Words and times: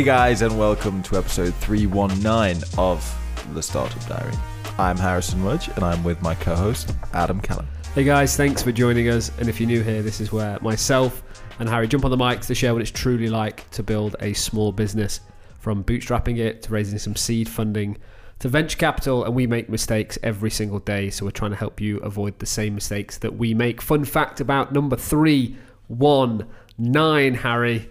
Hey 0.00 0.06
guys, 0.06 0.40
and 0.40 0.58
welcome 0.58 1.02
to 1.02 1.18
episode 1.18 1.54
319 1.56 2.62
of 2.78 3.04
The 3.52 3.62
Startup 3.62 4.08
Diary. 4.08 4.32
I'm 4.78 4.96
Harrison 4.96 5.42
Mudge, 5.42 5.68
and 5.68 5.84
I'm 5.84 6.02
with 6.02 6.22
my 6.22 6.34
co 6.34 6.56
host, 6.56 6.94
Adam 7.12 7.38
Callum. 7.38 7.66
Hey 7.94 8.04
guys, 8.04 8.34
thanks 8.34 8.62
for 8.62 8.72
joining 8.72 9.10
us. 9.10 9.30
And 9.38 9.46
if 9.46 9.60
you're 9.60 9.66
new 9.66 9.82
here, 9.82 10.00
this 10.00 10.18
is 10.22 10.32
where 10.32 10.58
myself 10.62 11.22
and 11.58 11.68
Harry 11.68 11.86
jump 11.86 12.06
on 12.06 12.10
the 12.10 12.16
mics 12.16 12.46
to 12.46 12.54
share 12.54 12.72
what 12.72 12.80
it's 12.80 12.90
truly 12.90 13.28
like 13.28 13.68
to 13.72 13.82
build 13.82 14.16
a 14.20 14.32
small 14.32 14.72
business 14.72 15.20
from 15.58 15.84
bootstrapping 15.84 16.38
it 16.38 16.62
to 16.62 16.72
raising 16.72 16.98
some 16.98 17.14
seed 17.14 17.46
funding 17.46 17.98
to 18.38 18.48
venture 18.48 18.78
capital. 18.78 19.24
And 19.24 19.34
we 19.34 19.46
make 19.46 19.68
mistakes 19.68 20.18
every 20.22 20.50
single 20.50 20.78
day. 20.78 21.10
So 21.10 21.26
we're 21.26 21.30
trying 21.30 21.50
to 21.50 21.58
help 21.58 21.78
you 21.78 21.98
avoid 21.98 22.38
the 22.38 22.46
same 22.46 22.74
mistakes 22.74 23.18
that 23.18 23.36
we 23.36 23.52
make. 23.52 23.82
Fun 23.82 24.06
fact 24.06 24.40
about 24.40 24.72
number 24.72 24.96
three, 24.96 25.58
one, 25.88 26.46
nine, 26.78 27.34
Harry. 27.34 27.90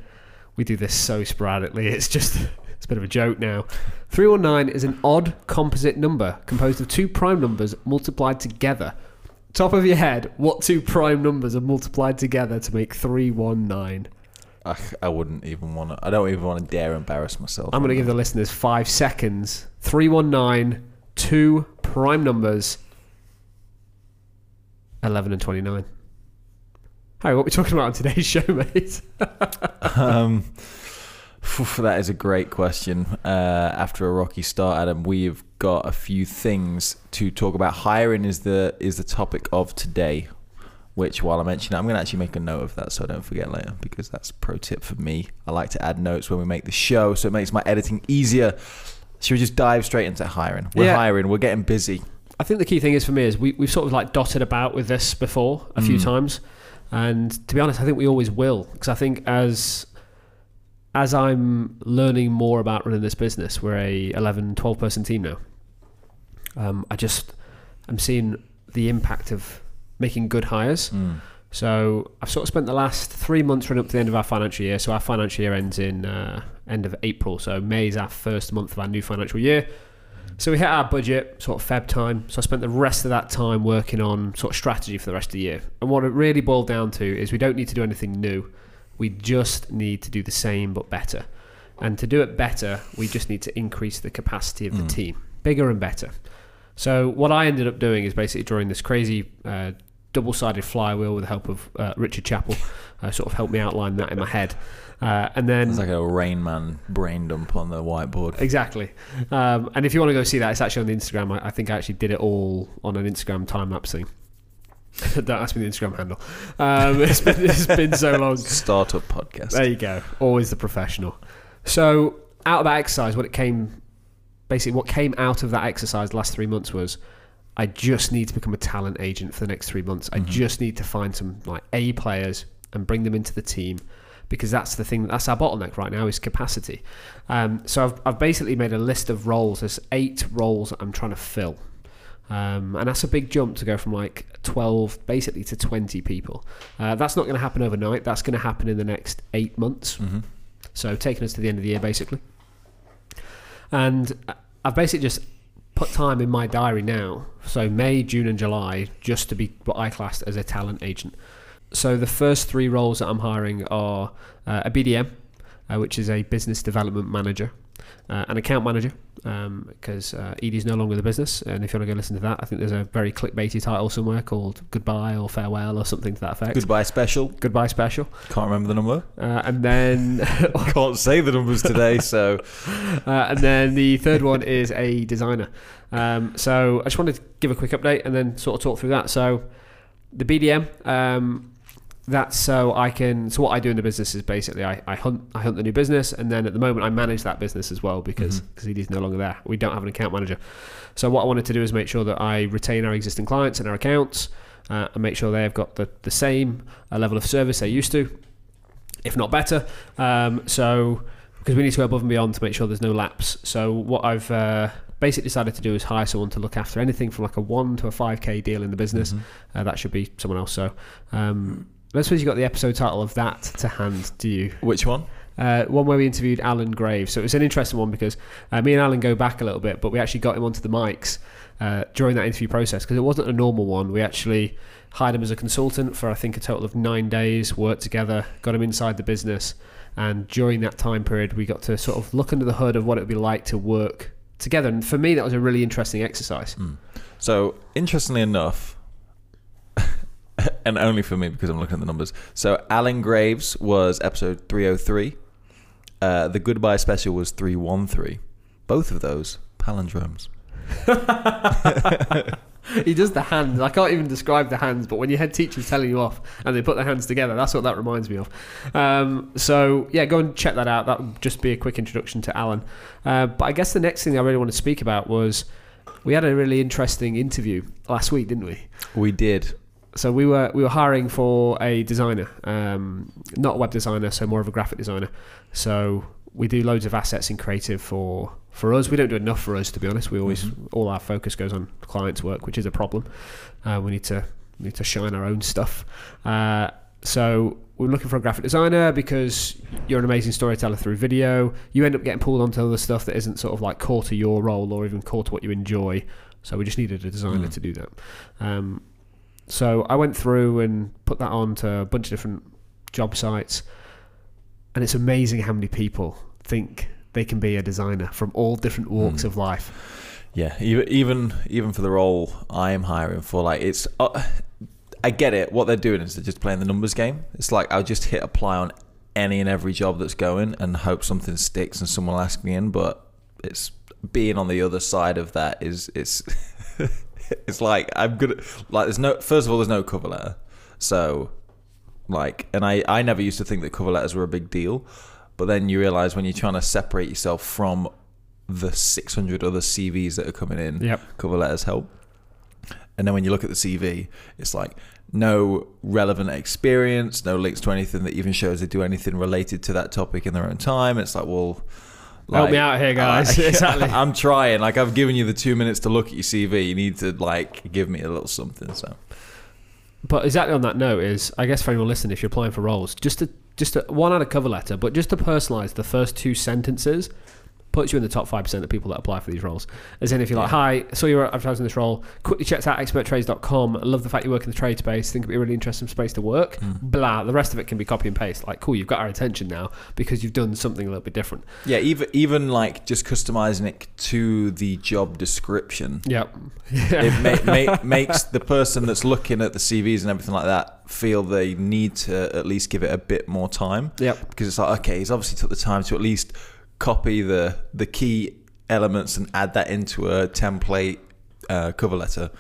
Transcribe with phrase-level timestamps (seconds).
[0.60, 1.88] We do this so sporadically.
[1.88, 2.36] It's just.
[2.36, 3.66] It's a bit of a joke now.
[4.10, 8.94] 319 is an odd composite number composed of two prime numbers multiplied together.
[9.54, 14.10] Top of your head, what two prime numbers are multiplied together to make 319?
[14.66, 17.70] I, I wouldn't even want to, I don't even want to dare embarrass myself.
[17.72, 19.66] I'm going to give the listeners five seconds.
[19.80, 20.84] 319,
[21.16, 22.80] two prime numbers,
[25.04, 25.86] 11 and 29.
[27.20, 29.02] Harry, what are we talking about on today's show, mate?
[29.98, 30.46] um,
[31.78, 33.06] that is a great question.
[33.26, 33.28] Uh,
[33.76, 37.74] after a rocky start, Adam, we've got a few things to talk about.
[37.74, 40.28] Hiring is the is the topic of today.
[40.96, 43.06] Which, while I mention it, I'm going to actually make a note of that so
[43.06, 45.28] I don't forget later because that's a pro tip for me.
[45.48, 48.02] I like to add notes when we make the show so it makes my editing
[48.10, 48.58] easier.
[49.22, 50.68] Should we just dive straight into hiring?
[50.76, 50.96] We're Yeah.
[50.98, 51.30] hiring.
[51.30, 52.02] We're getting busy.
[52.38, 54.42] I think the key thing is for me is we, we've sort of like dotted
[54.42, 56.04] about with this before a few Mm.
[56.04, 56.42] times,
[56.92, 59.86] and to be honest, I think we always will because I think as
[60.96, 65.38] as I'm learning more about running this business, we're a 11, 12 person team now.
[66.56, 67.34] Um, I just
[67.88, 68.42] I'm seeing
[68.74, 69.62] the impact of
[70.00, 70.90] making good hires.
[70.90, 71.22] Mm.
[71.52, 74.16] So I've sort of spent the last three months running up to the end of
[74.16, 74.78] our financial year.
[74.78, 77.40] So our financial year ends in uh, end of April.
[77.40, 79.68] So May is our first month of our new financial year.
[80.40, 82.24] So we hit our budget sort of Feb time.
[82.30, 85.14] So I spent the rest of that time working on sort of strategy for the
[85.14, 85.62] rest of the year.
[85.82, 88.50] And what it really boiled down to is we don't need to do anything new.
[88.98, 91.26] We just need to do the same but better.
[91.82, 94.90] And to do it better, we just need to increase the capacity of the Mm.
[94.90, 96.10] team, bigger and better.
[96.78, 99.74] So what I ended up doing is basically drawing this crazy uh,
[100.14, 102.56] double-sided flywheel with the help of uh, Richard Chappell,
[103.04, 104.56] uh, sort of helped me outline that in my head,
[105.02, 108.40] uh, and then It's like a Rain Man brain dump on the whiteboard.
[108.42, 108.92] exactly.
[109.32, 111.40] Um, and if you want to go see that, it's actually on the Instagram.
[111.42, 114.08] I, I think I actually did it all on an Instagram time lapse thing.
[115.14, 116.20] Don't ask me the Instagram handle.
[116.58, 118.36] Um, it's, been, it's been so long.
[118.38, 119.52] Startup podcast.
[119.52, 120.02] There you go.
[120.20, 121.16] Always the professional.
[121.64, 123.82] So out of that exercise, what it came,
[124.48, 126.98] basically, what came out of that exercise the last three months was,
[127.56, 130.10] I just need to become a talent agent for the next three months.
[130.12, 130.26] I Mhm.
[130.26, 133.80] just need to find some like A players and bring them into the team
[134.30, 135.08] because that's the thing.
[135.08, 136.82] That's our bottleneck right now is capacity.
[137.28, 139.60] Um, so I've, I've basically made a list of roles.
[139.60, 141.58] There's eight roles I'm trying to fill.
[142.30, 146.46] Um, and that's a big jump to go from like 12 basically to 20 people.
[146.78, 148.04] Uh, that's not going to happen overnight.
[148.04, 149.96] That's going to happen in the next eight months.
[149.96, 150.20] hmm
[150.76, 152.20] So taking us to the end of the year, basically.
[153.72, 154.14] And
[154.64, 155.22] I've basically just
[155.76, 159.78] put time in my diary now, so May, June, and July, just to be what
[159.78, 161.16] I classed as a talent agent.
[161.72, 164.12] So the first three roles that I'm hiring are
[164.48, 165.12] uh, a BDM,
[165.70, 167.52] uh, which is a business development manager,
[168.10, 171.44] uh, an account manager, because uh, Edie's no longer the business.
[171.44, 173.62] And if you want to go listen to that, I think there's a very clickbaity
[173.62, 176.56] title somewhere called Goodbye or Farewell or something to that effect.
[176.56, 177.28] Goodbye special.
[177.28, 178.06] Goodbye special.
[178.30, 179.04] Can't remember the number.
[179.18, 180.20] Uh, and then
[180.74, 182.40] Can't say the numbers today, so
[183.06, 185.50] Uh, and then the third one is a designer.
[185.92, 188.80] Um, so I just wanted to give a quick update and then sort of talk
[188.80, 189.10] through that.
[189.10, 189.44] So
[190.12, 191.54] the BDM, um,
[192.10, 193.30] that's so I can.
[193.30, 195.64] So what I do in the business is basically I, I hunt I hunt the
[195.64, 198.68] new business, and then at the moment I manage that business as well because because
[198.68, 199.38] is no longer there.
[199.46, 200.38] We don't have an account manager.
[200.96, 203.60] So what I wanted to do is make sure that I retain our existing clients
[203.60, 204.30] and our accounts,
[204.70, 207.92] uh, and make sure they've got the the same uh, level of service they used
[207.94, 208.10] to,
[209.04, 209.66] if not better.
[209.98, 211.04] Um, so
[211.40, 213.38] because we need to go above and beyond to make sure there's no lapse.
[213.44, 214.70] So what I've uh,
[215.00, 217.78] basically decided to do is hire someone to look after anything from like a one
[217.78, 219.14] to a five k deal in the business.
[219.14, 219.20] Mhm.
[219.56, 220.52] Uh, that should be someone else.
[220.52, 220.72] So
[221.12, 224.54] um, I suppose you got the episode title of that to hand, do you?
[224.62, 225.06] Which one?
[225.40, 227.14] Uh, one where we interviewed Alan Graves.
[227.14, 228.18] So it was an interesting one because
[228.52, 230.62] uh, me and Alan go back a little bit, but we actually got him onto
[230.62, 231.18] the mics
[231.60, 233.92] uh, during that interview process because it wasn't a normal one.
[233.92, 234.58] We actually
[234.92, 238.26] hired him as a consultant for I think a total of nine days, worked together,
[238.42, 239.56] got him inside the business,
[239.98, 242.86] and during that time period, we got to sort of look under the hood of
[242.86, 244.70] what it would be like to work together.
[244.70, 246.56] And for me, that was a really interesting exercise.
[246.56, 246.78] Mm.
[247.18, 248.78] So, interestingly enough,
[250.66, 252.14] and only for me because I'm looking at the numbers.
[252.34, 255.16] So, Alan Graves was episode 303.
[256.02, 258.20] Uh, the Goodbye special was 313.
[258.68, 260.28] Both of those palindromes.
[262.86, 263.60] he does the hands.
[263.60, 266.56] I can't even describe the hands, but when your head teacher's telling you off and
[266.56, 268.30] they put their hands together, that's what that reminds me of.
[268.76, 270.86] Um, so yeah, go and check that out.
[270.86, 272.64] That would just be a quick introduction to Alan.
[273.06, 275.46] Uh, but I guess the next thing I really want to speak about was
[276.04, 278.60] we had a really interesting interview last week, didn't we?
[278.96, 279.54] We did.
[279.96, 284.28] So we were we were hiring for a designer, um, not a web designer, so
[284.28, 285.10] more of a graphic designer.
[285.54, 288.90] So we do loads of assets in creative for for us.
[288.90, 290.12] We don't do enough for us, to be honest.
[290.12, 293.06] We always all our focus goes on clients' work, which is a problem.
[293.66, 294.24] Uh, we need to
[294.60, 295.86] we need to shine our own stuff.
[296.24, 296.70] Uh,
[297.02, 299.56] so we're looking for a graphic designer because
[299.88, 301.54] you're an amazing storyteller through video.
[301.72, 304.16] You end up getting pulled onto other stuff that isn't sort of like core to
[304.16, 306.04] your role or even core to what you enjoy.
[306.44, 307.54] So we just needed a designer Mm.
[307.54, 307.90] to do that.
[308.42, 308.82] Um,
[309.50, 312.44] so I went through and put that on to a bunch of different
[312.94, 313.64] job sites,
[314.76, 318.90] and it's amazing how many people think they can be a designer from all different
[318.92, 319.26] walks Mm.
[319.26, 320.26] of life.
[320.34, 323.88] Yeah, even even even for the role I am hiring for, like it's.
[324.00, 324.24] Uh,
[325.04, 325.52] I get it.
[325.54, 327.24] What they're doing is they're just playing the numbers game.
[327.34, 328.72] It's like I'll just hit apply on
[329.16, 332.54] any and every job that's going and hope something sticks and someone will ask me
[332.54, 332.70] in.
[332.70, 333.02] But
[333.44, 333.72] it's
[334.12, 336.22] being on the other side of that is it's
[337.48, 338.44] it's like I'm good.
[338.70, 340.36] Like there's no first of all there's no cover letter,
[340.78, 341.32] so
[342.08, 344.86] like and I I never used to think that cover letters were a big deal,
[345.38, 347.88] but then you realize when you're trying to separate yourself from
[348.48, 351.02] the 600 other CVs that are coming in, Yep.
[351.18, 351.88] cover letters help.
[352.98, 354.08] And then when you look at the CV,
[354.40, 354.76] it's like
[355.14, 359.74] no relevant experience, no links to anything that even shows they do anything related to
[359.74, 360.98] that topic in their own time.
[360.98, 361.62] It's like, well,
[362.38, 363.38] Help me out here, guys.
[363.40, 363.84] I- Exactly.
[363.90, 364.60] I'm trying.
[364.62, 366.68] Like I've given you the two minutes to look at your CV.
[366.68, 368.74] You need to like give me a little something.
[368.74, 368.96] So
[370.08, 372.62] But exactly on that note is, I guess for anyone listening, if you're applying for
[372.62, 375.84] roles, just to just to, one out of cover letter, but just to personalize the
[375.84, 377.10] first two sentences
[377.72, 379.68] puts you in the top five percent of people that apply for these roles.
[380.02, 382.04] As in, if you're like, "Hi, saw you were advertising this role.
[382.24, 383.78] Quickly checked out experttrades.com.
[383.78, 385.12] I love the fact you work in the trade space.
[385.12, 386.72] Think it'd be a really interesting space to work." Hmm.
[386.82, 387.24] Blah.
[387.24, 388.48] The rest of it can be copy and paste.
[388.48, 391.44] Like, cool, you've got our attention now because you've done something a little bit different.
[391.66, 396.02] yeah, even even like just customizing it to the job description.
[396.06, 396.36] Yep.
[396.72, 400.90] it ma- ma- makes the person that's looking at the CVs and everything like that
[400.90, 404.30] feel they need to at least give it a bit more time Yep.
[404.32, 406.34] because it's like okay he's obviously took the time to at least
[406.80, 408.36] copy the the key
[408.70, 411.00] elements and add that into a template
[411.50, 412.32] uh, cover letter.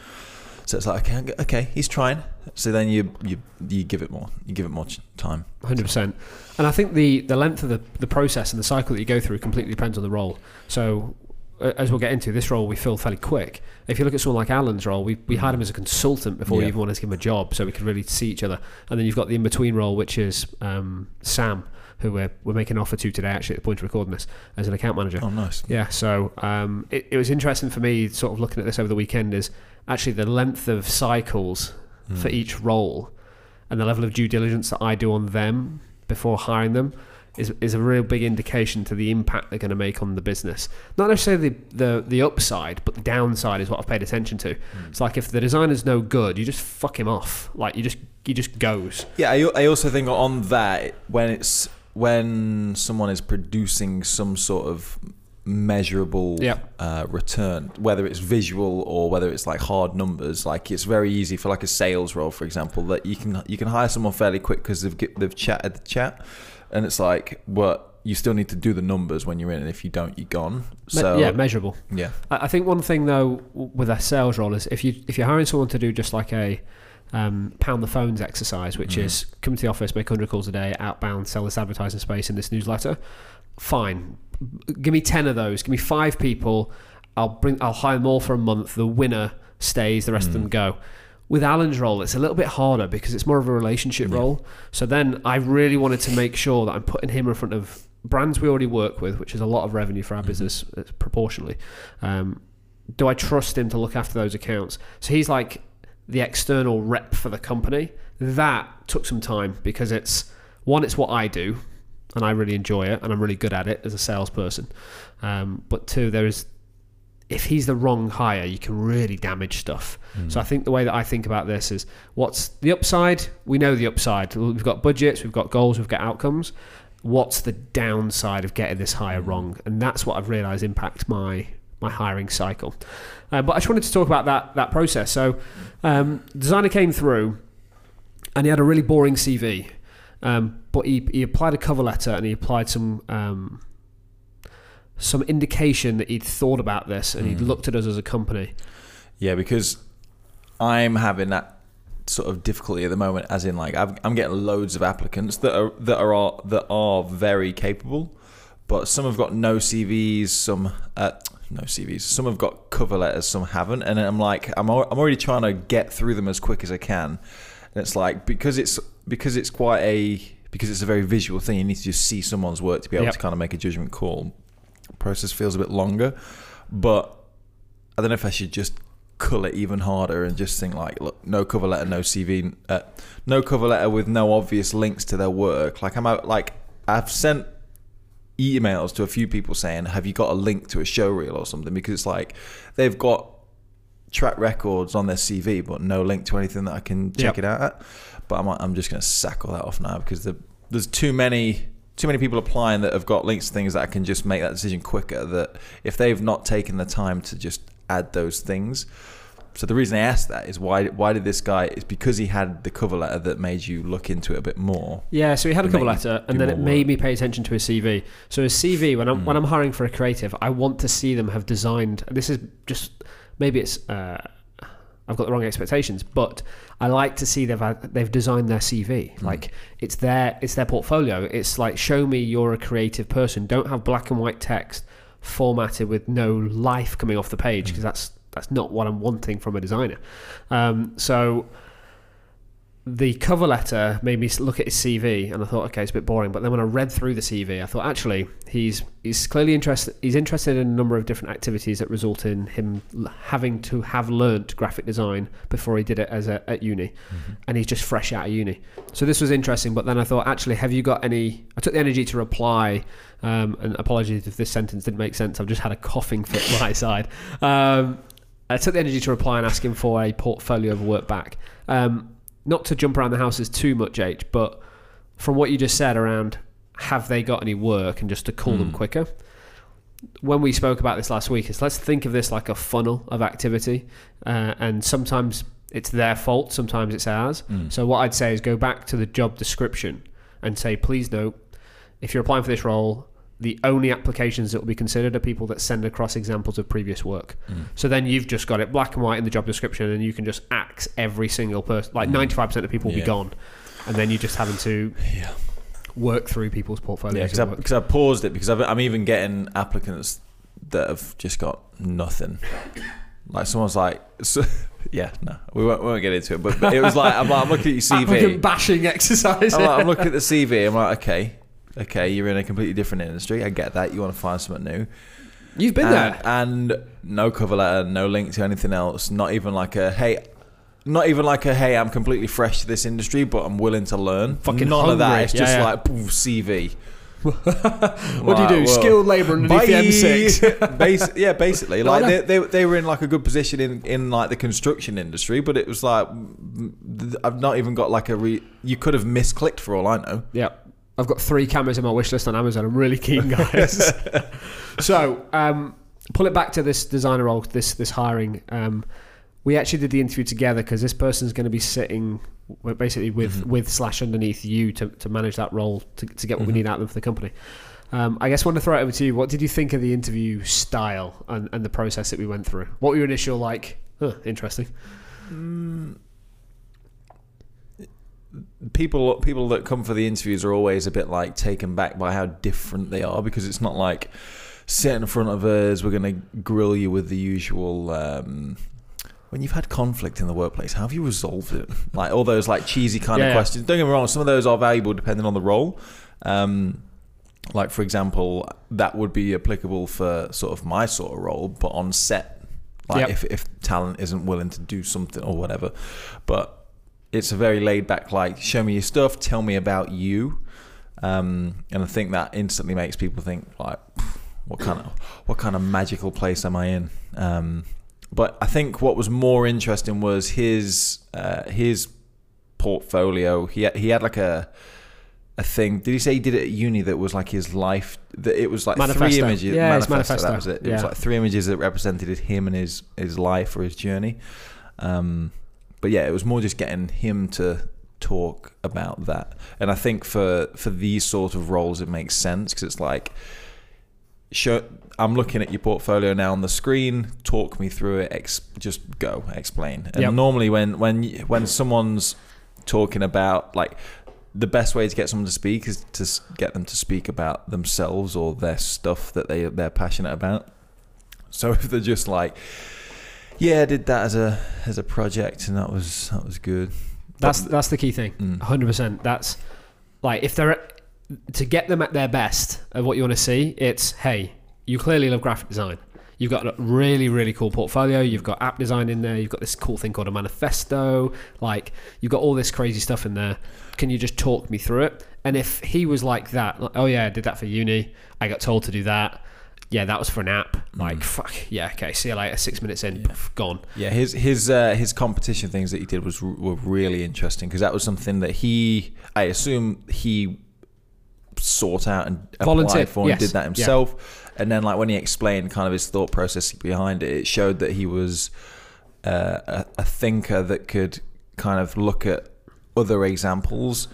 [0.65, 2.23] So it's like okay okay he's trying.
[2.53, 4.85] So then you you you give it more you give it more
[5.17, 5.45] time.
[5.63, 6.15] Hundred percent,
[6.57, 9.05] and I think the the length of the the process and the cycle that you
[9.05, 10.37] go through completely depends on the role.
[10.67, 11.15] So,
[11.61, 13.61] as we'll get into, this role we fill fairly quick.
[13.87, 16.37] If you look at someone like Alan's role, we we hired him as a consultant
[16.39, 18.43] before we even wanted to give him a job, so we could really see each
[18.43, 18.59] other.
[18.89, 21.63] And then you've got the in between role, which is um, Sam,
[21.99, 24.27] who we're we're making an offer to today, actually at the point of recording this,
[24.57, 25.19] as an account manager.
[25.21, 28.65] oh nice Yeah, so um, it, it was interesting for me, sort of looking at
[28.65, 29.49] this over the weekend, is
[29.87, 31.73] actually the length of cycles
[32.07, 32.33] for Mm.
[32.33, 33.11] each role
[33.69, 36.91] and the level of due diligence that I do on them before hiring them
[37.39, 40.21] is, is a real big indication to the impact they're going to make on the
[40.21, 40.69] business.
[40.97, 44.55] Not necessarily the, the, the upside, but the downside is what I've paid attention to.
[44.89, 47.49] It's like if the designer's no good, you just fuck him off.
[47.55, 49.05] Like you just he just goes.
[49.17, 54.67] Yeah, I, I also think on that when it's when someone is producing some sort
[54.67, 54.99] of
[55.45, 56.73] measurable Yep.
[56.79, 61.37] uh, return, whether it's visual or whether it's like hard numbers, like it's very easy
[61.37, 64.39] for like a sales role, for example, that you can you can hire someone fairly
[64.39, 66.23] quick because they've they've chatted the chat,
[66.71, 69.69] and it's like, but you still need to do the numbers when you're in, and
[69.69, 70.63] if you don't, you're gone.
[70.87, 71.75] So yeah, measurable.
[71.91, 75.27] yeah, I think one thing though with a sales role is if you if you're
[75.27, 76.61] hiring someone to do just like a
[77.11, 79.03] um, pound the phones exercise, which Mhm.
[79.05, 82.29] is come to the office, make 100 calls a day, outbound, sell this advertising space
[82.29, 82.97] in this newsletter.
[83.59, 84.17] Fine,
[84.81, 85.63] give me 10 of those.
[85.63, 86.71] Give me five people.
[87.17, 87.57] I'll bring.
[87.61, 88.75] I'll hire them all for a month.
[88.75, 90.05] The winner stays.
[90.05, 90.51] The rest of them Mm.
[90.51, 90.77] go.
[91.29, 94.17] With Alan's role, it's a little bit harder because it's more of a relationship Yeah.
[94.17, 94.45] role.
[94.71, 97.83] So then I really wanted to make sure that I'm putting him in front of
[98.03, 100.27] brands we already work with, which is a lot of revenue for our Mhm.
[100.27, 101.55] business uh, proportionally.
[102.01, 102.41] Um,
[102.97, 104.79] do I trust him to look after those accounts?
[104.99, 105.61] So he's like
[106.07, 107.91] the external rep for the company.
[108.19, 110.31] That took some time because it's
[110.63, 111.57] one, it's what I do,
[112.15, 114.67] and I really enjoy it, and I'm really good at it as a salesperson.
[115.21, 116.45] Um, but two, there is
[117.29, 119.99] if he's the wrong hire, you can really damage stuff.
[120.17, 120.31] Mm.
[120.31, 123.27] So I think the way that I think about this is what's the upside?
[123.45, 124.35] We know the upside.
[124.35, 126.53] We've got budgets, we've got goals, we've got outcomes.
[127.03, 129.57] What's the downside of getting this hire wrong?
[129.65, 131.47] And that's what I've realised impacts my
[131.81, 132.75] my hiring cycle.
[133.31, 135.11] Uh, but I just wanted to talk about that that process.
[135.11, 135.37] So
[135.83, 137.37] um, designer came through,
[138.35, 139.69] and he had a really boring CV,
[140.23, 143.03] um, but he he applied a cover letter and he applied some.
[143.07, 143.61] Um,
[144.99, 147.47] some indication that he'd thought about this and he'd Mm.
[147.47, 148.53] looked at us as a company.
[149.17, 149.77] Yeah, because
[150.59, 151.57] I'm having that
[152.07, 155.37] sort of difficulty at the moment, as in like I've, I'm getting loads of applicants
[155.37, 158.11] that are that are that are very capable,
[158.67, 161.11] but some have got no CVs, some uh,
[161.51, 164.97] no CVs, some have got cover letters, some haven't, and I'm like I'm al- I'm
[164.99, 167.19] already trying to get through them as quick as I can,
[167.73, 171.57] and it's like because it's because it's quite a because it's a very visual thing,
[171.59, 173.13] you need to just see someone's work to be able Yep.
[173.13, 174.33] to kind of make a judgment call.
[174.99, 176.13] Process feels a bit longer,
[176.71, 177.15] but
[177.97, 178.73] I don't know if I should just
[179.17, 182.81] cull it even harder and just think like, look, no cover letter, no CV, uh,
[183.25, 185.81] no cover letter with no obvious links to their work.
[185.81, 186.53] Like I'm out, like
[186.87, 187.45] I've sent
[188.37, 191.35] emails to a few people saying, have you got a link to a show reel
[191.35, 191.73] or something?
[191.73, 192.33] Because it's like
[192.75, 193.29] they've got
[194.11, 197.39] track records on their CV, but no link to anything that I can check Yep.
[197.39, 197.81] it out at.
[198.27, 200.35] But I'm, I'm just going to sack all that off now because the,
[200.69, 201.67] there's too many
[201.99, 204.41] too many people applying that have got links to things that I can just make
[204.41, 205.25] that decision quicker.
[205.25, 208.85] That if they've not taken the time to just add those things.
[209.55, 211.65] So the reason I asked that is why why did this guy?
[211.65, 214.57] It's because he had the cover letter that made you look into it a bit
[214.57, 215.03] more.
[215.09, 216.87] Yeah, so he had a cover letter, and then it made work.
[216.87, 218.05] me pay attention to his CV.
[218.29, 221.15] So his CV, when I'm when I'm hiring for a creative, I want to see
[221.15, 222.05] them have designed.
[222.09, 223.03] This is just
[223.39, 224.25] maybe it's uh,
[225.09, 226.43] I've got the wrong expectations, but
[226.79, 229.19] I like to see they've had, they've designed their CV.
[229.23, 231.23] Like it's their it's their portfolio.
[231.23, 233.47] It's like show me you're a creative person.
[233.47, 234.85] Don't have black and white text
[235.19, 239.39] formatted with no life coming off the page because that's that's not what I'm wanting
[239.39, 239.97] from a designer.
[240.51, 241.47] Um, so
[242.95, 245.93] the cover letter made me look at his CV, and I thought, okay, it's a
[245.93, 246.31] bit boring.
[246.31, 249.95] But then when I read through the CV, I thought, actually, he's he's clearly interested.
[250.01, 252.81] He's interested in a number of different activities that result in him
[253.21, 256.93] having to have learnt graphic design before he did it as a, at uni,
[257.47, 258.61] and he's just fresh out of uni.
[258.93, 259.73] So this was interesting.
[259.73, 261.45] But then I thought, actually, have you got any?
[261.57, 262.85] I took the energy to reply.
[263.21, 265.41] Um, and apologies if this sentence didn't make sense.
[265.41, 267.09] I've just had a coughing fit right side.
[267.41, 267.99] Um,
[268.49, 271.37] I took the energy to reply and ask him for a portfolio of work back.
[271.67, 272.15] Um,
[272.49, 274.59] not to jump around the houses too much, H, but
[275.15, 276.39] from what you just said around
[276.77, 279.05] have they got any work and just to call them quicker.
[280.21, 283.03] When we spoke about this last week, is let's think of this like a funnel
[283.09, 283.85] of activity,
[284.25, 287.43] uh, and sometimes it's their fault, sometimes it's ours.
[287.69, 290.03] So what I'd say is go back to the job description
[290.41, 291.35] and say, please note,
[291.99, 293.08] if you're applying for this role,
[293.41, 297.05] the only applications that will be considered are people that send across examples of previous
[297.05, 297.37] work.
[297.47, 297.61] Hmm.
[297.75, 300.11] So then you've just got it black and white in the job description, and you
[300.13, 301.91] can just axe every single person.
[301.95, 302.15] Like hmm.
[302.17, 303.03] 95% of people will Yeah.
[303.03, 303.31] be gone,
[303.87, 305.31] and then you're just having to Yeah.
[305.95, 307.37] work through people's portfolios.
[307.37, 310.19] Yeah, because I, I paused it because I've, I'm even getting applicants
[310.71, 312.39] that have just got nothing.
[313.29, 314.43] Like someone's like, so,
[314.91, 316.43] yeah, no, we won't, we won't get into it.
[316.43, 318.41] But, but it was like I'm, like, I'm looking at your Applicant CV.
[318.41, 319.53] bashing exercise.
[319.53, 320.67] I'm, like, I'm looking at the CV.
[320.67, 321.35] I'm like, okay,
[321.77, 323.43] okay, you're in a completely different industry.
[323.43, 323.93] I get that.
[323.93, 324.87] You want to find something new.
[325.57, 326.21] You've been and, there.
[326.23, 326.73] and
[327.03, 329.09] no cover letter, no link to anything else.
[329.11, 330.25] Not even like a hey.
[330.85, 333.97] Not even like a hey, I'm completely fresh to this industry, but I'm willing to
[333.97, 334.37] learn.
[334.37, 335.23] Fucking none of that.
[335.23, 335.63] It's Yeah, just yeah.
[335.63, 336.75] like poof, CV.
[337.23, 338.67] What do you do?
[338.67, 340.77] Skilled labour underneath the M6.
[340.77, 344.09] Bas- yeah, basically, like they, they they were in like a good position in in
[344.09, 346.07] like the construction industry, but it was like
[347.23, 348.41] I've not even got like a re.
[348.63, 350.23] You could have misclicked for all I know.
[350.31, 350.49] Yeah.
[350.99, 352.65] I've got three cameras in my wish list on Amazon.
[352.65, 353.93] I'm really keen, guys.
[354.79, 355.75] so, um,
[356.13, 358.41] pull it back to this designer role, this this hiring.
[358.49, 358.83] Um,
[359.45, 362.19] we actually did the interview together because this person's going to be sitting
[362.77, 366.47] basically with with slash underneath you to, to manage that role to, to get what
[366.47, 367.31] we need out of them for the company.
[367.91, 369.15] Um, I guess I want to throw it over to you.
[369.15, 372.45] What did you think of the interview style and, and the process that we went
[372.45, 372.67] through?
[372.79, 373.79] What were your initial like?
[373.99, 374.67] Huh, interesting.
[378.73, 382.11] People people that come for the interviews are always a bit like taken back by
[382.13, 384.09] how different they are because it's not like
[384.65, 388.57] sit in front of us we're going to grill you with the usual um,
[389.29, 391.69] when you've had conflict in the workplace how have you resolved it?
[391.93, 393.65] Like all those like cheesy kind Yeah, of questions.
[393.65, 395.79] Don't get me wrong some of those are valuable depending on the role.
[396.23, 396.83] Um,
[397.53, 401.69] like for example that would be applicable for sort of my sort of role but
[401.69, 402.35] on set
[402.89, 403.09] like Yep.
[403.09, 405.71] if, if talent isn't willing to do something or whatever.
[406.25, 406.58] But
[407.11, 410.39] it's a very laid back like show me your stuff tell me about you.
[411.01, 413.79] Um, and i think that instantly makes people think like
[414.47, 414.87] what kind of
[415.27, 416.89] what kind of magical place am i in?
[417.15, 417.63] Um,
[418.11, 421.87] but i think what was more interesting was his uh, his
[422.59, 423.47] portfolio.
[423.47, 424.47] He had, he had like a
[425.39, 425.79] a thing.
[425.79, 428.51] Did he say he did it at uni that was like his life that it
[428.51, 429.55] was like three images?
[429.55, 430.27] Yeah, manifesto, manifesto.
[430.27, 430.67] that was it.
[430.67, 434.19] It was like three images that represented him and his his life or his journey.
[434.77, 435.31] Um,
[435.81, 437.67] but yeah, it was more just getting him to
[437.99, 439.33] talk about that.
[439.59, 443.11] And I think for for these sort of roles, it makes sense because it's like,
[444.31, 444.63] show.
[444.97, 447.07] I'm looking at your portfolio now on the screen.
[447.23, 448.11] Talk me through it.
[448.11, 449.89] Ex- just go explain.
[449.93, 450.13] And Yep.
[450.13, 452.15] normally when when when someone's
[452.65, 453.77] talking about like
[454.35, 456.05] the best way to get someone to speak is to
[456.37, 460.49] get them to speak about themselves or their stuff that they they're passionate about.
[461.29, 462.35] So if they're just like,
[463.39, 466.71] yeah, I did that as a as a project and that was that was good.
[467.19, 468.13] That's But- that's the key thing.
[468.19, 468.41] Mm.
[468.41, 469.03] hundred percent.
[469.03, 469.37] That's
[470.01, 470.61] like if they're
[471.33, 473.55] to get them at their best of what you want to see.
[473.57, 474.33] It's hey,
[474.65, 475.77] you clearly love graphic design.
[476.19, 478.01] You've got a really really cool portfolio.
[478.01, 479.17] You've got app design in there.
[479.17, 481.13] You've got this cool thing called a manifesto.
[481.41, 483.37] Like you've got all this crazy stuff in there.
[483.77, 485.05] Can you just talk me through it?
[485.23, 487.93] And if he was like that, like, oh yeah, I did that for uni.
[488.21, 489.21] I got told to do that.
[489.71, 490.57] Yeah, that was for an app.
[490.75, 491.93] Like fuck yeah, okay.
[491.93, 492.37] See you later.
[492.37, 493.59] Six minutes in, poof, gone.
[493.75, 497.61] Yeah, his his uh, his competition things that he did was were really interesting because
[497.61, 500.39] that was something that he, I assume he
[501.37, 503.45] sought out and Volunteered, applied for and yes, did that yeah.
[503.45, 504.31] himself.
[504.37, 507.59] And then, like when he explained kind of his thought process behind it, it showed
[507.59, 508.31] that he was
[509.03, 510.99] uh, a, a thinker that could
[511.35, 512.29] kind of look at
[512.75, 513.87] other examples,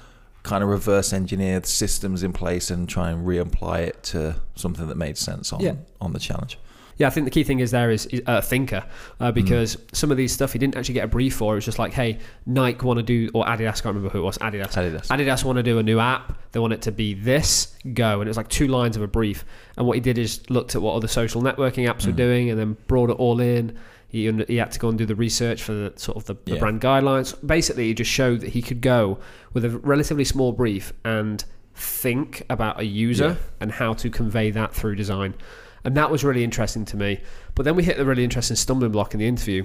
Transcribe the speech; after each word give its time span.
kind 0.45 0.63
of 0.63 0.69
reverse 0.69 1.11
engineer 1.11 1.59
the 1.59 1.67
systems 1.67 2.23
in 2.23 2.31
place, 2.31 2.69
and 2.69 2.87
try 2.87 3.11
and 3.11 3.27
reapply 3.27 3.79
it 3.79 4.03
to 4.03 4.35
something 4.55 4.87
that 4.87 4.95
made 4.95 5.17
sense 5.17 5.51
on 5.51 5.59
Yeah. 5.59 5.73
on 5.99 6.13
the 6.13 6.19
challenge. 6.19 6.57
Yeah, 6.97 7.07
I 7.07 7.09
think 7.09 7.25
the 7.25 7.31
key 7.31 7.43
thing 7.43 7.59
is 7.59 7.71
there 7.71 7.91
is, 7.91 8.05
is 8.05 8.21
a 8.25 8.41
thinker 8.41 8.85
uh, 9.19 9.31
mm. 9.31 9.33
because 9.33 9.77
some 9.91 10.11
of 10.11 10.17
these 10.17 10.31
stuff 10.31 10.53
he 10.53 10.59
didn't 10.59 10.77
actually 10.77 10.93
get 10.93 11.03
a 11.03 11.09
brief 11.09 11.35
for. 11.35 11.53
It 11.53 11.57
was 11.57 11.65
just 11.65 11.77
like, 11.77 11.91
hey, 11.91 12.19
Nike 12.45 12.85
want 12.85 12.99
to 12.99 13.03
do, 13.03 13.29
or 13.33 13.43
Adidas, 13.43 13.59
I 13.59 13.71
can't 13.71 13.85
remember 13.85 14.09
who 14.09 14.19
it 14.19 14.23
was, 14.23 14.37
Adidas. 14.37 14.73
Adidas. 14.73 15.07
Adidas 15.07 15.43
want 15.43 15.57
to 15.57 15.63
do 15.63 15.77
a 15.77 15.83
new 15.83 15.99
app. 15.99 16.39
They 16.53 16.59
want 16.59 16.71
it 16.71 16.83
to 16.83 16.93
be 16.93 17.13
this, 17.13 17.75
go. 17.93 18.21
And 18.21 18.27
it 18.27 18.29
was 18.29 18.37
like 18.37 18.47
two 18.47 18.69
lines 18.69 18.95
of 18.95 19.03
a 19.03 19.07
brief. 19.07 19.43
And 19.75 19.85
what 19.85 19.95
he 19.95 19.99
did 19.99 20.17
is 20.17 20.49
looked 20.49 20.73
at 20.75 20.81
what 20.81 20.93
other 20.93 21.09
social 21.09 21.41
networking 21.41 21.91
apps 21.91 22.05
were 22.05 22.13
mm. 22.13 22.17
doing 22.17 22.49
and 22.49 22.57
then 22.57 22.77
brought 22.87 23.09
it 23.09 23.17
all 23.17 23.41
in. 23.41 23.77
He, 24.15 24.31
he 24.47 24.55
had 24.55 24.71
to 24.71 24.79
go 24.79 24.87
and 24.89 24.97
do 24.97 25.05
the 25.05 25.15
research 25.15 25.61
for 25.63 25.73
the 25.73 25.93
sort 25.97 26.15
of 26.15 26.23
the, 26.25 26.35
the 26.45 26.53
Yeah. 26.53 26.59
brand 26.59 26.79
guidelines. 26.79 27.35
Basically, 27.45 27.87
he 27.87 27.93
just 27.93 28.09
showed 28.09 28.39
that 28.41 28.49
he 28.51 28.61
could 28.61 28.79
go 28.81 29.19
with 29.53 29.65
a 29.65 29.71
relatively 29.71 30.23
small 30.23 30.53
brief 30.53 30.93
and 31.03 31.43
think 31.73 32.43
about 32.49 32.79
a 32.79 32.85
user 32.85 33.27
Yeah. 33.29 33.35
and 33.59 33.71
how 33.73 33.93
to 33.95 34.09
convey 34.09 34.51
that 34.51 34.73
through 34.73 34.95
design. 34.95 35.33
And 35.83 35.95
that 35.97 36.09
was 36.09 36.23
really 36.23 36.43
interesting 36.43 36.85
to 36.85 36.97
me. 36.97 37.19
But 37.55 37.63
then 37.65 37.75
we 37.75 37.83
hit 37.83 37.97
the 37.97 38.05
really 38.05 38.23
interesting 38.23 38.55
stumbling 38.55 38.91
block 38.91 39.13
in 39.13 39.19
the 39.19 39.27
interview, 39.27 39.63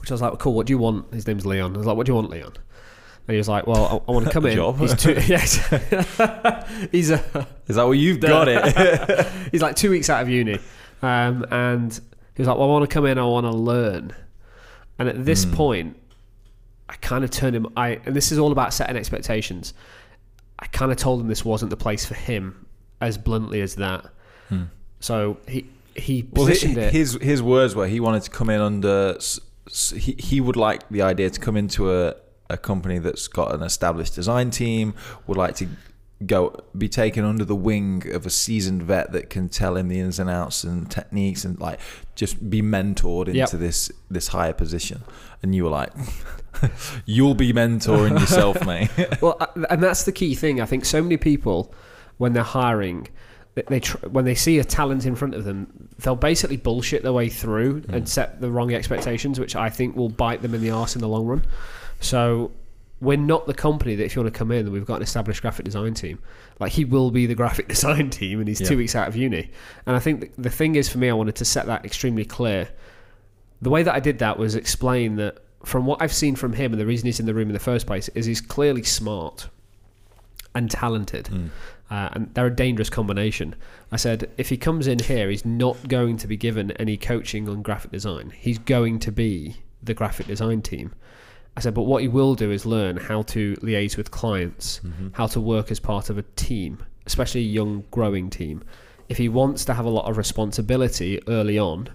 which 0.00 0.10
I 0.10 0.14
was 0.14 0.22
like, 0.22 0.38
cool, 0.38 0.54
what 0.54 0.66
do 0.66 0.72
you 0.72 0.78
want? 0.78 1.12
His 1.12 1.26
name's 1.26 1.44
Leon. 1.44 1.74
I 1.74 1.78
was 1.78 1.86
like, 1.86 1.96
what 1.96 2.06
do 2.06 2.10
you 2.12 2.16
want, 2.16 2.30
Leon? 2.30 2.52
And 3.28 3.34
he 3.34 3.36
was 3.36 3.48
like, 3.48 3.66
well, 3.66 4.02
I, 4.08 4.10
I 4.10 4.14
want 4.14 4.24
to 4.26 4.32
come 4.36 4.46
in. 4.46 4.56
Job. 4.56 4.78
He's 4.78 4.94
two, 4.94 5.12
yes. 5.26 5.56
he's, 6.90 7.10
a, 7.10 7.46
Is 7.68 7.76
that 7.76 7.84
what 7.86 7.92
you've 7.92 8.20
got 8.20 8.48
it? 8.48 9.26
he's 9.52 9.60
like 9.62 9.76
two 9.76 9.90
weeks 9.90 10.08
out 10.08 10.22
of 10.22 10.28
uni. 10.30 10.58
Um, 11.02 11.44
and 11.50 12.00
he 12.40 12.42
was 12.42 12.48
like, 12.48 12.56
well, 12.56 12.68
I 12.68 12.72
want 12.72 12.88
to 12.88 12.94
come 12.94 13.04
in, 13.04 13.18
I 13.18 13.24
want 13.24 13.44
to 13.44 13.50
learn. 13.52 14.14
And 14.98 15.08
at 15.10 15.24
this 15.26 15.44
Hmm. 15.44 15.52
point, 15.52 15.96
I 16.88 16.94
kind 16.96 17.22
of 17.22 17.30
turned 17.30 17.54
him, 17.54 17.66
I, 17.76 18.00
and 18.06 18.16
this 18.16 18.32
is 18.32 18.38
all 18.38 18.50
about 18.50 18.72
setting 18.72 18.96
expectations. 18.96 19.74
I 20.58 20.66
kind 20.68 20.90
of 20.90 20.96
told 20.96 21.20
him 21.20 21.28
this 21.28 21.44
wasn't 21.44 21.68
the 21.70 21.76
place 21.76 22.06
for 22.06 22.14
him 22.14 22.64
as 23.00 23.18
bluntly 23.18 23.60
as 23.60 23.74
that. 23.76 24.06
So 25.00 25.38
he, 25.48 25.66
he 25.94 26.26
Well, 26.32 26.46
positioned 26.46 26.76
it. 26.78 26.92
his 26.92 27.14
his 27.22 27.42
words 27.42 27.74
were 27.74 27.86
he 27.86 28.00
wanted 28.00 28.22
to 28.24 28.30
come 28.30 28.50
in 28.50 28.60
under. 28.60 29.18
He 29.96 30.14
he 30.18 30.40
would 30.40 30.56
like 30.56 30.88
the 30.90 31.02
idea 31.02 31.30
to 31.30 31.40
come 31.40 31.56
into 31.56 31.92
a 31.94 32.14
a 32.50 32.56
company 32.58 32.98
that's 32.98 33.28
got 33.28 33.54
an 33.54 33.62
established 33.62 34.14
design 34.14 34.50
team. 34.50 34.92
Would 35.26 35.36
like 35.38 35.54
to 35.56 35.68
go 36.26 36.54
be 36.76 36.88
taken 36.88 37.24
under 37.24 37.44
the 37.44 37.56
wing 37.56 38.02
of 38.12 38.26
a 38.26 38.30
seasoned 38.30 38.82
vet 38.82 39.12
that 39.12 39.30
can 39.30 39.48
tell 39.48 39.76
him 39.76 39.88
the 39.88 39.98
ins 39.98 40.18
and 40.18 40.28
outs 40.28 40.64
and 40.64 40.90
techniques 40.90 41.44
and 41.44 41.58
like 41.58 41.80
just 42.14 42.50
be 42.50 42.60
mentored 42.60 43.28
into 43.28 43.38
Yep. 43.38 43.50
this 43.52 43.90
this 44.10 44.28
higher 44.28 44.52
position. 44.52 45.02
And 45.42 45.54
you 45.54 45.64
were 45.64 45.70
like, 45.70 45.90
you'll 47.06 47.34
be 47.34 47.52
mentoring 47.52 48.20
yourself, 48.20 48.64
mate. 48.66 48.90
well, 49.22 49.38
and 49.70 49.82
that's 49.82 50.04
the 50.04 50.12
key 50.12 50.34
thing. 50.34 50.60
I 50.60 50.66
think 50.66 50.84
so 50.84 51.02
many 51.02 51.16
people, 51.16 51.72
when 52.18 52.34
they're 52.34 52.42
hiring, 52.42 53.08
they, 53.54 53.80
tr- 53.80 54.06
when 54.08 54.26
they 54.26 54.34
see 54.34 54.58
a 54.58 54.64
talent 54.64 55.06
in 55.06 55.14
front 55.16 55.34
of 55.34 55.44
them, 55.44 55.88
they'll 55.98 56.16
basically 56.16 56.58
bullshit 56.58 57.02
their 57.02 57.14
way 57.14 57.30
through 57.30 57.80
hmm. 57.80 57.94
and 57.94 58.08
set 58.08 58.42
the 58.42 58.50
wrong 58.50 58.74
expectations, 58.74 59.40
which 59.40 59.56
I 59.56 59.70
think 59.70 59.96
will 59.96 60.10
bite 60.10 60.42
them 60.42 60.54
in 60.54 60.60
the 60.60 60.70
arse 60.70 60.94
in 60.94 61.00
the 61.00 61.08
long 61.08 61.26
run. 61.26 61.44
So 62.00 62.52
we're 63.00 63.16
not 63.16 63.46
the 63.46 63.54
company 63.54 63.94
that 63.94 64.04
if 64.04 64.14
you 64.14 64.22
want 64.22 64.32
to 64.32 64.38
come 64.38 64.50
in, 64.50 64.70
we've 64.72 64.84
got 64.84 64.96
an 64.96 65.02
established 65.02 65.40
graphic 65.42 65.64
design 65.64 65.94
team. 65.94 66.18
Like 66.58 66.72
he 66.72 66.84
will 66.84 67.10
be 67.10 67.26
the 67.26 67.34
graphic 67.34 67.68
design 67.74 68.10
team, 68.10 68.38
and 68.40 68.48
he's 68.48 68.60
Yeah. 68.60 68.68
two 68.68 68.76
weeks 68.76 68.94
out 68.94 69.08
of 69.08 69.16
uni. 69.16 69.50
And 69.86 69.96
I 69.96 69.98
think 70.00 70.20
the, 70.36 70.42
the 70.42 70.50
thing 70.50 70.74
is 70.74 70.88
for 70.88 70.98
me, 70.98 71.08
I 71.08 71.12
wanted 71.14 71.36
to 71.36 71.44
set 71.44 71.66
that 71.66 71.84
extremely 71.84 72.24
clear. 72.24 72.68
The 73.62 73.70
way 73.70 73.82
that 73.82 73.94
I 73.94 74.00
did 74.00 74.18
that 74.18 74.38
was 74.38 74.54
explain 74.54 75.16
that 75.16 75.38
from 75.64 75.86
what 75.86 76.00
I've 76.02 76.12
seen 76.12 76.36
from 76.36 76.52
him, 76.54 76.72
and 76.72 76.80
the 76.80 76.86
reason 76.86 77.06
he's 77.06 77.20
in 77.20 77.26
the 77.26 77.34
room 77.34 77.48
in 77.48 77.52
the 77.54 77.58
first 77.58 77.86
place 77.86 78.08
is 78.10 78.26
he's 78.26 78.40
clearly 78.40 78.82
smart 78.82 79.48
and 80.54 80.70
talented. 80.70 81.28
Uh, 81.90 82.08
and 82.12 82.34
they're 82.34 82.46
a 82.46 82.54
dangerous 82.54 82.88
combination. 82.88 83.54
I 83.90 83.96
said, 83.96 84.30
if 84.38 84.48
he 84.48 84.56
comes 84.56 84.86
in 84.86 85.00
here, 85.00 85.28
he's 85.28 85.44
not 85.44 85.88
going 85.88 86.16
to 86.18 86.26
be 86.28 86.36
given 86.36 86.70
any 86.72 86.96
coaching 86.96 87.48
on 87.48 87.62
graphic 87.62 87.90
design. 87.90 88.32
He's 88.36 88.58
going 88.58 89.00
to 89.00 89.12
be 89.12 89.56
the 89.82 89.92
graphic 89.94 90.26
design 90.26 90.62
team. 90.62 90.92
I 91.56 91.60
said, 91.60 91.74
but 91.74 91.82
what 91.82 92.02
he 92.02 92.08
will 92.08 92.34
do 92.34 92.50
is 92.50 92.64
learn 92.64 92.96
how 92.96 93.22
to 93.22 93.54
liaise 93.56 93.96
with 93.96 94.10
clients, 94.10 94.80
how 95.12 95.26
to 95.28 95.40
work 95.40 95.70
as 95.70 95.80
part 95.80 96.08
of 96.08 96.16
a 96.16 96.22
team, 96.36 96.82
especially 97.06 97.42
a 97.42 97.44
young, 97.44 97.84
growing 97.90 98.30
team. 98.30 98.62
If 99.08 99.18
he 99.18 99.28
wants 99.28 99.64
to 99.64 99.74
have 99.74 99.84
a 99.84 99.90
lot 99.90 100.08
of 100.08 100.16
responsibility 100.16 101.20
early 101.26 101.58
on, 101.58 101.88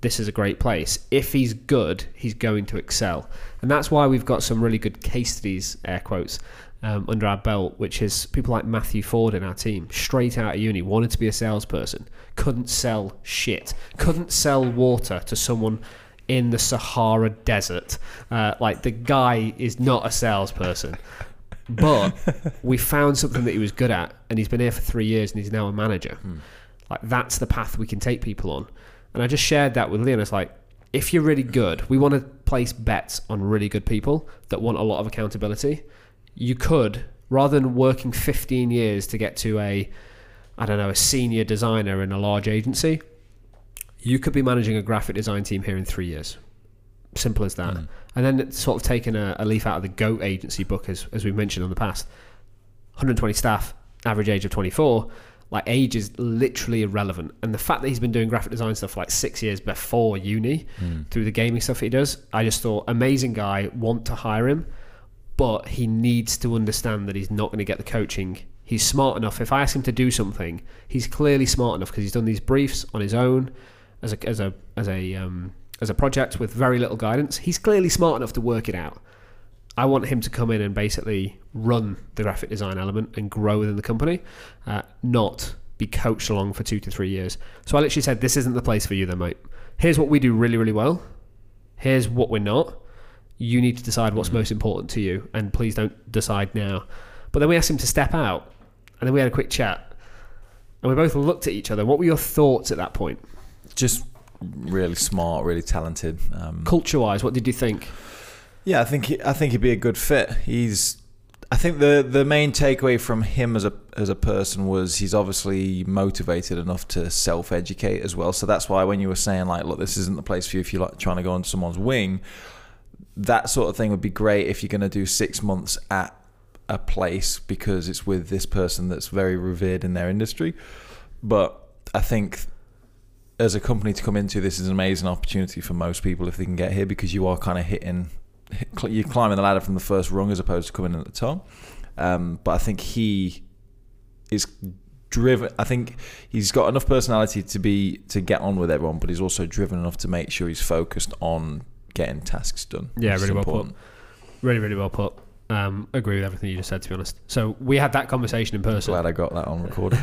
this 0.00 0.20
is 0.20 0.28
a 0.28 0.32
great 0.32 0.60
place. 0.60 0.98
If 1.10 1.32
he's 1.32 1.54
good, 1.54 2.04
he's 2.14 2.34
going 2.34 2.66
to 2.66 2.76
excel. 2.76 3.28
And 3.62 3.70
that's 3.70 3.90
why 3.90 4.06
we've 4.06 4.24
got 4.24 4.42
some 4.42 4.62
really 4.62 4.78
good 4.78 5.02
case 5.02 5.36
studies, 5.36 5.76
air 5.84 6.00
quotes, 6.00 6.38
um, 6.82 7.06
under 7.08 7.26
our 7.26 7.38
belt, 7.38 7.74
which 7.78 8.02
is 8.02 8.26
people 8.26 8.52
like 8.52 8.64
Matthew 8.64 9.02
Ford 9.02 9.34
in 9.34 9.42
our 9.42 9.54
team, 9.54 9.88
straight 9.90 10.38
out 10.38 10.54
of 10.54 10.60
uni, 10.60 10.82
wanted 10.82 11.10
to 11.10 11.18
be 11.18 11.26
a 11.26 11.32
salesperson, 11.32 12.06
couldn't 12.36 12.68
sell 12.68 13.16
shit, 13.22 13.74
couldn't 13.96 14.30
sell 14.30 14.64
water 14.64 15.20
to 15.26 15.34
someone 15.34 15.80
in 16.28 16.50
the 16.50 16.58
Sahara 16.58 17.30
Desert. 17.30 17.98
Uh, 18.30 18.54
like 18.60 18.82
the 18.82 18.90
guy 18.90 19.54
is 19.58 19.80
not 19.80 20.06
a 20.06 20.10
salesperson. 20.10 20.96
But 21.68 22.14
we 22.62 22.78
found 22.78 23.18
something 23.18 23.44
that 23.44 23.52
he 23.52 23.58
was 23.58 23.72
good 23.72 23.90
at, 23.90 24.14
and 24.30 24.38
he's 24.38 24.48
been 24.48 24.60
here 24.60 24.72
for 24.72 24.80
three 24.80 25.04
years, 25.04 25.32
and 25.32 25.42
he's 25.42 25.52
now 25.52 25.66
a 25.66 25.72
manager. 25.72 26.16
Like 26.90 27.00
that's 27.02 27.38
the 27.38 27.46
path 27.46 27.76
we 27.76 27.86
can 27.86 28.00
take 28.00 28.22
people 28.22 28.50
on. 28.50 28.66
And 29.14 29.22
I 29.22 29.26
just 29.26 29.42
shared 29.42 29.74
that 29.74 29.90
with 29.90 30.02
Leon. 30.02 30.20
It's 30.20 30.32
like 30.32 30.54
if 30.92 31.12
you're 31.12 31.22
really 31.22 31.42
good, 31.42 31.88
we 31.88 31.98
want 31.98 32.14
to 32.14 32.20
place 32.20 32.72
bets 32.72 33.20
on 33.28 33.42
really 33.42 33.68
good 33.68 33.84
people 33.84 34.28
that 34.48 34.62
want 34.62 34.78
a 34.78 34.82
lot 34.82 35.00
of 35.00 35.06
accountability. 35.06 35.82
You 36.34 36.54
could, 36.54 37.04
rather 37.28 37.58
than 37.58 37.74
working 37.74 38.12
15 38.12 38.70
years 38.70 39.06
to 39.08 39.18
get 39.18 39.36
to 39.38 39.58
a, 39.58 39.90
I 40.56 40.66
don't 40.66 40.78
know, 40.78 40.88
a 40.88 40.94
senior 40.94 41.44
designer 41.44 42.02
in 42.02 42.12
a 42.12 42.18
large 42.18 42.48
agency, 42.48 43.02
you 44.00 44.18
could 44.18 44.32
be 44.32 44.42
managing 44.42 44.76
a 44.76 44.82
graphic 44.82 45.16
design 45.16 45.42
team 45.42 45.62
here 45.62 45.76
in 45.76 45.84
three 45.84 46.06
years. 46.06 46.38
Simple 47.14 47.44
as 47.44 47.54
that. 47.56 47.74
Hmm. 47.74 47.84
And 48.14 48.24
then 48.24 48.40
it's 48.40 48.58
sort 48.58 48.80
of 48.80 48.86
taking 48.86 49.16
a, 49.16 49.36
a 49.38 49.44
leaf 49.44 49.66
out 49.66 49.76
of 49.76 49.82
the 49.82 49.88
GOAT 49.88 50.22
agency 50.22 50.64
book, 50.64 50.88
as, 50.88 51.06
as 51.12 51.24
we 51.24 51.32
mentioned 51.32 51.64
in 51.64 51.70
the 51.70 51.76
past. 51.76 52.06
120 52.94 53.32
staff, 53.32 53.74
average 54.04 54.28
age 54.28 54.44
of 54.44 54.50
24. 54.50 55.10
Like 55.50 55.64
age 55.66 55.96
is 55.96 56.16
literally 56.18 56.82
irrelevant, 56.82 57.34
and 57.42 57.54
the 57.54 57.58
fact 57.58 57.80
that 57.80 57.88
he's 57.88 58.00
been 58.00 58.12
doing 58.12 58.28
graphic 58.28 58.50
design 58.50 58.74
stuff 58.74 58.90
for 58.90 59.00
like 59.00 59.10
six 59.10 59.42
years 59.42 59.60
before 59.60 60.18
uni, 60.18 60.66
hmm. 60.78 61.02
through 61.10 61.24
the 61.24 61.30
gaming 61.30 61.62
stuff 61.62 61.80
he 61.80 61.88
does, 61.88 62.18
I 62.34 62.44
just 62.44 62.60
thought 62.60 62.84
amazing 62.86 63.32
guy. 63.32 63.70
Want 63.74 64.04
to 64.06 64.14
hire 64.14 64.46
him, 64.46 64.66
but 65.38 65.68
he 65.68 65.86
needs 65.86 66.36
to 66.38 66.54
understand 66.54 67.08
that 67.08 67.16
he's 67.16 67.30
not 67.30 67.50
going 67.50 67.60
to 67.60 67.64
get 67.64 67.78
the 67.78 67.84
coaching. 67.84 68.40
He's 68.62 68.84
smart 68.84 69.16
enough. 69.16 69.40
If 69.40 69.50
I 69.50 69.62
ask 69.62 69.74
him 69.74 69.82
to 69.84 69.92
do 69.92 70.10
something, 70.10 70.60
he's 70.86 71.06
clearly 71.06 71.46
smart 71.46 71.76
enough 71.76 71.90
because 71.90 72.04
he's 72.04 72.12
done 72.12 72.26
these 72.26 72.40
briefs 72.40 72.84
on 72.92 73.00
his 73.00 73.14
own 73.14 73.50
as 74.02 74.12
a 74.12 74.28
as 74.28 74.40
a 74.40 74.54
as 74.76 74.88
a 74.88 75.14
um, 75.14 75.52
as 75.80 75.90
a 75.90 75.94
project 75.94 76.40
with 76.40 76.52
very 76.52 76.78
little 76.78 76.96
guidance. 76.96 77.38
He's 77.38 77.58
clearly 77.58 77.88
smart 77.88 78.16
enough 78.16 78.32
to 78.34 78.40
work 78.40 78.68
it 78.68 78.74
out. 78.74 79.02
I 79.76 79.84
want 79.84 80.06
him 80.06 80.20
to 80.22 80.30
come 80.30 80.50
in 80.50 80.60
and 80.60 80.74
basically 80.74 81.38
run 81.54 81.96
the 82.16 82.24
graphic 82.24 82.50
design 82.50 82.78
element 82.78 83.16
and 83.16 83.30
grow 83.30 83.60
within 83.60 83.76
the 83.76 83.82
company, 83.82 84.20
uh, 84.66 84.82
not 85.04 85.54
be 85.78 85.86
coached 85.86 86.30
along 86.30 86.54
for 86.54 86.64
two 86.64 86.80
to 86.80 86.90
three 86.90 87.08
years. 87.08 87.38
So 87.64 87.78
I 87.78 87.80
literally 87.80 88.02
said, 88.02 88.20
"This 88.20 88.36
isn't 88.36 88.54
the 88.54 88.62
place 88.62 88.86
for 88.86 88.94
you, 88.94 89.06
then, 89.06 89.18
mate. 89.18 89.36
Here's 89.76 89.98
what 89.98 90.08
we 90.08 90.18
do 90.18 90.34
really, 90.34 90.56
really 90.56 90.72
well. 90.72 91.00
Here's 91.76 92.08
what 92.08 92.28
we're 92.28 92.40
not. 92.40 92.76
You 93.36 93.60
need 93.60 93.76
to 93.76 93.84
decide 93.84 94.14
what's 94.14 94.32
most 94.32 94.50
important 94.50 94.90
to 94.90 95.00
you, 95.00 95.28
and 95.32 95.52
please 95.52 95.76
don't 95.76 96.10
decide 96.10 96.52
now." 96.54 96.84
But 97.30 97.38
then 97.38 97.48
we 97.48 97.56
asked 97.56 97.70
him 97.70 97.78
to 97.78 97.86
step 97.86 98.14
out, 98.14 98.52
and 99.00 99.06
then 99.06 99.14
we 99.14 99.20
had 99.20 99.28
a 99.28 99.32
quick 99.32 99.50
chat, 99.50 99.94
and 100.82 100.90
we 100.90 100.96
both 100.96 101.14
looked 101.14 101.46
at 101.46 101.52
each 101.52 101.70
other. 101.70 101.86
What 101.86 102.00
were 102.00 102.04
your 102.04 102.16
thoughts 102.16 102.72
at 102.72 102.78
that 102.78 102.94
point, 102.94 103.20
Just 103.78 104.04
really 104.40 104.94
smart, 104.94 105.44
really 105.44 105.62
talented. 105.62 106.18
Um, 106.34 106.64
culture-wise? 106.64 107.22
What 107.22 107.34
did 107.34 107.46
you 107.46 107.52
think? 107.52 107.88
Yeah, 108.64 108.80
I 108.80 108.84
think 108.84 109.06
he, 109.06 109.22
I 109.22 109.32
think 109.32 109.52
he'd 109.52 109.60
be 109.60 109.70
a 109.70 109.76
good 109.76 109.96
fit. 109.96 110.30
He's 110.44 111.00
I 111.50 111.56
think 111.56 111.78
the 111.78 112.06
the 112.06 112.24
main 112.24 112.52
takeaway 112.52 113.00
from 113.00 113.22
him 113.22 113.56
as 113.56 113.64
a 113.64 113.72
as 113.96 114.10
a 114.10 114.14
person 114.14 114.66
was 114.66 114.96
he's 114.96 115.14
obviously 115.14 115.82
motivated 115.84 116.58
enough 116.58 116.86
to 116.88 117.10
self 117.10 117.52
educate 117.52 118.02
as 118.02 118.14
well. 118.14 118.34
So 118.34 118.44
that's 118.44 118.68
why 118.68 118.84
when 118.84 119.00
you 119.00 119.08
were 119.08 119.14
saying 119.14 119.46
like, 119.46 119.64
look, 119.64 119.78
this 119.78 119.96
isn't 119.96 120.16
the 120.16 120.22
place 120.22 120.46
for 120.46 120.56
you 120.56 120.60
if 120.60 120.72
you're 120.72 120.82
like 120.82 120.98
trying 120.98 121.16
to 121.16 121.22
go 121.22 121.32
on 121.32 121.44
someone's 121.44 121.78
wing, 121.78 122.20
that 123.16 123.48
sort 123.48 123.70
of 123.70 123.76
thing 123.76 123.90
would 123.90 124.02
be 124.02 124.10
great 124.10 124.48
if 124.48 124.62
you're 124.62 124.68
going 124.68 124.82
to 124.82 124.90
do 124.90 125.06
six 125.06 125.42
months 125.42 125.78
at 125.90 126.14
a 126.68 126.76
place 126.76 127.38
because 127.38 127.88
it's 127.88 128.06
with 128.06 128.28
this 128.28 128.44
person 128.44 128.88
that's 128.88 129.08
very 129.08 129.36
revered 129.36 129.84
in 129.84 129.94
their 129.94 130.10
industry. 130.10 130.52
But 131.22 131.58
I 131.94 132.00
think 132.00 132.40
as 133.38 133.54
a 133.54 133.60
company 133.60 133.92
to 133.92 134.02
come 134.02 134.16
into, 134.16 134.40
this 134.40 134.58
is 134.58 134.66
an 134.66 134.72
amazing 134.72 135.08
opportunity 135.08 135.60
for 135.60 135.74
most 135.74 136.02
people 136.02 136.26
if 136.28 136.36
they 136.36 136.44
can 136.44 136.56
get 136.56 136.72
here 136.72 136.86
because 136.86 137.14
you 137.14 137.26
are 137.26 137.38
kind 137.38 137.58
of 137.58 137.64
hitting 137.64 138.10
you're 138.88 139.04
climbing 139.04 139.36
the 139.36 139.42
ladder 139.42 139.60
from 139.60 139.74
the 139.74 139.80
first 139.80 140.10
rung 140.10 140.30
as 140.30 140.38
opposed 140.38 140.68
to 140.68 140.72
coming 140.72 140.94
in 140.94 141.00
at 141.00 141.06
the 141.06 141.12
top. 141.12 141.48
Um, 141.96 142.40
but 142.44 142.52
I 142.52 142.58
think 142.58 142.80
he 142.80 143.42
is 144.30 144.46
driven. 145.10 145.50
I 145.58 145.64
think 145.64 145.96
he's 146.28 146.52
got 146.52 146.68
enough 146.68 146.86
personality 146.86 147.42
to 147.42 147.58
be 147.58 147.98
to 148.08 148.20
get 148.20 148.40
on 148.40 148.56
with 148.56 148.70
everyone, 148.70 148.98
but 148.98 149.10
he's 149.10 149.20
also 149.20 149.46
driven 149.46 149.78
enough 149.78 149.96
to 149.98 150.08
make 150.08 150.30
sure 150.30 150.48
he's 150.48 150.62
focused 150.62 151.12
on 151.20 151.62
getting 151.94 152.20
tasks 152.20 152.64
done. 152.64 152.90
Yeah, 152.96 153.14
really 153.14 153.32
well 153.32 153.44
put. 153.44 153.74
Really, 154.42 154.60
really 154.60 154.76
well 154.76 154.90
put. 154.90 155.14
Um, 155.50 155.88
agree 155.94 156.16
with 156.16 156.24
everything 156.24 156.50
you 156.50 156.56
just 156.56 156.68
said. 156.68 156.82
To 156.82 156.88
be 156.90 156.94
honest, 156.94 157.18
so 157.26 157.56
we 157.60 157.78
had 157.78 157.92
that 157.94 158.08
conversation 158.08 158.54
in 158.56 158.62
person. 158.62 158.92
Glad 158.92 159.06
I 159.06 159.12
got 159.12 159.32
that 159.34 159.46
on 159.48 159.62
recording. 159.62 159.98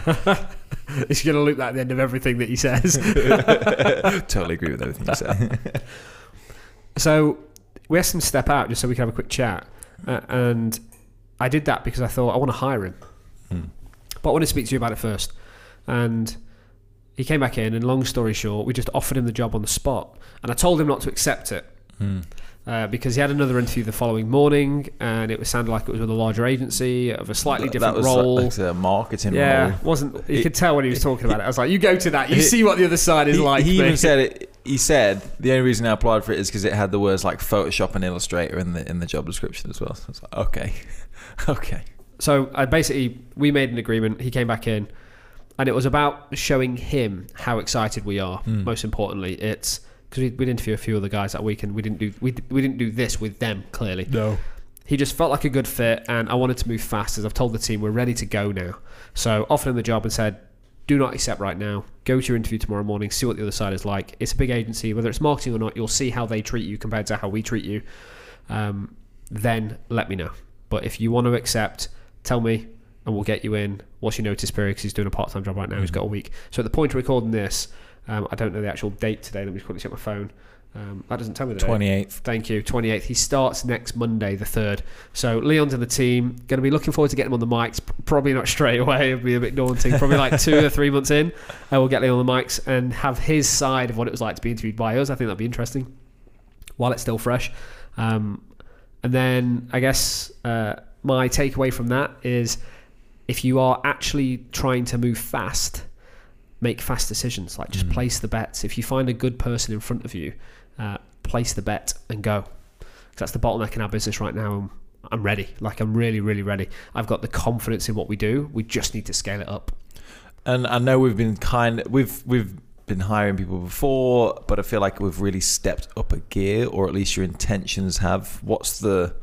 He's 1.07 1.23
going 1.23 1.35
to 1.35 1.41
loop 1.41 1.57
that 1.57 1.69
at 1.69 1.73
the 1.75 1.81
end 1.81 1.91
of 1.91 1.99
everything 1.99 2.39
that 2.39 2.49
he 2.49 2.55
says. 2.55 2.93
totally 4.27 4.55
agree 4.55 4.71
with 4.71 4.81
everything 4.81 5.05
you 5.07 5.13
said. 5.15 5.83
so 6.97 7.37
we 7.89 7.99
asked 7.99 8.13
him 8.15 8.21
to 8.21 8.25
step 8.25 8.49
out 8.49 8.69
just 8.69 8.81
so 8.81 8.87
we 8.87 8.95
could 8.95 9.01
have 9.01 9.09
a 9.09 9.13
quick 9.13 9.29
chat, 9.29 9.67
uh, 10.07 10.21
and 10.29 10.79
I 11.39 11.49
did 11.49 11.65
that 11.65 11.83
because 11.83 12.01
I 12.01 12.07
thought 12.07 12.29
I 12.33 12.37
want 12.37 12.49
to 12.49 12.57
hire 12.57 12.83
him, 12.85 12.95
Hmm. 13.49 13.61
but 14.21 14.29
I 14.29 14.33
want 14.33 14.41
to 14.43 14.47
speak 14.47 14.65
to 14.67 14.71
you 14.71 14.77
about 14.77 14.91
it 14.93 14.97
first. 14.97 15.31
And 15.85 16.35
he 17.17 17.23
came 17.23 17.39
back 17.39 17.57
in, 17.59 17.73
and 17.75 17.83
long 17.83 18.03
story 18.03 18.33
short, 18.33 18.65
we 18.65 18.73
just 18.73 18.89
offered 18.95 19.17
him 19.17 19.25
the 19.25 19.31
job 19.31 19.53
on 19.53 19.61
the 19.61 19.67
spot, 19.67 20.17
and 20.41 20.51
I 20.51 20.55
told 20.55 20.81
him 20.81 20.87
not 20.87 21.01
to 21.01 21.09
accept 21.09 21.51
it. 21.51 21.65
Hmm. 21.99 22.21
Uh, 22.67 22.87
because 22.87 23.13
he 23.13 23.21
had 23.21 23.29
another 23.29 23.59
interview 23.59 23.83
the 23.83 23.91
following 23.91 24.27
morning, 24.27 24.89
and 24.99 25.29
it 25.29 25.37
was 25.37 25.47
sounded 25.47 25.69
like 25.69 25.83
it 25.83 25.91
was 25.91 25.99
with 26.01 26.09
a 26.09 26.13
larger 26.13 26.47
agency 26.47 27.11
of 27.11 27.29
a 27.29 27.35
slightly 27.35 27.67
That- 27.67 27.73
different 27.73 27.93
that 27.93 27.97
was 27.99 28.05
role. 28.07 28.41
Like 28.41 28.57
a 28.57 28.73
marketing 28.73 29.35
yeah, 29.35 29.69
role. 29.69 29.73
wasn't 29.83 30.15
you 30.27 30.39
It- 30.39 30.41
could 30.41 30.55
tell 30.55 30.75
when 30.75 30.83
he 30.83 30.89
was 30.89 30.99
talking 30.99 31.25
about 31.27 31.41
it. 31.41 31.43
I 31.43 31.47
was 31.47 31.59
like, 31.59 31.69
"You 31.69 31.77
go 31.77 31.95
to 31.95 32.09
that. 32.09 32.29
You 32.31 32.37
He- 32.37 32.41
see 32.41 32.63
what 32.63 32.79
the 32.79 32.85
other 32.85 32.97
side 32.97 33.27
is 33.27 33.37
he, 33.37 33.41
like." 33.43 33.63
he 33.63 33.77
mate." 33.77 33.85
even 33.85 33.97
said 33.97 34.17
it. 34.17 34.51
He 34.63 34.77
said 34.77 35.21
the 35.39 35.51
only 35.51 35.61
reason 35.61 35.85
I 35.85 35.91
applied 35.91 36.23
for 36.23 36.31
it 36.31 36.39
is 36.39 36.47
because 36.47 36.65
it 36.65 36.73
had 36.73 36.89
the 36.91 36.99
words 36.99 37.23
like 37.23 37.39
Photoshop 37.39 37.93
and 37.93 38.03
Illustrator 38.03 38.57
in 38.57 38.73
the 38.73 38.89
in 38.89 38.97
the 38.97 39.05
job 39.05 39.27
description 39.27 39.69
as 39.69 39.79
well. 39.79 39.93
So 39.93 40.05
it's 40.09 40.23
like, 40.23 40.35
okay, 40.47 40.73
okay. 41.47 41.81
So 42.17 42.49
I 42.55 42.65
basically 42.65 43.19
we 43.35 43.51
made 43.51 43.69
an 43.69 43.77
agreement. 43.77 44.21
He 44.21 44.31
came 44.31 44.47
back 44.47 44.67
in, 44.67 44.87
and 45.59 45.69
it 45.69 45.75
was 45.75 45.85
about 45.85 46.35
showing 46.35 46.77
him 46.77 47.27
how 47.35 47.59
excited 47.59 48.05
we 48.05 48.19
are. 48.19 48.39
Hmm. 48.39 48.63
Most 48.63 48.83
importantly, 48.83 49.35
it's 49.35 49.81
because 50.15 50.31
we 50.31 50.37
we'd 50.37 50.49
interview 50.49 50.73
a 50.73 50.77
few 50.77 50.95
other 50.95 51.09
guys 51.09 51.33
that 51.33 51.43
week, 51.43 51.63
and 51.63 51.75
we 51.75 51.81
didn't 51.81 51.99
do 51.99 52.13
we 52.21 52.33
we 52.49 52.61
didn't 52.61 52.77
do 52.77 52.91
this 52.91 53.19
with 53.19 53.39
them 53.39 53.63
clearly. 53.71 54.07
No. 54.09 54.37
He 54.85 54.97
just 54.97 55.15
felt 55.15 55.31
like 55.31 55.43
a 55.43 55.49
good 55.49 55.67
fit, 55.67 56.05
and 56.07 56.29
I 56.29 56.35
wanted 56.35 56.57
to 56.57 56.67
move 56.67 56.81
fast. 56.81 57.17
As 57.17 57.25
I've 57.25 57.33
told 57.33 57.53
the 57.53 57.59
team, 57.59 57.81
we're 57.81 57.89
ready 57.89 58.13
to 58.13 58.25
go 58.25 58.51
now. 58.51 58.77
So 59.15 59.47
offered 59.49 59.71
him 59.71 59.75
the 59.75 59.83
job 59.83 60.03
and 60.03 60.13
said, 60.13 60.39
"Do 60.87 60.97
not 60.97 61.13
accept 61.13 61.41
right 61.41 61.57
now. 61.57 61.85
Go 62.05 62.21
to 62.21 62.27
your 62.27 62.37
interview 62.37 62.59
tomorrow 62.59 62.83
morning. 62.83 63.09
See 63.11 63.25
what 63.25 63.35
the 63.35 63.41
other 63.41 63.51
side 63.51 63.73
is 63.73 63.83
like. 63.83 64.15
It's 64.19 64.31
a 64.31 64.37
big 64.37 64.51
agency. 64.51 64.93
Whether 64.93 65.09
it's 65.09 65.21
marketing 65.21 65.53
or 65.55 65.59
not, 65.59 65.75
you'll 65.75 65.87
see 65.87 66.11
how 66.11 66.25
they 66.25 66.41
treat 66.41 66.65
you 66.65 66.77
compared 66.77 67.07
to 67.07 67.17
how 67.17 67.27
we 67.27 67.41
treat 67.41 67.65
you. 67.65 67.81
Um, 68.47 68.95
then 69.31 69.79
let 69.89 70.07
me 70.07 70.15
know. 70.15 70.31
But 70.69 70.85
if 70.85 71.01
you 71.01 71.11
want 71.11 71.25
to 71.25 71.33
accept, 71.33 71.89
tell 72.23 72.39
me, 72.39 72.67
and 73.05 73.15
we'll 73.15 73.23
get 73.23 73.43
you 73.43 73.55
in. 73.55 73.81
What's 74.01 74.17
your 74.19 74.25
notice 74.25 74.51
period? 74.51 74.71
Because 74.71 74.83
he's 74.83 74.93
doing 74.93 75.07
a 75.07 75.11
part-time 75.11 75.43
job 75.43 75.57
right 75.57 75.67
now. 75.67 75.81
He's 75.81 75.91
got 75.91 76.03
a 76.03 76.07
week. 76.07 76.31
So 76.51 76.61
at 76.61 76.63
the 76.63 76.69
point 76.69 76.91
of 76.91 76.95
recording 76.95 77.31
this, 77.31 77.69
um, 78.07 78.27
I 78.31 78.35
don't 78.35 78.53
know 78.53 78.61
the 78.61 78.69
actual 78.69 78.91
date 78.91 79.23
today. 79.23 79.39
Let 79.39 79.49
me 79.49 79.53
just 79.55 79.65
quickly 79.65 79.81
check 79.81 79.91
my 79.91 79.97
phone. 79.97 80.31
Um, 80.75 81.05
that 81.07 81.17
doesn't 81.17 81.35
tell 81.35 81.47
me 81.47 81.53
the 81.53 81.61
date. 81.61 81.65
Twenty 81.65 81.89
eighth. 81.89 82.19
Thank 82.19 82.49
you. 82.49 82.61
28th. 82.61 83.03
He 83.03 83.13
starts 83.13 83.63
next 83.63 83.95
Monday, 83.95 84.35
the 84.35 84.43
3rd. 84.43 84.81
So 85.13 85.39
Leon's 85.39 85.73
in 85.73 85.79
the 85.79 85.85
team. 85.85 86.35
Going 86.47 86.57
to 86.57 86.61
be 86.61 86.69
looking 86.69 86.91
forward 86.91 87.11
to 87.11 87.15
getting 87.15 87.29
him 87.29 87.33
on 87.33 87.39
the 87.39 87.47
mics. 87.47 87.79
Probably 88.03 88.33
not 88.33 88.47
straight 88.49 88.81
away. 88.81 89.13
It'll 89.13 89.23
be 89.23 89.35
a 89.35 89.39
bit 89.39 89.55
daunting. 89.55 89.97
Probably 89.97 90.17
like 90.17 90.39
two 90.39 90.57
or 90.57 90.69
three 90.69 90.89
months 90.89 91.11
in. 91.11 91.31
Uh, 91.71 91.79
we'll 91.79 91.87
get 91.87 92.01
Leon 92.01 92.19
on 92.19 92.25
the 92.25 92.31
mics 92.31 92.65
and 92.67 92.91
have 92.91 93.17
his 93.19 93.47
side 93.47 93.89
of 93.89 93.95
what 93.97 94.07
it 94.07 94.11
was 94.11 94.19
like 94.19 94.35
to 94.35 94.41
be 94.41 94.51
interviewed 94.51 94.75
by 94.75 94.97
us. 94.97 95.09
I 95.09 95.15
think 95.15 95.27
that'd 95.29 95.37
be 95.37 95.45
interesting 95.45 95.95
while 96.75 96.91
it's 96.91 97.01
still 97.01 97.17
fresh. 97.17 97.51
Um, 97.95 98.43
and 99.01 99.13
then 99.13 99.69
I 99.71 99.79
guess 99.79 100.31
uh, 100.43 100.75
my 101.03 101.29
takeaway 101.29 101.73
from 101.73 101.87
that 101.87 102.11
is 102.23 102.57
if 103.27 103.45
you 103.45 103.59
are 103.59 103.79
actually 103.83 104.43
trying 104.51 104.83
to 104.85 104.97
move 104.97 105.17
fast, 105.17 105.83
make 106.61 106.81
fast 106.81 107.07
decisions. 107.09 107.59
Like 107.59 107.69
just 107.71 107.87
Mm. 107.87 107.91
place 107.93 108.19
the 108.19 108.27
bets. 108.27 108.63
If 108.63 108.77
you 108.77 108.83
find 108.83 109.09
a 109.09 109.13
good 109.13 109.37
person 109.39 109.73
in 109.73 109.79
front 109.79 110.05
of 110.05 110.13
you, 110.15 110.33
uh, 110.79 110.97
place 111.23 111.53
the 111.53 111.61
bet 111.61 111.93
and 112.09 112.21
go. 112.23 112.45
that's 113.17 113.31
the 113.31 113.39
bottleneck 113.39 113.75
in 113.77 113.81
our 113.81 113.87
business 113.89 114.19
right 114.19 114.35
now. 114.35 114.53
I'm, 114.53 114.69
I'm 115.11 115.23
ready. 115.23 115.47
Like 115.61 115.79
I'm 115.79 115.95
really, 115.95 116.19
really 116.19 116.41
ready. 116.41 116.67
I've 116.93 117.07
got 117.07 117.21
the 117.21 117.27
confidence 117.29 117.87
in 117.87 117.95
what 117.95 118.09
we 118.09 118.15
do. 118.17 118.49
We 118.51 118.63
just 118.63 118.93
need 118.93 119.05
to 119.05 119.13
scale 119.13 119.39
it 119.41 119.47
up. 119.47 119.71
And 120.45 120.67
I 120.67 120.79
know 120.79 120.99
we've 120.99 121.15
been 121.17 121.37
kind 121.37 121.81
we've 121.89 122.21
we've 122.25 122.53
been 122.87 122.99
hiring 122.99 123.35
people 123.37 123.59
before, 123.59 124.43
but 124.47 124.59
I 124.59 124.61
feel 124.63 124.79
like 124.81 124.99
we've 124.99 125.19
really 125.21 125.39
stepped 125.39 125.87
up 125.97 126.11
a 126.13 126.17
gear, 126.17 126.67
or 126.67 126.87
at 126.87 126.93
least 126.93 127.15
your 127.17 127.23
intentions 127.23 127.97
have. 127.99 128.43
What's 128.43 128.79
the 128.79 129.15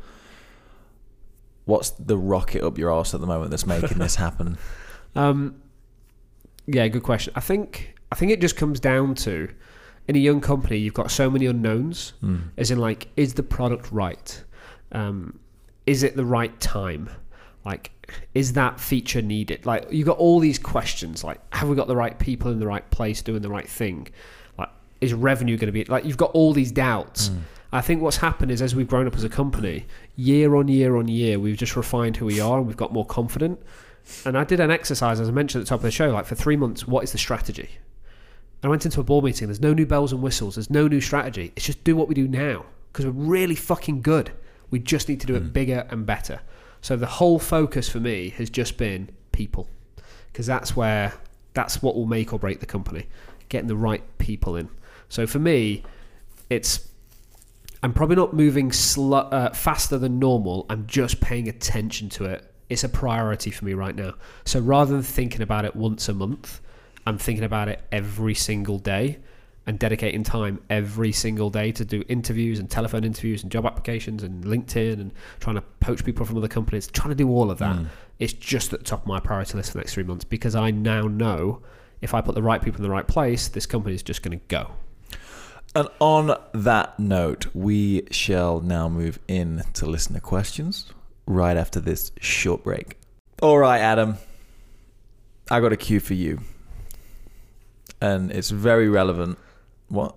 what's 1.65 1.91
the 1.91 2.17
rocket 2.17 2.63
up 2.63 2.77
your 2.77 2.91
arse 2.91 3.13
at 3.13 3.21
the 3.21 3.27
moment 3.27 3.51
that's 3.51 3.65
making 3.65 3.97
this 3.99 4.15
happen? 4.25 4.57
Um, 5.15 5.61
yeah, 6.65 6.87
good 6.87 7.03
question. 7.03 7.33
I 7.35 7.39
think 7.39 7.95
I 8.11 8.15
think 8.15 8.31
it 8.31 8.41
just 8.41 8.55
comes 8.55 8.79
down 8.79 9.15
to 9.15 9.49
in 10.07 10.15
a 10.15 10.19
young 10.19 10.41
company 10.41 10.77
you've 10.77 10.93
got 10.93 11.11
so 11.11 11.29
many 11.29 11.45
unknowns. 11.45 12.13
Hmm. 12.19 12.37
As 12.57 12.71
in, 12.71 12.79
like, 12.79 13.07
is 13.15 13.33
the 13.33 13.43
product 13.43 13.91
right? 13.91 14.43
Um, 14.91 15.39
is 15.85 16.03
it 16.03 16.15
the 16.15 16.25
right 16.25 16.57
time? 16.59 17.09
Like, 17.65 17.91
is 18.33 18.53
that 18.53 18.79
feature 18.79 19.21
needed? 19.21 19.65
Like, 19.65 19.87
you've 19.91 20.07
got 20.07 20.17
all 20.17 20.39
these 20.39 20.59
questions. 20.59 21.23
Like, 21.23 21.39
have 21.53 21.69
we 21.69 21.75
got 21.75 21.87
the 21.87 21.95
right 21.95 22.17
people 22.19 22.51
in 22.51 22.59
the 22.59 22.67
right 22.67 22.87
place 22.91 23.21
doing 23.21 23.41
the 23.41 23.49
right 23.49 23.67
thing? 23.67 24.09
Like, 24.57 24.69
is 25.01 25.13
revenue 25.13 25.57
going 25.57 25.67
to 25.67 25.71
be 25.71 25.85
like? 25.85 26.05
You've 26.05 26.17
got 26.17 26.31
all 26.31 26.53
these 26.53 26.71
doubts. 26.71 27.29
Hmm. 27.29 27.39
I 27.71 27.81
think 27.81 28.03
what's 28.03 28.17
happened 28.17 28.51
is 28.51 28.61
as 28.61 28.75
we've 28.75 28.87
grown 28.87 29.07
up 29.07 29.15
as 29.15 29.23
a 29.23 29.29
company, 29.29 29.87
year 30.15 30.55
on 30.55 30.67
year 30.67 30.95
on 30.95 31.07
year, 31.07 31.39
we've 31.39 31.57
just 31.57 31.75
refined 31.75 32.17
who 32.17 32.25
we 32.27 32.39
are 32.39 32.59
and 32.59 32.67
we've 32.67 32.77
got 32.77 32.93
more 32.93 33.05
confident. 33.05 33.59
And 34.25 34.37
I 34.37 34.43
did 34.43 34.59
an 34.59 34.71
exercise, 34.71 35.19
as 35.19 35.29
I 35.29 35.31
mentioned 35.31 35.61
at 35.61 35.65
the 35.65 35.69
top 35.69 35.79
of 35.79 35.83
the 35.83 35.91
show, 35.91 36.09
like 36.09 36.25
for 36.25 36.35
three 36.35 36.55
months, 36.55 36.87
what 36.87 37.03
is 37.03 37.11
the 37.11 37.17
strategy? 37.17 37.69
I 38.63 38.69
went 38.69 38.85
into 38.85 39.01
a 39.01 39.03
board 39.03 39.25
meeting. 39.25 39.47
There's 39.47 39.61
no 39.61 39.73
new 39.73 39.85
bells 39.85 40.13
and 40.13 40.21
whistles. 40.21 40.55
There's 40.55 40.69
no 40.69 40.87
new 40.87 41.01
strategy. 41.01 41.51
It's 41.55 41.65
just 41.65 41.83
do 41.83 41.95
what 41.95 42.07
we 42.07 42.15
do 42.15 42.27
now 42.27 42.65
because 42.91 43.05
we're 43.05 43.11
really 43.11 43.55
fucking 43.55 44.01
good. 44.01 44.31
We 44.71 44.79
just 44.79 45.09
need 45.09 45.19
to 45.21 45.27
do 45.27 45.35
it 45.35 45.51
bigger 45.51 45.85
and 45.89 46.05
better. 46.05 46.41
So 46.81 46.95
the 46.95 47.05
whole 47.05 47.39
focus 47.39 47.89
for 47.89 47.99
me 47.99 48.29
has 48.31 48.49
just 48.49 48.77
been 48.77 49.09
people 49.31 49.67
because 50.31 50.45
that's 50.45 50.75
where 50.75 51.13
that's 51.53 51.81
what 51.81 51.95
will 51.95 52.05
make 52.05 52.33
or 52.33 52.39
break 52.39 52.59
the 52.59 52.65
company. 52.65 53.07
Getting 53.49 53.67
the 53.67 53.75
right 53.75 54.03
people 54.17 54.55
in. 54.55 54.69
So 55.09 55.27
for 55.27 55.39
me, 55.39 55.83
it's 56.49 56.87
I'm 57.83 57.93
probably 57.93 58.15
not 58.15 58.33
moving 58.33 58.71
sl- 58.71 59.13
uh, 59.15 59.49
faster 59.49 59.97
than 59.97 60.19
normal. 60.19 60.65
I'm 60.69 60.87
just 60.87 61.19
paying 61.19 61.49
attention 61.49 62.09
to 62.09 62.25
it. 62.25 62.52
It's 62.73 62.83
a 62.83 62.89
priority 62.89 63.51
for 63.51 63.65
me 63.65 63.75
right 63.75 63.95
now. 63.95 64.15
So 64.45 64.59
rather 64.59 64.93
than 64.93 65.03
thinking 65.03 65.43
about 65.43 65.63
it 65.63 65.75
once 65.75 66.09
a 66.09 66.13
month, 66.15 66.59
I'm 67.05 67.19
thinking 67.19 67.43
about 67.43 67.69
it 67.69 67.83
every 67.91 68.33
single 68.33 68.79
day 68.79 69.19
and 69.67 69.77
dedicating 69.77 70.23
time 70.23 70.59
every 70.71 71.11
single 71.11 71.51
day 71.51 71.71
to 71.71 71.85
do 71.85 72.03
interviews 72.07 72.57
and 72.57 72.67
telephone 72.67 73.03
interviews 73.03 73.43
and 73.43 73.51
job 73.51 73.67
applications 73.67 74.23
and 74.23 74.43
LinkedIn 74.43 74.93
and 74.93 75.13
trying 75.39 75.55
to 75.55 75.61
poach 75.81 76.03
people 76.03 76.25
from 76.25 76.35
other 76.35 76.47
companies, 76.47 76.87
trying 76.87 77.09
to 77.09 77.15
do 77.15 77.29
all 77.29 77.51
of 77.51 77.59
that. 77.59 77.75
Mm. 77.75 77.89
It's 78.17 78.33
just 78.33 78.73
at 78.73 78.79
the 78.79 78.85
top 78.85 79.01
of 79.01 79.07
my 79.07 79.19
priority 79.19 79.55
list 79.55 79.69
for 79.69 79.73
the 79.73 79.81
next 79.81 79.93
three 79.93 80.03
months 80.03 80.25
because 80.25 80.55
I 80.55 80.71
now 80.71 81.03
know 81.03 81.61
if 82.01 82.15
I 82.15 82.21
put 82.21 82.33
the 82.33 82.41
right 82.41 82.59
people 82.59 82.77
in 82.77 82.83
the 82.83 82.89
right 82.89 83.07
place, 83.07 83.49
this 83.49 83.67
company 83.67 83.93
is 83.93 84.01
just 84.01 84.23
going 84.23 84.39
to 84.39 84.43
go. 84.47 84.71
And 85.75 85.89
on 85.99 86.35
that 86.55 86.99
note, 86.99 87.45
we 87.53 88.07
shall 88.09 88.61
now 88.61 88.89
move 88.89 89.19
in 89.27 89.61
to 89.73 89.85
listener 89.85 90.19
questions 90.19 90.91
right 91.25 91.57
after 91.57 91.79
this 91.79 92.11
short 92.19 92.63
break. 92.63 92.97
All 93.41 93.57
right, 93.57 93.79
Adam. 93.79 94.17
I 95.51 95.59
got 95.59 95.73
a 95.73 95.77
cue 95.77 95.99
for 95.99 96.13
you, 96.13 96.39
and 98.01 98.31
it's 98.31 98.49
very 98.49 98.87
relevant. 98.89 99.37
What? 99.89 100.15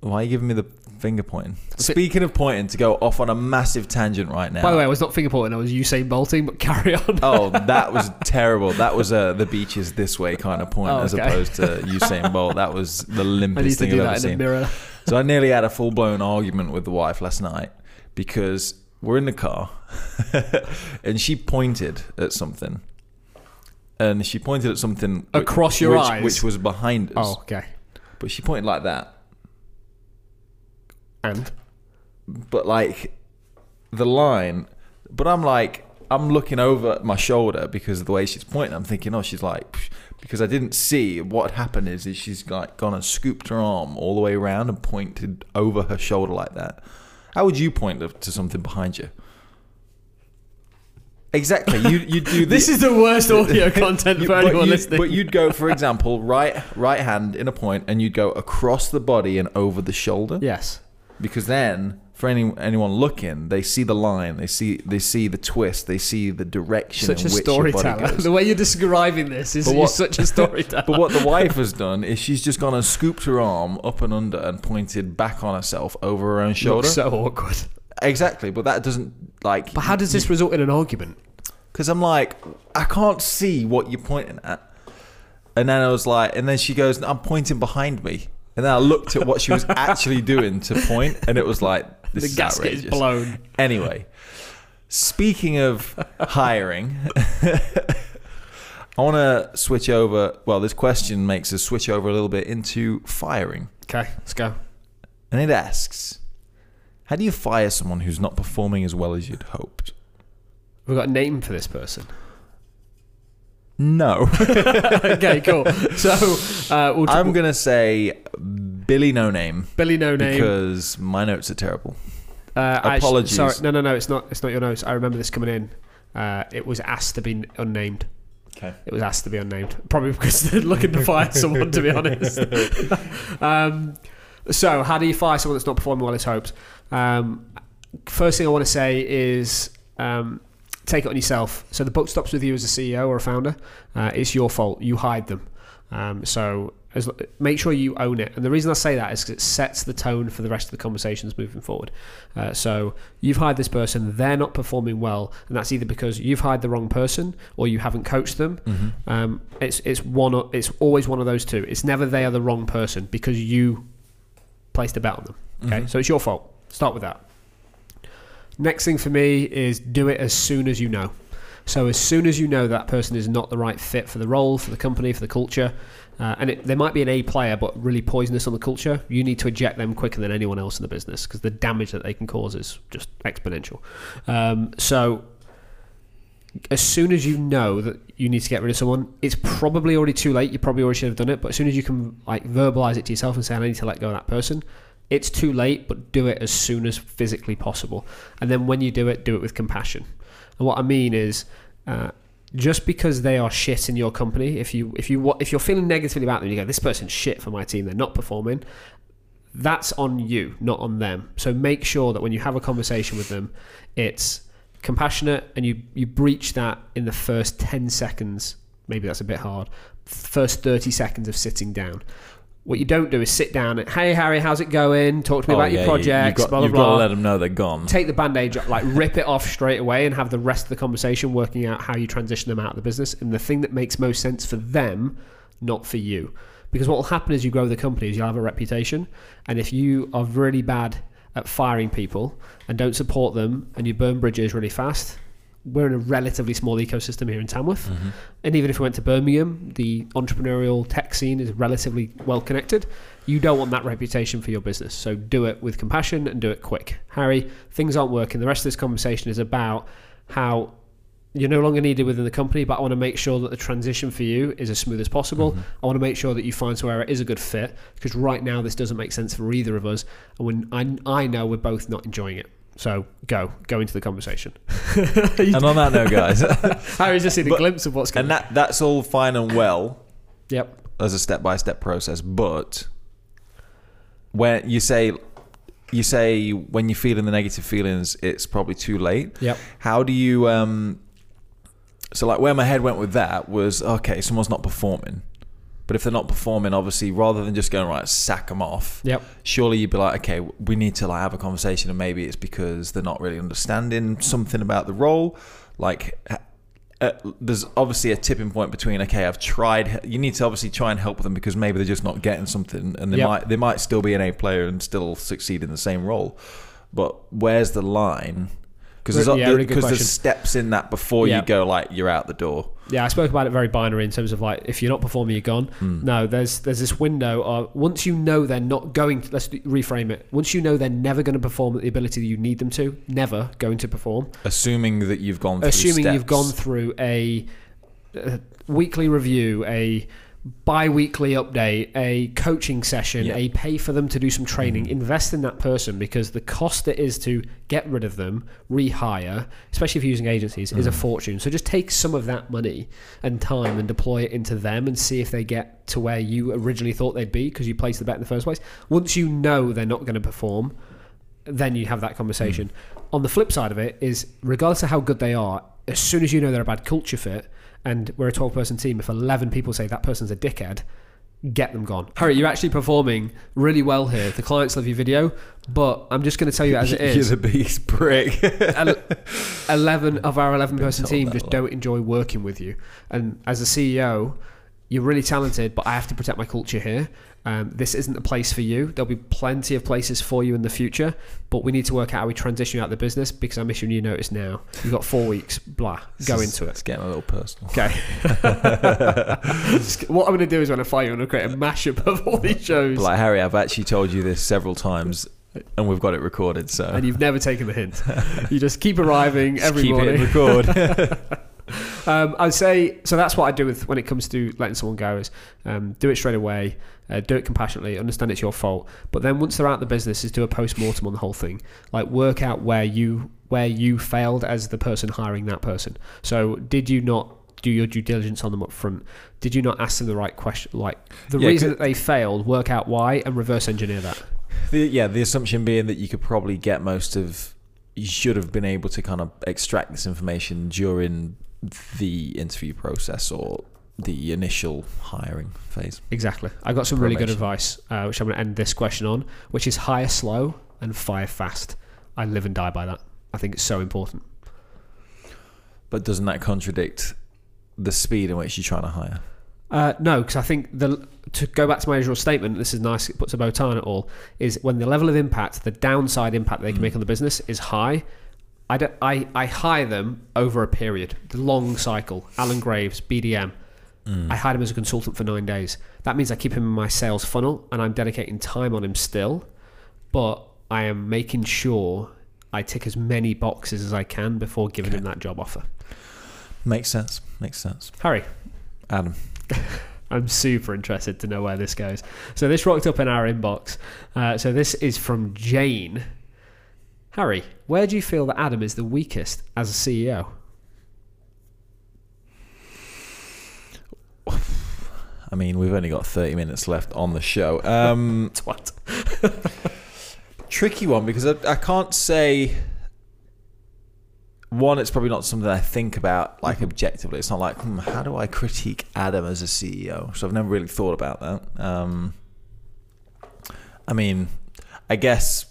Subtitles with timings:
[0.00, 0.64] Why are you giving me the
[0.98, 1.56] finger pointing?
[1.78, 4.62] Speaking of pointing, to go off on a massive tangent right now.
[4.62, 5.54] By the way, I was not finger pointing.
[5.54, 7.18] I was Usain bolting, but carry on.
[7.22, 8.72] Oh, that was terrible.
[8.74, 11.26] That was uh, the beaches this way kind of point Oh, as okay.
[11.26, 12.54] opposed to Usain Bolt.
[12.56, 14.76] That was the limpest thing I've ever in seen.
[15.06, 17.70] So I nearly had a full blown argument with the wife last night
[18.14, 19.70] because we're in the car
[21.04, 22.80] and she pointed at something.
[23.98, 26.22] And she pointed at something Across your which, eyes?
[26.24, 27.26] which was behind us.
[27.28, 27.64] Oh, okay.
[28.18, 29.14] But she pointed like that.
[31.22, 31.50] And
[32.28, 33.16] But like
[33.90, 34.66] the line,
[35.10, 38.76] but I'm like, I'm looking over my shoulder because of the way she's pointing.
[38.76, 39.88] I'm thinking, oh, she's like, psh,
[40.20, 43.96] because I didn't see what happened is, is she's like gone and scooped her arm
[43.96, 46.82] all the way around and pointed over her shoulder like that.
[47.36, 49.10] How would you point to, to something behind you?
[51.34, 51.78] Exactly.
[51.80, 54.98] You you do the- this is the worst audio content for anyone you, listening.
[54.98, 58.88] but you'd go, for example, right right hand in a point, and you'd go across
[58.88, 60.80] the body and over the shoulder yes.
[61.20, 65.36] because then for any anyone looking, they see the line, they see they see the
[65.36, 68.12] twist, they see the direction Such a which your body storyteller.
[68.12, 70.84] The way you're describing this is what- such a storyteller.
[70.86, 74.00] But what the wife has done is she's just gone and scooped her arm up
[74.00, 76.86] and under and pointed back on herself over her own shoulder.
[76.86, 77.56] Looks so awkward.
[78.00, 79.12] exactly, but that doesn't
[79.44, 79.74] like.
[79.74, 81.18] But how does this result in an argument?
[81.70, 82.34] Because I'm like,
[82.74, 84.62] I can't see what you're pointing at.
[85.54, 88.28] And then I was like, and then she goes, I'm pointing behind me.
[88.56, 91.60] And then I looked at what she was actually doing to point, and it was
[91.60, 91.84] like,
[92.16, 92.84] this the is gasket outrageous.
[92.84, 93.38] is blown.
[93.58, 94.06] Anyway,
[94.88, 96.96] speaking of hiring,
[98.98, 100.38] I want to switch over.
[100.46, 103.68] Well, this question makes us switch over a little bit into firing.
[103.84, 104.54] Okay, let's go.
[105.30, 106.20] And it asks,
[107.04, 109.92] how do you fire someone who's not performing as well as you'd hoped?
[110.86, 112.06] We've got a name for this person.
[113.78, 114.28] No.
[114.40, 115.64] okay, cool.
[115.96, 116.10] So
[116.74, 118.22] uh, we'll I'm going to say
[118.86, 120.32] Billy No Name Billy No Name.
[120.40, 121.96] because my notes are terrible.
[122.54, 123.34] Uh, Apologies.
[123.36, 123.94] sorry, no, no, no.
[123.94, 124.26] It's not.
[124.30, 124.82] It's not your notes.
[124.84, 125.70] I remember this coming in.
[126.14, 128.06] Uh, it was asked to be unnamed.
[128.56, 128.72] Okay.
[128.86, 129.76] It was asked to be unnamed.
[129.90, 131.70] Probably because they're looking to fire someone.
[131.72, 132.38] To be honest.
[133.42, 133.94] um,
[134.50, 136.54] so, how do you fire someone that's not performing well as hoped?
[136.90, 137.46] Um,
[138.06, 140.40] first thing I want to say is um,
[140.86, 141.66] take it on yourself.
[141.70, 143.56] So the buck stops with you as a CEO or a founder.
[143.94, 144.80] Uh, it's your fault.
[144.80, 145.46] You hide them.
[145.90, 148.32] Um, so as, make sure you own it.
[148.34, 150.66] And the reason I say that is because it sets the tone for the rest
[150.68, 151.90] of the conversations moving forward.
[152.34, 156.40] Uh, so you've hired this person, they're not performing well, and that's either because you've
[156.40, 158.58] hired the wrong person or you haven't coached them.
[158.66, 158.88] Mm-hmm.
[159.10, 160.34] Um, it's it's one.
[160.52, 161.64] It's always one of those two.
[161.68, 163.86] It's never they are the wrong person because you
[164.72, 165.34] placed a bet on them.
[165.66, 165.88] Okay, Mhm.
[165.90, 166.52] so it's your fault.
[166.68, 167.22] Start with that.
[168.58, 171.12] Next thing for me is do it as soon as you know.
[171.66, 174.28] So as soon as you know that person is not the right fit for the
[174.28, 175.74] role, for the company, for the culture,
[176.18, 179.02] uh, and it, they might be an A player but really poisonous on the culture,
[179.08, 181.92] you need to eject them quicker than anyone else in the business because the damage
[181.92, 183.80] that they can cause is just exponential.
[184.26, 185.24] Um, so
[186.70, 189.96] as soon as you know that you need to get rid of someone, it's probably
[189.96, 190.50] already too late.
[190.50, 191.40] You probably already should have done it.
[191.40, 193.74] But as soon as you can like verbalize it to yourself and say, "I need
[193.76, 194.62] to let go of that person,"
[195.10, 195.88] it's too late.
[195.88, 198.06] But do it as soon as physically possible.
[198.40, 200.04] And then when you do it, do it with compassion.
[200.58, 201.44] And what I mean is,
[201.86, 202.10] uh,
[202.56, 205.86] just because they are shit in your company, if you if you if you're feeling
[205.86, 207.84] negatively about them, you go, "This person's shit for my team.
[207.84, 208.64] They're not performing."
[209.54, 211.30] That's on you, not on them.
[211.36, 213.54] So make sure that when you have a conversation with them,
[213.94, 214.42] it's
[214.86, 218.54] compassionate and you you breach that in the first 10 seconds
[218.86, 219.68] maybe that's a bit hard
[220.04, 222.00] first 30 seconds of sitting down
[222.66, 225.22] what you don't do is sit down and hey harry how's it going?
[225.22, 226.88] Talk to me Oh, about yeah, your projects You've got, blah blah you've got to
[226.88, 226.96] blah.
[226.96, 227.86] let them know they're gone.
[227.86, 230.76] take the band-aid like rip it off straight away and have the rest of the
[230.76, 233.14] conversation working out how you transition them out of the business.
[233.14, 235.16] And the thing that makes most sense for them
[235.60, 236.34] not for you.
[236.72, 239.06] Because what will happen as you grow the company is you'll have a reputation.
[239.46, 240.96] And if you are really bad
[241.36, 242.36] at firing people
[242.68, 245.18] and don't support them and you burn bridges really fast
[245.72, 248.12] we're in a relatively small ecosystem here in Tamworth Mhm.
[248.44, 252.86] and even if we went to Birmingham, the entrepreneurial tech scene is relatively well connected.
[253.26, 254.94] You don't want that reputation for your business.
[254.94, 256.98] So do it with compassion and do it quick.
[257.08, 258.40] Harry, things aren't working.
[258.40, 259.88] The rest of this conversation is about
[260.28, 260.72] how
[261.34, 263.56] you're no longer needed within the company, but I want to make sure that the
[263.58, 265.52] transition for you is as smooth as possible.
[265.52, 265.58] Mhm.
[265.82, 268.14] I want to make sure that you find somewhere it is a good fit because
[268.14, 270.04] right now this doesn't make sense for either of us.
[270.38, 272.46] And when I, I know we're both not enjoying it.
[272.76, 274.52] So go, go into the conversation.
[274.96, 276.40] And on that note, guys,
[276.98, 279.52] Harry's just seen a But- glimpse of what's going and that that's all fine and
[279.54, 279.98] well
[280.50, 280.78] Yep.
[281.00, 282.86] as a step by step process, but
[284.32, 285.12] when you say
[285.92, 289.36] you say when you're feeling the negative feelings, it's probably too late.
[289.40, 289.58] Yep.
[289.78, 291.00] How do you um
[292.12, 295.22] So like where my head went with that was okay, someone's not performing.
[295.86, 299.00] But if they're not performing, obviously, rather than just going right, sack them off.
[299.04, 299.22] Yep.
[299.44, 302.34] Surely you'd be like, okay, we need to like have a conversation, and maybe it's
[302.36, 305.38] because they're not really understanding something about the role.
[305.78, 306.18] Like,
[307.00, 310.00] uh, there's obviously a tipping point between okay, I've tried.
[310.04, 312.96] You need to obviously try and help them because maybe they're just not getting something,
[312.98, 313.28] and they Yep.
[313.28, 316.36] might they might still be an A player and still succeed in the same role.
[316.92, 318.48] But where's the line?
[319.06, 319.98] Because there's, Yeah, really good because question.
[319.98, 321.40] there's steps in that before Yeah.
[321.40, 322.70] you go like you're out the door.
[322.90, 325.34] Yeah, I spoke about it very binary in terms of like if you're not performing,
[325.34, 325.66] you're gone.
[325.78, 326.04] Hmm.
[326.04, 329.22] No, there's there's this window of once you know they're not going.
[329.22, 330.26] To, let's reframe it.
[330.30, 332.70] Once you know they're never going to perform at the ability that you need them
[332.70, 334.28] to, never going to perform.
[334.44, 337.46] Assuming that you've gone through assuming you've gone through a,
[338.16, 338.38] uh
[338.68, 340.06] weekly review, a
[340.64, 343.36] bi-weekly update, a coaching session, Yeah.
[343.36, 344.92] a pay for them to do some training, Mm-hmm.
[344.92, 349.46] invest in that person because the cost it is to get rid of them, rehire,
[349.72, 350.94] especially if you're using agencies, is a Mm.
[350.94, 351.38] fortune.
[351.40, 352.88] So just take some of that money
[353.24, 356.52] and time and deploy it into them and see if they get to where you
[356.52, 358.60] originally thought they'd be because you placed the bet in the first place.
[358.88, 360.72] Once you know they're not going to perform,
[361.44, 362.70] then you have that conversation.
[363.12, 366.22] On the flip side of it is, regardless of how good they are, as soon
[366.24, 367.46] as you know they're a bad culture fit,
[367.86, 370.80] and we're a 12 person team, if 11 people say that person's a dickhead,
[371.52, 372.10] get them gone.
[372.16, 374.32] Harry, you're actually performing really well here.
[374.32, 375.30] The clients love your video,
[375.68, 377.14] but I'm just going to tell you as it is.
[377.14, 377.30] You're is.
[377.30, 378.42] the biggest prick.
[379.68, 381.50] 11 of our 11 person team just one.
[381.50, 382.74] don't enjoy working with you.
[383.08, 384.36] And as a CEO,
[384.88, 387.08] you're really talented, but I have to protect my culture here.
[387.46, 388.86] Um, this isn't a place for you.
[388.86, 391.14] There'll be plenty of places for you in the future,
[391.48, 393.56] but we need to work out how we transition you out of the business because
[393.56, 394.62] I'm issuing you notice now.
[394.82, 396.70] You've got four weeks, blah, go into it.
[396.70, 397.70] It's getting a little personal.
[397.70, 397.86] Okay.
[400.08, 401.56] what I'm going to do is when I fire you, I'm going to create a
[401.56, 402.98] mashup of all these shows.
[402.98, 405.28] Like Harry, I've actually told you this several times,
[405.78, 406.68] and we've got it recorded.
[406.68, 408.02] So and you've never taken the hint.
[408.50, 410.18] You just keep arriving every keep morning.
[410.18, 411.16] hitting record.
[412.06, 413.16] Um, I'd say so.
[413.16, 415.32] That's what I do with when it comes to letting someone go is
[415.64, 416.76] um, do it straight away,
[417.08, 418.88] uh, do it compassionately, understand it's your fault.
[419.12, 421.18] But then once they're out of the business, is do a post mortem on the
[421.18, 421.62] whole thing.
[421.92, 425.96] Like work out where you where you failed as the person hiring that person.
[426.22, 429.04] So did you not do your due diligence on them up front?
[429.40, 430.72] Did you not ask them the right question?
[430.74, 430.98] Like
[431.30, 434.22] the Yeah, reason that they failed, work out why and reverse engineer that.
[434.70, 437.54] the, yeah, the assumption being that you could probably get most of,
[437.94, 441.36] you should have been able to kind of extract this information during
[441.98, 443.64] the interview process or
[443.98, 446.00] the initial hiring phase.
[446.10, 446.50] Exactly.
[446.62, 449.24] I got some really good advice, uh, which I'm going to end this question on,
[449.50, 451.76] which is hire slow and fire fast.
[452.16, 453.00] I live and die by that.
[453.32, 454.22] I think it's so important.
[455.88, 457.14] But doesn't that contradict
[457.78, 459.20] the speed in which you're trying to hire?
[459.70, 462.80] Uh, no, because I think the to go back to my original statement, this is
[462.80, 463.08] nice.
[463.08, 464.08] It puts a bow tie on it all.
[464.38, 467.40] Is when the level of impact, the downside impact they can make on the business
[467.48, 468.04] is high.
[468.68, 472.28] I, don't, I I hire them over a period, the long cycle.
[472.38, 473.52] Alan Graves, BDM.
[474.30, 475.78] I hired him as a consultant for nine days.
[476.04, 478.94] That means I keep him in my sales funnel and I'm dedicating time on him
[478.94, 479.44] still,
[480.12, 482.10] but I am making sure
[482.52, 485.64] I tick as many boxes as I can before giving him that job offer.
[486.64, 487.20] Makes sense.
[487.40, 487.92] Makes sense.
[488.00, 488.24] Harry,
[488.90, 489.14] Adam.
[490.10, 492.02] I'm super interested to know where this goes.
[492.36, 493.76] So this rocked up in our inbox.
[494.14, 496.04] Uh, so this is from Jane.
[497.10, 500.28] Harry, where do you feel that Adam is the weakest as a CEO?
[504.28, 507.62] I mean, we've only got 30 minutes left on the show.
[507.62, 508.72] Um, Twat.
[510.48, 512.56] tricky one because I, I can't say
[514.48, 518.02] one it's probably not something i think about like objectively it's not like hmm, how
[518.02, 522.14] do i critique adam as a ceo so i've never really thought about that um,
[523.88, 524.28] i mean
[524.88, 525.46] i guess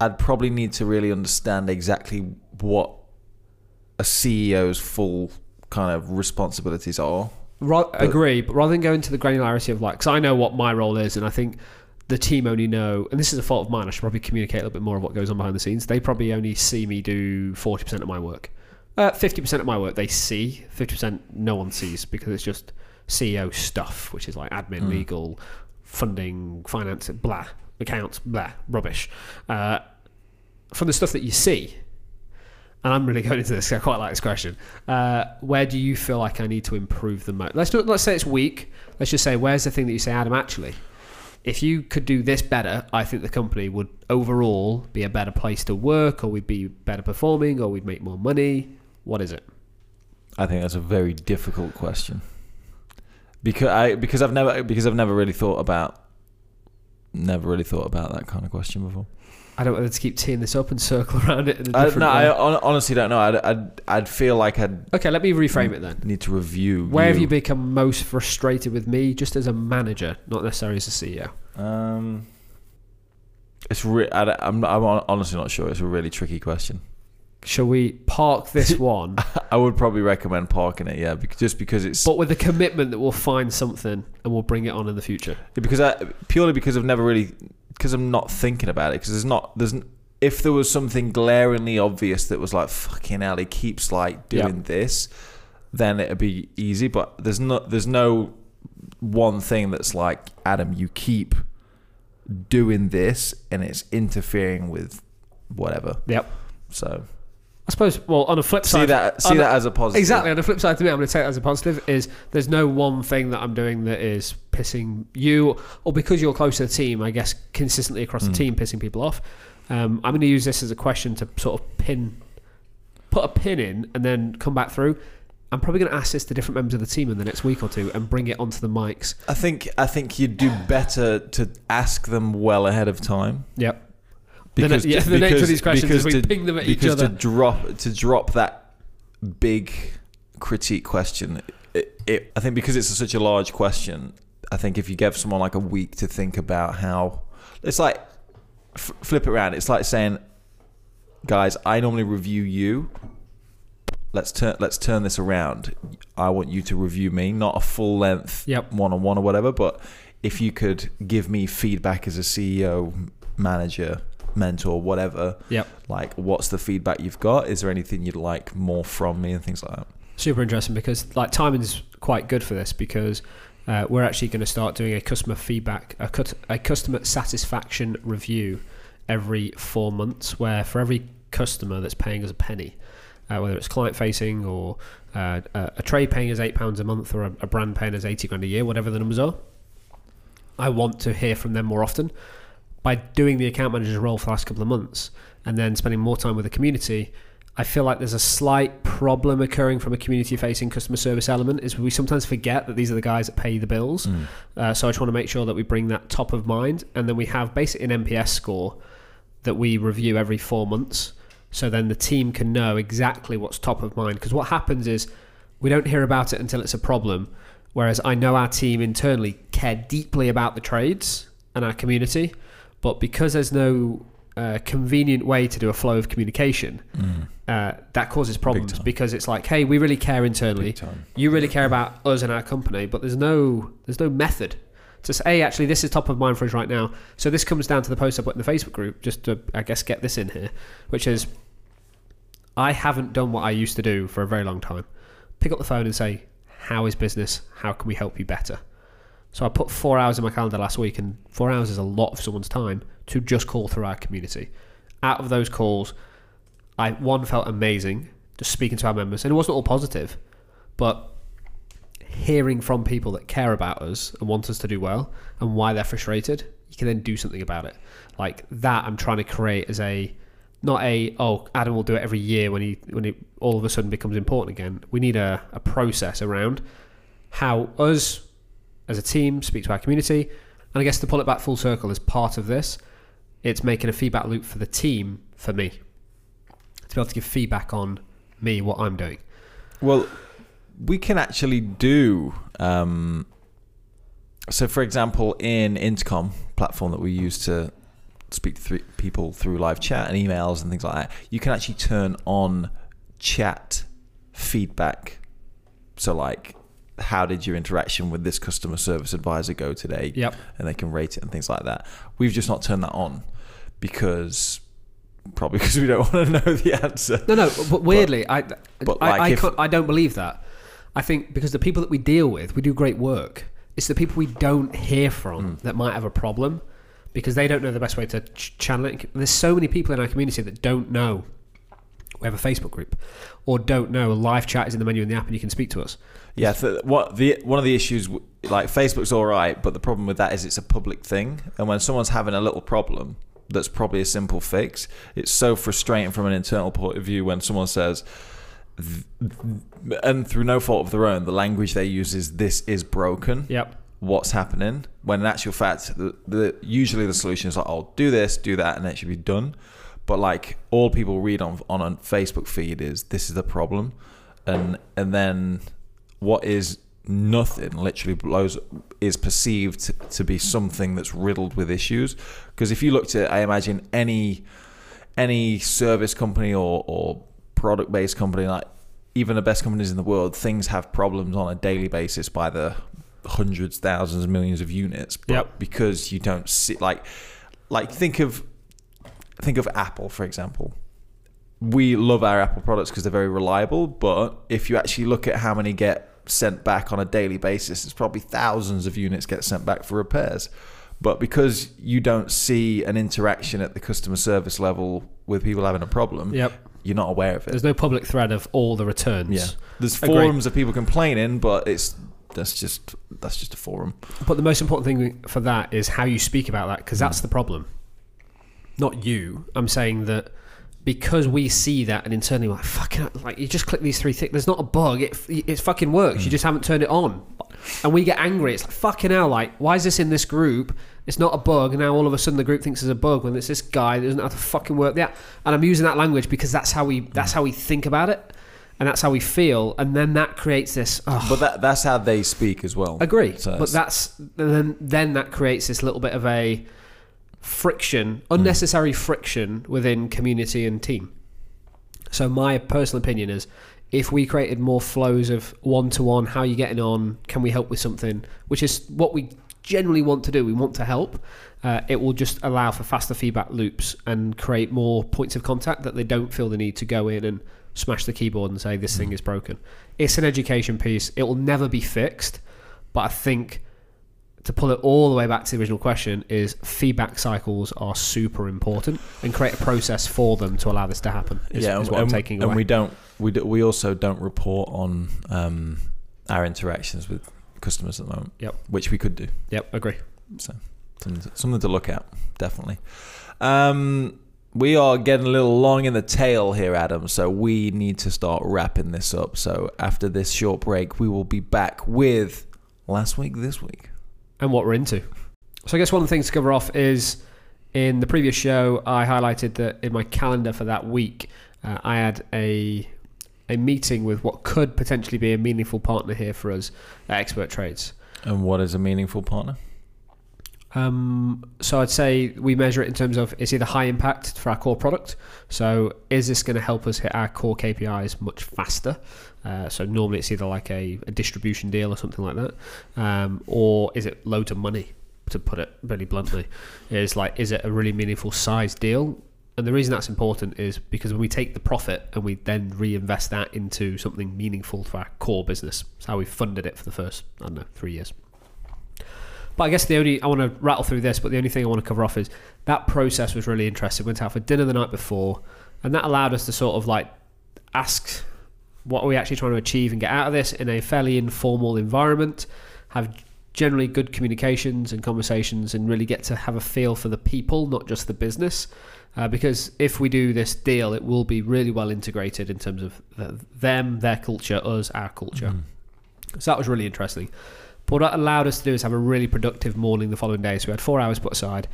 [0.00, 2.92] i'd probably need to really understand exactly what
[3.98, 5.30] a ceo's full
[5.70, 9.94] kind of responsibilities are Ra- agree, but rather than going to the granularity of like,
[9.94, 11.58] because I know what my role is, and I think
[12.06, 13.88] the team only know, and this is a fault of mine.
[13.88, 15.86] I should probably communicate a little bit more of what goes on behind the scenes.
[15.86, 18.50] They probably only see me do forty percent of my work.
[18.96, 20.64] Uh, Fifty percent of my work they see.
[20.70, 22.72] Fifty percent no one sees because it's just
[23.08, 25.38] CEO stuff, which is like admin, legal,
[25.82, 27.46] funding, finance, blah,
[27.80, 29.10] accounts, blah, rubbish.
[29.48, 29.80] Uh,
[30.72, 31.74] from the stuff that you see,
[32.84, 33.72] and I'm really going into this.
[33.72, 34.56] I quite like this question.
[34.86, 37.54] Uh, where do you feel like I need to improve the most?
[37.54, 38.72] Let's do, let's say it's weak.
[38.98, 40.32] Let's just say where's the thing that you say, Adam?
[40.32, 40.74] Actually,
[41.44, 45.32] if you could do this better, I think the company would overall be a better
[45.32, 48.76] place to work, or we'd be better performing, or we'd make more money.
[49.04, 49.44] What is it?
[50.36, 52.20] I think that's a very difficult question
[53.42, 56.04] because I because I've never because I've never really thought about
[57.12, 59.06] never really thought about that kind of question before.
[59.58, 61.84] I don't want to keep teeing this up and circle around it in a I,
[61.90, 62.28] no, way.
[62.28, 63.18] I honestly don't know.
[63.18, 66.00] I'd, I'd, I'd feel like I'd okay, let me reframe it then.
[66.04, 66.86] need to review.
[66.86, 70.86] Where have you become most frustrated with me, just as a manager, not necessarily as
[70.86, 71.30] a CEO?
[71.60, 72.28] Um,
[73.68, 75.68] it's re- I, I'm, I'm honestly not sure.
[75.68, 76.80] It's a really tricky question.
[77.44, 79.16] Shall we park this one,
[79.50, 82.90] I would probably recommend parking it, yeah, because, just because it's but with the commitment
[82.90, 85.36] that we'll find something and we'll bring it on in the future?
[85.54, 85.94] because I
[86.28, 87.32] purely because I've never really
[87.74, 89.74] because I'm not thinking about it because there's not there's
[90.20, 94.56] if there was something glaringly obvious that was like fucking hell he keeps like doing
[94.56, 94.62] Yeah.
[94.64, 95.08] this
[95.72, 98.34] then it'd be easy but there's not there's no
[98.98, 101.36] one thing that's like Adam you keep
[102.48, 105.00] doing this and it's interfering with
[105.54, 106.30] whatever Yep.
[106.70, 107.04] so
[107.68, 108.00] I suppose.
[108.08, 110.30] Well, on a flip see side, that see on that as a positive Exactly.
[110.30, 112.08] On the flip side to me, I'm going to take that as a positive is
[112.30, 116.56] there's no one thing that I'm doing that is pissing you, or because you're close
[116.56, 118.36] to the team, I guess consistently across the Mm.
[118.36, 119.20] team, pissing people off.
[119.70, 122.16] Um, I'm going to use this as a question to sort of pin,
[123.10, 124.96] put a pin in, and then come back through.
[125.52, 127.42] I'm probably going to ask this to different members of the team in the next
[127.44, 129.14] week or two and bring it onto the mics.
[129.28, 133.87] I think I think you'd do better to ask them well ahead of time Yep.
[134.58, 136.94] The na- yeah, the nature of these questions is we ping them at each because
[137.02, 137.08] other.
[137.08, 138.72] to drop to drop that
[139.40, 139.72] big
[140.40, 141.42] critique question,
[141.74, 144.14] it, it, I think because it's such a large question,
[144.52, 147.22] I think if you give someone like a week to think about how
[147.62, 147.98] it's like
[148.76, 149.54] f- flip it around.
[149.54, 150.18] It's like saying,
[151.26, 152.90] guys, I normally review you.
[154.12, 155.74] Let's turn let's turn this around.
[156.16, 158.72] I want you to review me, not a full length Yep.
[158.72, 159.80] one on one or whatever, but
[160.22, 164.00] if you could give me feedback as a CEO, manager,
[164.36, 165.66] mentor, whatever, Yep.
[165.88, 167.48] like what's the feedback you've got?
[167.48, 169.86] Is there anything you'd like more from me and things like that?
[170.16, 173.22] super interesting because like timing's quite good for this because
[173.68, 177.96] uh, we're actually going to start doing a customer feedback a, cut, a customer satisfaction
[178.02, 178.58] review
[179.08, 182.74] every four months where for every customer that's paying us a penny
[183.30, 184.76] uh, whether it's client facing or
[185.14, 187.94] uh, a, a trade paying us eight pounds a month or a, a brand paying
[187.94, 189.36] us 80 grand a year whatever the numbers are
[190.58, 192.10] i want to hear from them more often
[192.88, 195.10] by doing the account manager's role for the last couple of months
[195.44, 197.12] and then spending more time with the community
[197.58, 201.60] I feel like there's a slight problem occurring from a community facing customer service element
[201.64, 204.06] is we sometimes forget that these are the guys that pay the bills.
[204.56, 206.84] Uh, so I just want to make sure that we bring that top of mind.
[206.94, 208.76] And then we have basically an NPS score
[209.42, 211.14] that we review every four months.
[211.50, 214.14] So then the team can know exactly what's top of mind.
[214.14, 215.08] Because what happens is
[215.58, 217.34] we don't hear about it until it's a problem.
[217.72, 221.26] Whereas I know our team internally care deeply about the trades
[221.56, 222.32] and our community.
[222.80, 224.06] But because there's no
[224.36, 226.80] uh, convenient way to do a flow of communication,
[227.48, 230.68] uh, that causes problems because it's like, hey, we really care internally.
[231.16, 234.56] You really care about us and our company, but there's no there's no method
[235.04, 236.92] to say, hey, actually, this is top of mind for us right now.
[237.16, 239.40] So this comes down to the post I put in the Facebook group, just to
[239.54, 240.50] I guess get this in here,
[240.90, 241.26] which is
[242.56, 244.84] I haven't done what I used to do for a very long time.
[245.40, 246.24] Pick up the phone and say,
[246.58, 247.42] how is business?
[247.56, 248.58] How can we help you better?
[249.32, 251.82] So I put four hours in my calendar last week, and four hours is a
[251.82, 254.50] lot of someone's time to just call through our community.
[255.02, 255.94] Out of those calls,
[256.78, 258.08] I one felt amazing
[258.38, 260.16] just speaking to our members, and it wasn't all positive,
[260.76, 261.10] but
[262.06, 265.72] hearing from people that care about us and want us to do well and why
[265.72, 267.76] they're frustrated, you can then do something about it.
[268.18, 270.14] Like that, I'm trying to create as a
[270.62, 273.64] not a oh Adam will do it every year when he when it all of
[273.64, 274.82] a sudden becomes important again.
[274.90, 276.60] We need a, a process around
[277.30, 278.27] how us
[278.88, 280.28] as a team speak to our community,
[280.74, 282.78] and I guess to pull it back full circle as part of this,
[283.42, 285.70] it's making a feedback loop for the team for me
[286.88, 288.00] to be able to give feedback on
[288.40, 289.18] me what I'm doing.
[289.80, 290.06] Well,
[290.84, 292.34] we can actually do.
[292.58, 293.26] Um,
[294.50, 297.72] so, for example, in Intercom platform that we use to
[298.30, 301.52] speak to th- people through live chat and emails and things like that, you can
[301.52, 302.70] actually turn on
[303.18, 303.84] chat
[304.32, 305.18] feedback.
[305.96, 306.56] So, like,
[307.00, 310.12] how did your interaction with this customer service advisor go today?
[310.14, 310.34] Yep.
[310.58, 311.86] And they can rate it and things like that.
[312.18, 313.22] We've just not turned that on
[313.80, 314.60] because
[315.34, 317.22] probably because we don't want to know the answer.
[317.28, 318.42] No, no, but weirdly, I,
[318.80, 320.42] but I, like I, if- I don't believe that.
[320.96, 323.44] I think because the people that we deal with, we do great work.
[323.76, 325.60] It's the people we don't hear from Mm.
[325.60, 326.60] that might have a problem
[327.12, 329.08] because they don't know the best way to ch- channel it.
[329.14, 331.24] There's so many people in our community that don't know
[332.20, 332.96] we have a Facebook group
[333.48, 335.40] or don't know a live chat is in the menu in the app and you
[335.40, 335.96] can speak to us.
[336.36, 338.06] Yeah, th- what the one of the issues
[338.42, 341.66] like Facebook's all right, but the problem with that is it's a public thing, and
[341.66, 343.16] when someone's having a little problem,
[343.48, 344.86] that's probably a simple fix.
[345.16, 348.04] It's so frustrating from an internal point of view when someone says,
[350.02, 353.46] and through no fault of their own, the language they use is "this is broken."
[353.48, 353.76] Yep.
[354.00, 358.10] what's happening when in actual fact the, the usually the solution is like oh do
[358.12, 359.56] this do that and it should be done
[360.08, 363.92] but like all people read on on a facebook feed is this is the problem.
[364.46, 365.60] And and then
[366.18, 368.58] what is nothing literally blows
[369.00, 369.78] is perceived
[370.10, 372.16] to, be something that's riddled with issues.
[372.46, 374.44] Because if you looked at i imagine any
[375.16, 377.22] any service company or, or
[377.54, 378.64] product based company like
[379.14, 382.48] even the best companies in the world things have problems on a daily basis by
[382.48, 382.74] the
[383.26, 385.18] hundreds thousands millions of units.
[385.18, 385.58] But Yep.
[385.58, 387.04] because you don't see like
[387.68, 388.42] like think of
[389.40, 390.74] think of apple for example
[391.60, 395.36] we love our apple products because they're very reliable but if you actually look at
[395.36, 399.42] how many get sent back on a daily basis it's probably thousands of units get
[399.42, 400.50] sent back for repairs
[401.00, 405.82] but because you don't see an interaction at the customer service level with people having
[405.82, 406.52] a problem Yep.
[406.82, 409.30] you're not aware of it There's no public thread of all the returns.
[409.30, 409.46] yeah
[409.80, 411.96] there's forums of people complaining but it's
[412.34, 413.94] that's just that's just a forum
[414.26, 417.20] But the most important thing for that is how you speak about that, because that's
[417.22, 417.66] the problem.
[418.78, 419.46] Not you.
[419.54, 420.32] I'm saying that
[420.84, 424.12] because we see that and internally we're like fucking like you just click these three
[424.12, 424.32] things.
[424.32, 425.02] There's not a bug.
[425.02, 426.20] It it fucking works.
[426.20, 426.24] Hmm.
[426.24, 427.26] You just haven't turned it on,
[427.84, 428.54] and we get angry.
[428.54, 429.28] It's like fucking hell.
[429.28, 430.76] Like why is this in this group?
[431.06, 431.72] It's not a bug.
[431.72, 433.60] And now all of a sudden the group thinks it's a bug when it's this
[433.60, 435.14] guy that doesn't know how to fucking work that.
[435.44, 438.32] And I'm using that language because that's how we that's how we think about it,
[438.80, 439.74] and that's how we feel.
[439.76, 441.02] And then that creates this.
[441.06, 445.12] Oh, but that that's how they speak as well Agree, So but that's then then
[445.14, 446.64] that creates this little bit of a
[447.48, 451.12] friction, unnecessary friction within community and team.
[452.10, 453.46] So my personal opinion is,
[453.90, 457.18] if we created more flows of one to one, how are you getting on?
[457.26, 458.24] Can we help with something?
[458.48, 459.30] Which is what we
[459.62, 460.44] generally want to do.
[460.44, 461.18] We want to help.
[461.64, 465.82] Uh, it will just allow for faster feedback loops and create more points of contact
[465.82, 467.40] that they don't feel the need to go in and
[467.74, 469.58] smash the keyboard and say this thing is broken.
[469.98, 471.10] It's an education piece.
[471.16, 472.40] It will never be fixed,
[472.92, 473.62] but I think
[474.48, 477.94] to pull it all the way back to the original question is feedback cycles are
[477.94, 481.38] super important and create a process for them to allow this to happen.
[481.50, 484.18] Is, yeah, is what I'm and, taking and we don't we do, we also don't
[484.22, 485.76] report on um,
[486.30, 487.30] our interactions with
[487.60, 488.32] customers at the moment.
[488.38, 488.54] Yep.
[488.70, 489.26] which we could do.
[489.50, 489.96] yep, agree.
[490.38, 492.06] Something to, something to look at,
[492.38, 492.78] definitely.
[493.42, 494.18] Um,
[494.54, 497.06] we are getting a little long in the tail here, Adam.
[497.06, 499.36] So we need to start wrapping this up.
[499.36, 502.46] So after this short break, we will be back with
[502.86, 503.90] last week, this week.
[504.40, 505.02] And what we're into.
[505.66, 507.22] So I guess one of the things to cover off is
[507.74, 511.28] in the previous show I highlighted that in my calendar for that week
[511.62, 512.88] uh, I had a
[513.48, 516.70] a meeting with what could potentially be a meaningful partner here for us
[517.08, 517.94] at Expert Trades.
[518.24, 519.56] And what is a meaningful partner?
[520.74, 524.50] Um, so I'd say we measure it in terms of it's either high impact for
[524.50, 525.16] our core product.
[525.48, 528.98] So is this going to help us hit our core KPIs much faster?
[529.44, 532.54] Uh, so normally it's either like a, a distribution deal or something like that,
[532.96, 534.92] um, or is it loads of money?
[535.30, 536.46] To put it really bluntly,
[536.88, 539.18] is like is it a really meaningful size deal?
[539.58, 542.72] And the reason that's important is because when we take the profit and we then
[542.76, 546.84] reinvest that into something meaningful for our core business, it's how we funded it for
[546.84, 548.14] the first I don't know three years.
[549.58, 551.64] But I guess the only I want to rattle through this, but the only thing
[551.64, 552.30] I want to cover off is
[552.66, 554.06] that process was really interesting.
[554.06, 555.42] Went out for dinner the night before,
[555.82, 557.12] and that allowed us to sort of like
[557.74, 558.22] ask
[558.84, 561.18] what are we actually trying to achieve and get out of this in a fairly
[561.18, 562.46] informal environment,
[562.88, 567.18] have generally good communications and conversations, and really get to have a feel for the
[567.18, 568.68] people, not just the business.
[569.16, 572.82] Uh, because if we do this deal, it will be really well integrated in terms
[572.82, 575.54] of the, them, their culture, us, our culture.
[576.38, 577.28] So that was really interesting.
[577.86, 580.42] But what that allowed us to do is have a really productive morning the following
[580.42, 580.58] day.
[580.58, 581.68] So we had four hours put aside.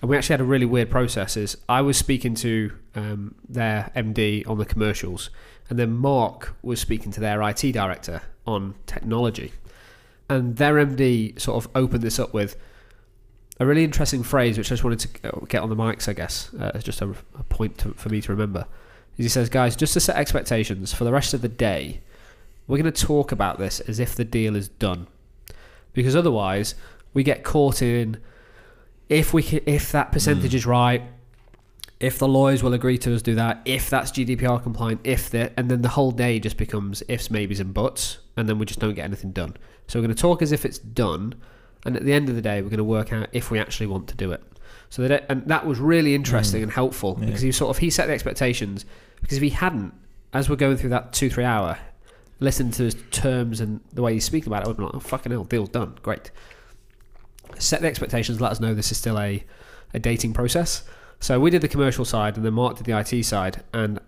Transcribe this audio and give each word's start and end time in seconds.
And 0.00 0.08
we 0.08 0.16
actually 0.16 0.34
had 0.34 0.40
a 0.40 0.44
really 0.44 0.66
weird 0.66 0.90
process. 0.90 1.36
Is 1.36 1.56
I 1.68 1.82
was 1.82 1.96
speaking 1.96 2.34
to 2.36 2.72
um, 2.94 3.34
their 3.48 3.90
MD 3.94 4.48
on 4.48 4.58
the 4.58 4.64
commercials, 4.64 5.30
and 5.68 5.78
then 5.78 5.96
Mark 5.96 6.54
was 6.62 6.80
speaking 6.80 7.12
to 7.12 7.20
their 7.20 7.42
IT 7.42 7.72
director 7.72 8.22
on 8.46 8.74
technology. 8.86 9.52
And 10.28 10.56
their 10.56 10.74
MD 10.74 11.38
sort 11.40 11.64
of 11.64 11.70
opened 11.74 12.02
this 12.02 12.18
up 12.18 12.34
with 12.34 12.56
a 13.60 13.66
really 13.66 13.84
interesting 13.84 14.22
phrase, 14.22 14.56
which 14.56 14.68
I 14.68 14.74
just 14.74 14.84
wanted 14.84 15.00
to 15.00 15.34
uh, 15.34 15.40
get 15.46 15.62
on 15.62 15.68
the 15.68 15.76
mics, 15.76 16.08
I 16.08 16.12
guess, 16.12 16.52
uh, 16.54 16.72
as 16.74 16.84
just 16.84 17.00
a, 17.00 17.10
a 17.38 17.42
point 17.44 17.78
to, 17.78 17.92
for 17.94 18.08
me 18.08 18.20
to 18.20 18.32
remember. 18.32 18.66
Is 19.16 19.24
he 19.24 19.28
says, 19.28 19.48
guys, 19.48 19.74
just 19.74 19.94
to 19.94 20.00
set 20.00 20.16
expectations 20.16 20.92
for 20.92 21.04
the 21.04 21.12
rest 21.12 21.34
of 21.34 21.42
the 21.42 21.48
day, 21.48 22.00
we're 22.66 22.78
going 22.78 22.92
to 22.92 23.06
talk 23.06 23.32
about 23.32 23.58
this 23.58 23.80
as 23.80 23.98
if 23.98 24.14
the 24.14 24.24
deal 24.24 24.54
is 24.54 24.68
done 24.68 25.08
because 25.92 26.14
otherwise 26.14 26.74
we 27.14 27.24
get 27.24 27.42
caught 27.42 27.82
in 27.82 28.18
if 29.08 29.32
we 29.32 29.42
ca- 29.42 29.62
if 29.66 29.90
that 29.90 30.12
percentage 30.12 30.54
is 30.54 30.66
right 30.66 31.02
if 32.00 32.18
the 32.18 32.28
lawyers 32.28 32.62
will 32.62 32.74
agree 32.74 32.96
to 32.98 33.14
us 33.14 33.22
do 33.22 33.34
that 33.34 33.60
if 33.64 33.90
that's 33.90 34.10
GDPR 34.12 34.62
compliant 34.62 35.00
if 35.04 35.30
that 35.30 35.52
and 35.56 35.70
then 35.70 35.82
the 35.82 35.88
whole 35.88 36.10
day 36.10 36.38
just 36.38 36.56
becomes 36.56 37.02
ifs 37.08 37.30
maybes 37.30 37.60
and 37.60 37.74
buts 37.74 38.18
and 38.36 38.48
then 38.48 38.58
we 38.58 38.66
just 38.66 38.80
don't 38.80 38.94
get 38.94 39.04
anything 39.04 39.32
done 39.32 39.56
so 39.86 39.98
we're 39.98 40.06
going 40.06 40.14
to 40.14 40.20
talk 40.20 40.42
as 40.42 40.52
if 40.52 40.64
it's 40.64 40.78
done 40.78 41.34
and 41.84 41.96
at 41.96 42.04
the 42.04 42.12
end 42.12 42.28
of 42.28 42.34
the 42.34 42.42
day 42.42 42.62
we're 42.62 42.68
going 42.68 42.78
to 42.78 42.84
work 42.84 43.12
out 43.12 43.28
if 43.32 43.50
we 43.50 43.58
actually 43.58 43.86
want 43.86 44.08
to 44.08 44.16
do 44.16 44.32
it 44.32 44.42
so 44.90 45.06
that 45.06 45.26
and 45.28 45.46
that 45.46 45.66
was 45.66 45.78
really 45.78 46.14
interesting 46.14 46.60
mm. 46.60 46.64
and 46.64 46.72
helpful 46.72 47.16
Yeah. 47.18 47.26
because 47.26 47.40
he 47.40 47.52
sort 47.52 47.70
of 47.70 47.78
he 47.78 47.90
set 47.90 48.06
the 48.06 48.12
expectations 48.12 48.84
because 49.20 49.36
if 49.36 49.42
he 49.42 49.50
hadn't 49.50 49.92
as 50.32 50.48
we're 50.48 50.56
going 50.56 50.76
through 50.76 50.90
that 50.90 51.12
two 51.12 51.28
three 51.30 51.44
hour 51.44 51.78
listen 52.40 52.70
to 52.70 52.84
his 52.84 52.96
terms 53.10 53.60
and 53.60 53.80
the 53.92 54.02
way 54.02 54.14
he's 54.14 54.24
speaking 54.24 54.48
about 54.48 54.62
it, 54.62 54.66
I 54.66 54.68
would 54.68 54.76
be 54.76 54.84
like, 54.84 54.94
oh, 54.94 55.00
fucking 55.00 55.32
hell, 55.32 55.44
deal's 55.44 55.70
done. 55.70 55.98
Great. 56.02 56.30
Set 57.58 57.80
the 57.80 57.88
expectations, 57.88 58.40
let 58.40 58.52
us 58.52 58.60
know 58.60 58.74
this 58.74 58.92
is 58.92 58.98
still 58.98 59.18
a, 59.18 59.44
a 59.94 59.98
dating 59.98 60.34
process. 60.34 60.84
So 61.20 61.40
we 61.40 61.50
did 61.50 61.62
the 61.62 61.68
commercial 61.68 62.04
side 62.04 62.36
and 62.36 62.44
then 62.44 62.54
Mark 62.54 62.76
did 62.76 62.86
the 62.86 62.98
IT 62.98 63.24
side. 63.24 63.64
And 63.72 64.00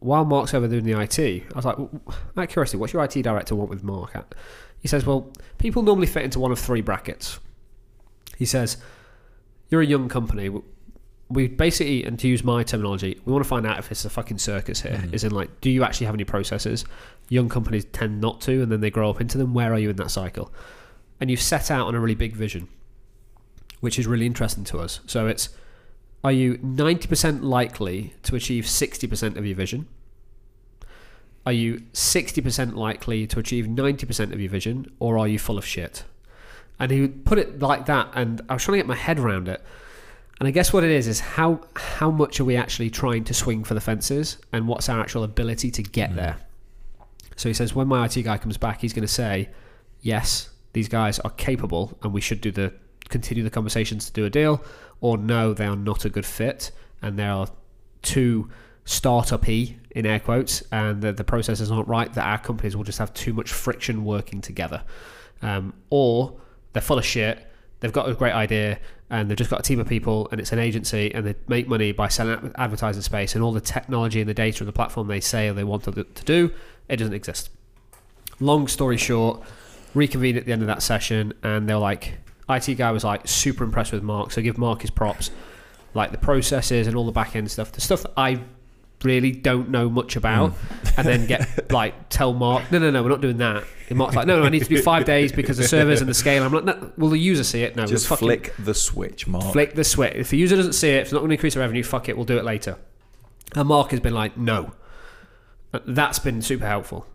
while 0.00 0.24
Mark's 0.24 0.54
over 0.54 0.66
doing 0.68 0.84
the 0.84 0.98
IT, 1.00 1.18
I 1.18 1.56
was 1.56 1.64
like, 1.64 1.78
well, 1.78 1.90
out 2.36 2.44
of 2.44 2.48
curiosity, 2.48 2.78
what's 2.78 2.92
your 2.92 3.04
IT 3.04 3.14
director 3.22 3.54
want 3.54 3.70
with 3.70 3.82
Mark? 3.82 4.14
At? 4.14 4.34
He 4.80 4.88
says, 4.88 5.06
well, 5.06 5.30
people 5.58 5.82
normally 5.82 6.06
fit 6.06 6.24
into 6.24 6.38
one 6.38 6.52
of 6.52 6.58
three 6.58 6.80
brackets. 6.80 7.38
He 8.36 8.44
says, 8.44 8.76
you're 9.70 9.80
a 9.80 9.86
young 9.86 10.08
company. 10.08 10.50
We 11.30 11.48
basically, 11.48 12.04
and 12.04 12.18
to 12.18 12.28
use 12.28 12.44
my 12.44 12.62
terminology, 12.62 13.18
we 13.24 13.32
want 13.32 13.44
to 13.44 13.48
find 13.48 13.66
out 13.66 13.78
if 13.78 13.90
it's 13.90 14.04
a 14.04 14.10
fucking 14.10 14.38
circus 14.38 14.82
here. 14.82 15.02
Mhm. 15.02 15.14
Is 15.14 15.24
in 15.24 15.32
like, 15.32 15.60
do 15.62 15.70
you 15.70 15.84
actually 15.84 16.06
have 16.06 16.14
any 16.14 16.24
processes? 16.24 16.84
Young 17.30 17.48
companies 17.48 17.86
tend 17.86 18.20
not 18.20 18.40
to, 18.42 18.62
and 18.62 18.70
then 18.70 18.80
they 18.80 18.90
grow 18.90 19.08
up 19.08 19.20
into 19.20 19.38
them. 19.38 19.54
Where 19.54 19.72
are 19.72 19.78
you 19.78 19.88
in 19.90 19.96
that 19.96 20.10
cycle? 20.10 20.52
And 21.20 21.30
you've 21.30 21.40
set 21.40 21.70
out 21.70 21.86
on 21.86 21.94
a 21.94 22.00
really 22.00 22.14
big 22.14 22.34
vision, 22.34 22.68
which 23.80 23.98
is 23.98 24.06
really 24.06 24.26
interesting 24.26 24.64
to 24.64 24.80
us. 24.80 25.00
So 25.06 25.26
it's, 25.26 25.48
are 26.24 26.32
you 26.32 26.54
90% 26.58 27.42
likely 27.42 28.14
to 28.22 28.34
achieve 28.34 28.64
60% 28.64 29.36
of 29.36 29.46
your 29.46 29.54
vision? 29.54 29.86
Are 31.46 31.52
you 31.52 31.82
60% 31.92 32.74
likely 32.74 33.26
to 33.26 33.38
achieve 33.38 33.66
90% 33.66 34.32
of 34.32 34.40
your 34.40 34.50
vision, 34.50 34.90
or 34.98 35.18
are 35.18 35.28
you 35.28 35.38
full 35.38 35.58
of 35.58 35.66
shit? 35.66 36.04
And 36.80 36.90
he 36.90 37.02
would 37.02 37.26
put 37.26 37.38
it 37.38 37.60
like 37.60 37.84
that, 37.86 38.08
and 38.14 38.40
I 38.48 38.54
was 38.54 38.64
trying 38.64 38.74
to 38.74 38.78
get 38.78 38.86
my 38.86 38.96
head 38.96 39.18
around 39.18 39.48
it. 39.48 39.62
And 40.40 40.48
I 40.48 40.50
guess 40.50 40.72
what 40.72 40.82
it 40.82 40.90
is 40.90 41.06
is 41.06 41.20
how 41.20 41.60
how 41.76 42.10
much 42.10 42.40
are 42.40 42.44
we 42.44 42.56
actually 42.56 42.90
trying 42.90 43.22
to 43.24 43.34
swing 43.34 43.62
for 43.62 43.74
the 43.74 43.80
fences, 43.80 44.38
and 44.52 44.66
what's 44.66 44.88
our 44.88 45.00
actual 45.00 45.22
ability 45.22 45.70
to 45.72 45.82
get 45.82 46.10
Mm. 46.10 46.16
there? 46.16 46.36
So 47.36 47.48
he 47.48 47.54
says 47.54 47.74
when 47.74 47.86
my 47.88 48.04
IT 48.06 48.22
guy 48.22 48.38
comes 48.38 48.56
back, 48.56 48.80
he's 48.80 48.92
going 48.92 49.06
to 49.06 49.12
say, 49.12 49.50
yes, 50.00 50.48
these 50.72 50.88
guys 50.88 51.18
are 51.20 51.30
capable, 51.30 51.96
and 52.02 52.12
we 52.12 52.20
should 52.20 52.40
do 52.40 52.50
the 52.50 52.72
continue 53.08 53.42
the 53.42 53.50
conversations 53.50 54.06
to 54.06 54.12
do 54.12 54.24
a 54.24 54.30
deal, 54.30 54.62
or 55.00 55.16
no, 55.18 55.52
they 55.52 55.66
are 55.66 55.76
not 55.76 56.04
a 56.04 56.08
good 56.08 56.26
fit, 56.26 56.70
and 57.02 57.18
there 57.18 57.32
are 57.32 57.48
too 58.02 58.50
startup-y 58.84 59.76
in 59.90 60.06
air 60.06 60.20
quotes, 60.20 60.62
and 60.72 61.02
the, 61.02 61.12
the 61.12 61.24
processes 61.24 61.70
aren't 61.70 61.88
right. 61.88 62.12
That 62.12 62.26
our 62.26 62.38
companies 62.38 62.76
will 62.76 62.84
just 62.84 62.98
have 62.98 63.12
too 63.14 63.32
much 63.32 63.50
friction 63.52 64.04
working 64.04 64.40
together, 64.40 64.82
um, 65.42 65.74
or 65.90 66.34
they're 66.72 66.82
full 66.82 66.98
of 66.98 67.04
shit. 67.04 67.50
They've 67.80 67.92
got 67.92 68.08
a 68.08 68.14
great 68.14 68.32
idea, 68.32 68.78
and 69.10 69.28
they've 69.28 69.36
just 69.36 69.50
got 69.50 69.60
a 69.60 69.62
team 69.62 69.78
of 69.78 69.86
people, 69.86 70.28
and 70.32 70.40
it's 70.40 70.52
an 70.52 70.58
agency, 70.58 71.14
and 71.14 71.26
they 71.26 71.34
make 71.48 71.68
money 71.68 71.92
by 71.92 72.08
selling 72.08 72.34
ad- 72.34 72.52
advertising 72.56 73.02
space, 73.02 73.34
and 73.34 73.44
all 73.44 73.52
the 73.52 73.60
technology 73.60 74.20
and 74.20 74.28
the 74.28 74.34
data 74.34 74.60
and 74.60 74.68
the 74.68 74.72
platform 74.72 75.06
they 75.06 75.20
say 75.20 75.50
they 75.50 75.64
want 75.64 75.84
to, 75.84 76.04
do, 76.24 76.50
it 76.88 76.96
doesn't 76.96 77.12
exist. 77.14 77.50
Long 78.40 78.68
story 78.68 78.96
short, 78.96 79.42
reconvened 79.94 80.38
at 80.38 80.46
the 80.46 80.52
end 80.52 80.62
of 80.62 80.68
that 80.68 80.82
session, 80.82 81.34
and 81.42 81.68
they're 81.68 81.76
like, 81.76 82.18
IT 82.48 82.74
guy 82.74 82.90
was 82.90 83.04
like 83.04 83.26
super 83.26 83.64
impressed 83.64 83.92
with 83.92 84.02
Mark, 84.02 84.30
so 84.30 84.42
give 84.42 84.58
Mark 84.58 84.82
his 84.82 84.90
props, 84.90 85.30
like 85.94 86.12
the 86.12 86.18
processes 86.18 86.86
and 86.86 86.96
all 86.96 87.06
the 87.06 87.12
back 87.12 87.36
end 87.36 87.50
stuff, 87.50 87.72
the 87.72 87.80
stuff 87.80 88.02
that 88.02 88.12
I 88.16 88.40
really 89.02 89.32
don't 89.32 89.68
know 89.70 89.88
much 89.88 90.16
about, 90.16 90.52
mm. 90.52 90.98
and 90.98 91.06
then 91.06 91.26
get 91.26 91.70
like 91.72 92.08
tell 92.08 92.32
Mark, 92.32 92.70
no, 92.70 92.78
no, 92.78 92.90
no, 92.90 93.02
we're 93.02 93.08
not 93.08 93.20
doing 93.20 93.38
that. 93.38 93.64
And 93.88 93.98
Mark's 93.98 94.16
like, 94.16 94.26
no, 94.26 94.40
no, 94.40 94.46
I 94.46 94.48
need 94.48 94.62
to 94.62 94.68
do 94.68 94.80
five 94.80 95.04
days 95.04 95.30
because 95.30 95.58
the 95.58 95.68
servers 95.68 96.00
and 96.00 96.08
the 96.08 96.14
scale. 96.14 96.42
I'm 96.42 96.52
like, 96.52 96.64
no, 96.64 96.92
will 96.96 97.10
the 97.10 97.18
user 97.18 97.44
see 97.44 97.62
it? 97.62 97.76
No, 97.76 97.84
Just 97.84 98.08
we'll 98.08 98.16
flick 98.16 98.54
the 98.58 98.72
switch, 98.72 99.26
Mark. 99.26 99.52
flick 99.52 99.74
the 99.74 99.84
switch. 99.84 100.14
If 100.14 100.30
the 100.30 100.38
user 100.38 100.56
doesn't 100.56 100.72
see 100.72 100.90
it, 100.90 100.96
if 100.96 101.02
it's 101.02 101.12
not 101.12 101.18
going 101.18 101.28
to 101.30 101.34
increase 101.34 101.54
the 101.54 101.60
revenue, 101.60 101.82
fuck 101.82 102.08
it, 102.08 102.16
we'll 102.16 102.24
do 102.24 102.38
it 102.38 102.44
later. 102.44 102.78
And 103.54 103.68
Mark 103.68 103.90
has 103.90 104.00
been 104.00 104.14
like, 104.14 104.36
no. 104.36 104.72
That's 105.86 106.18
been 106.18 106.40
super 106.40 106.66
helpful 106.66 107.06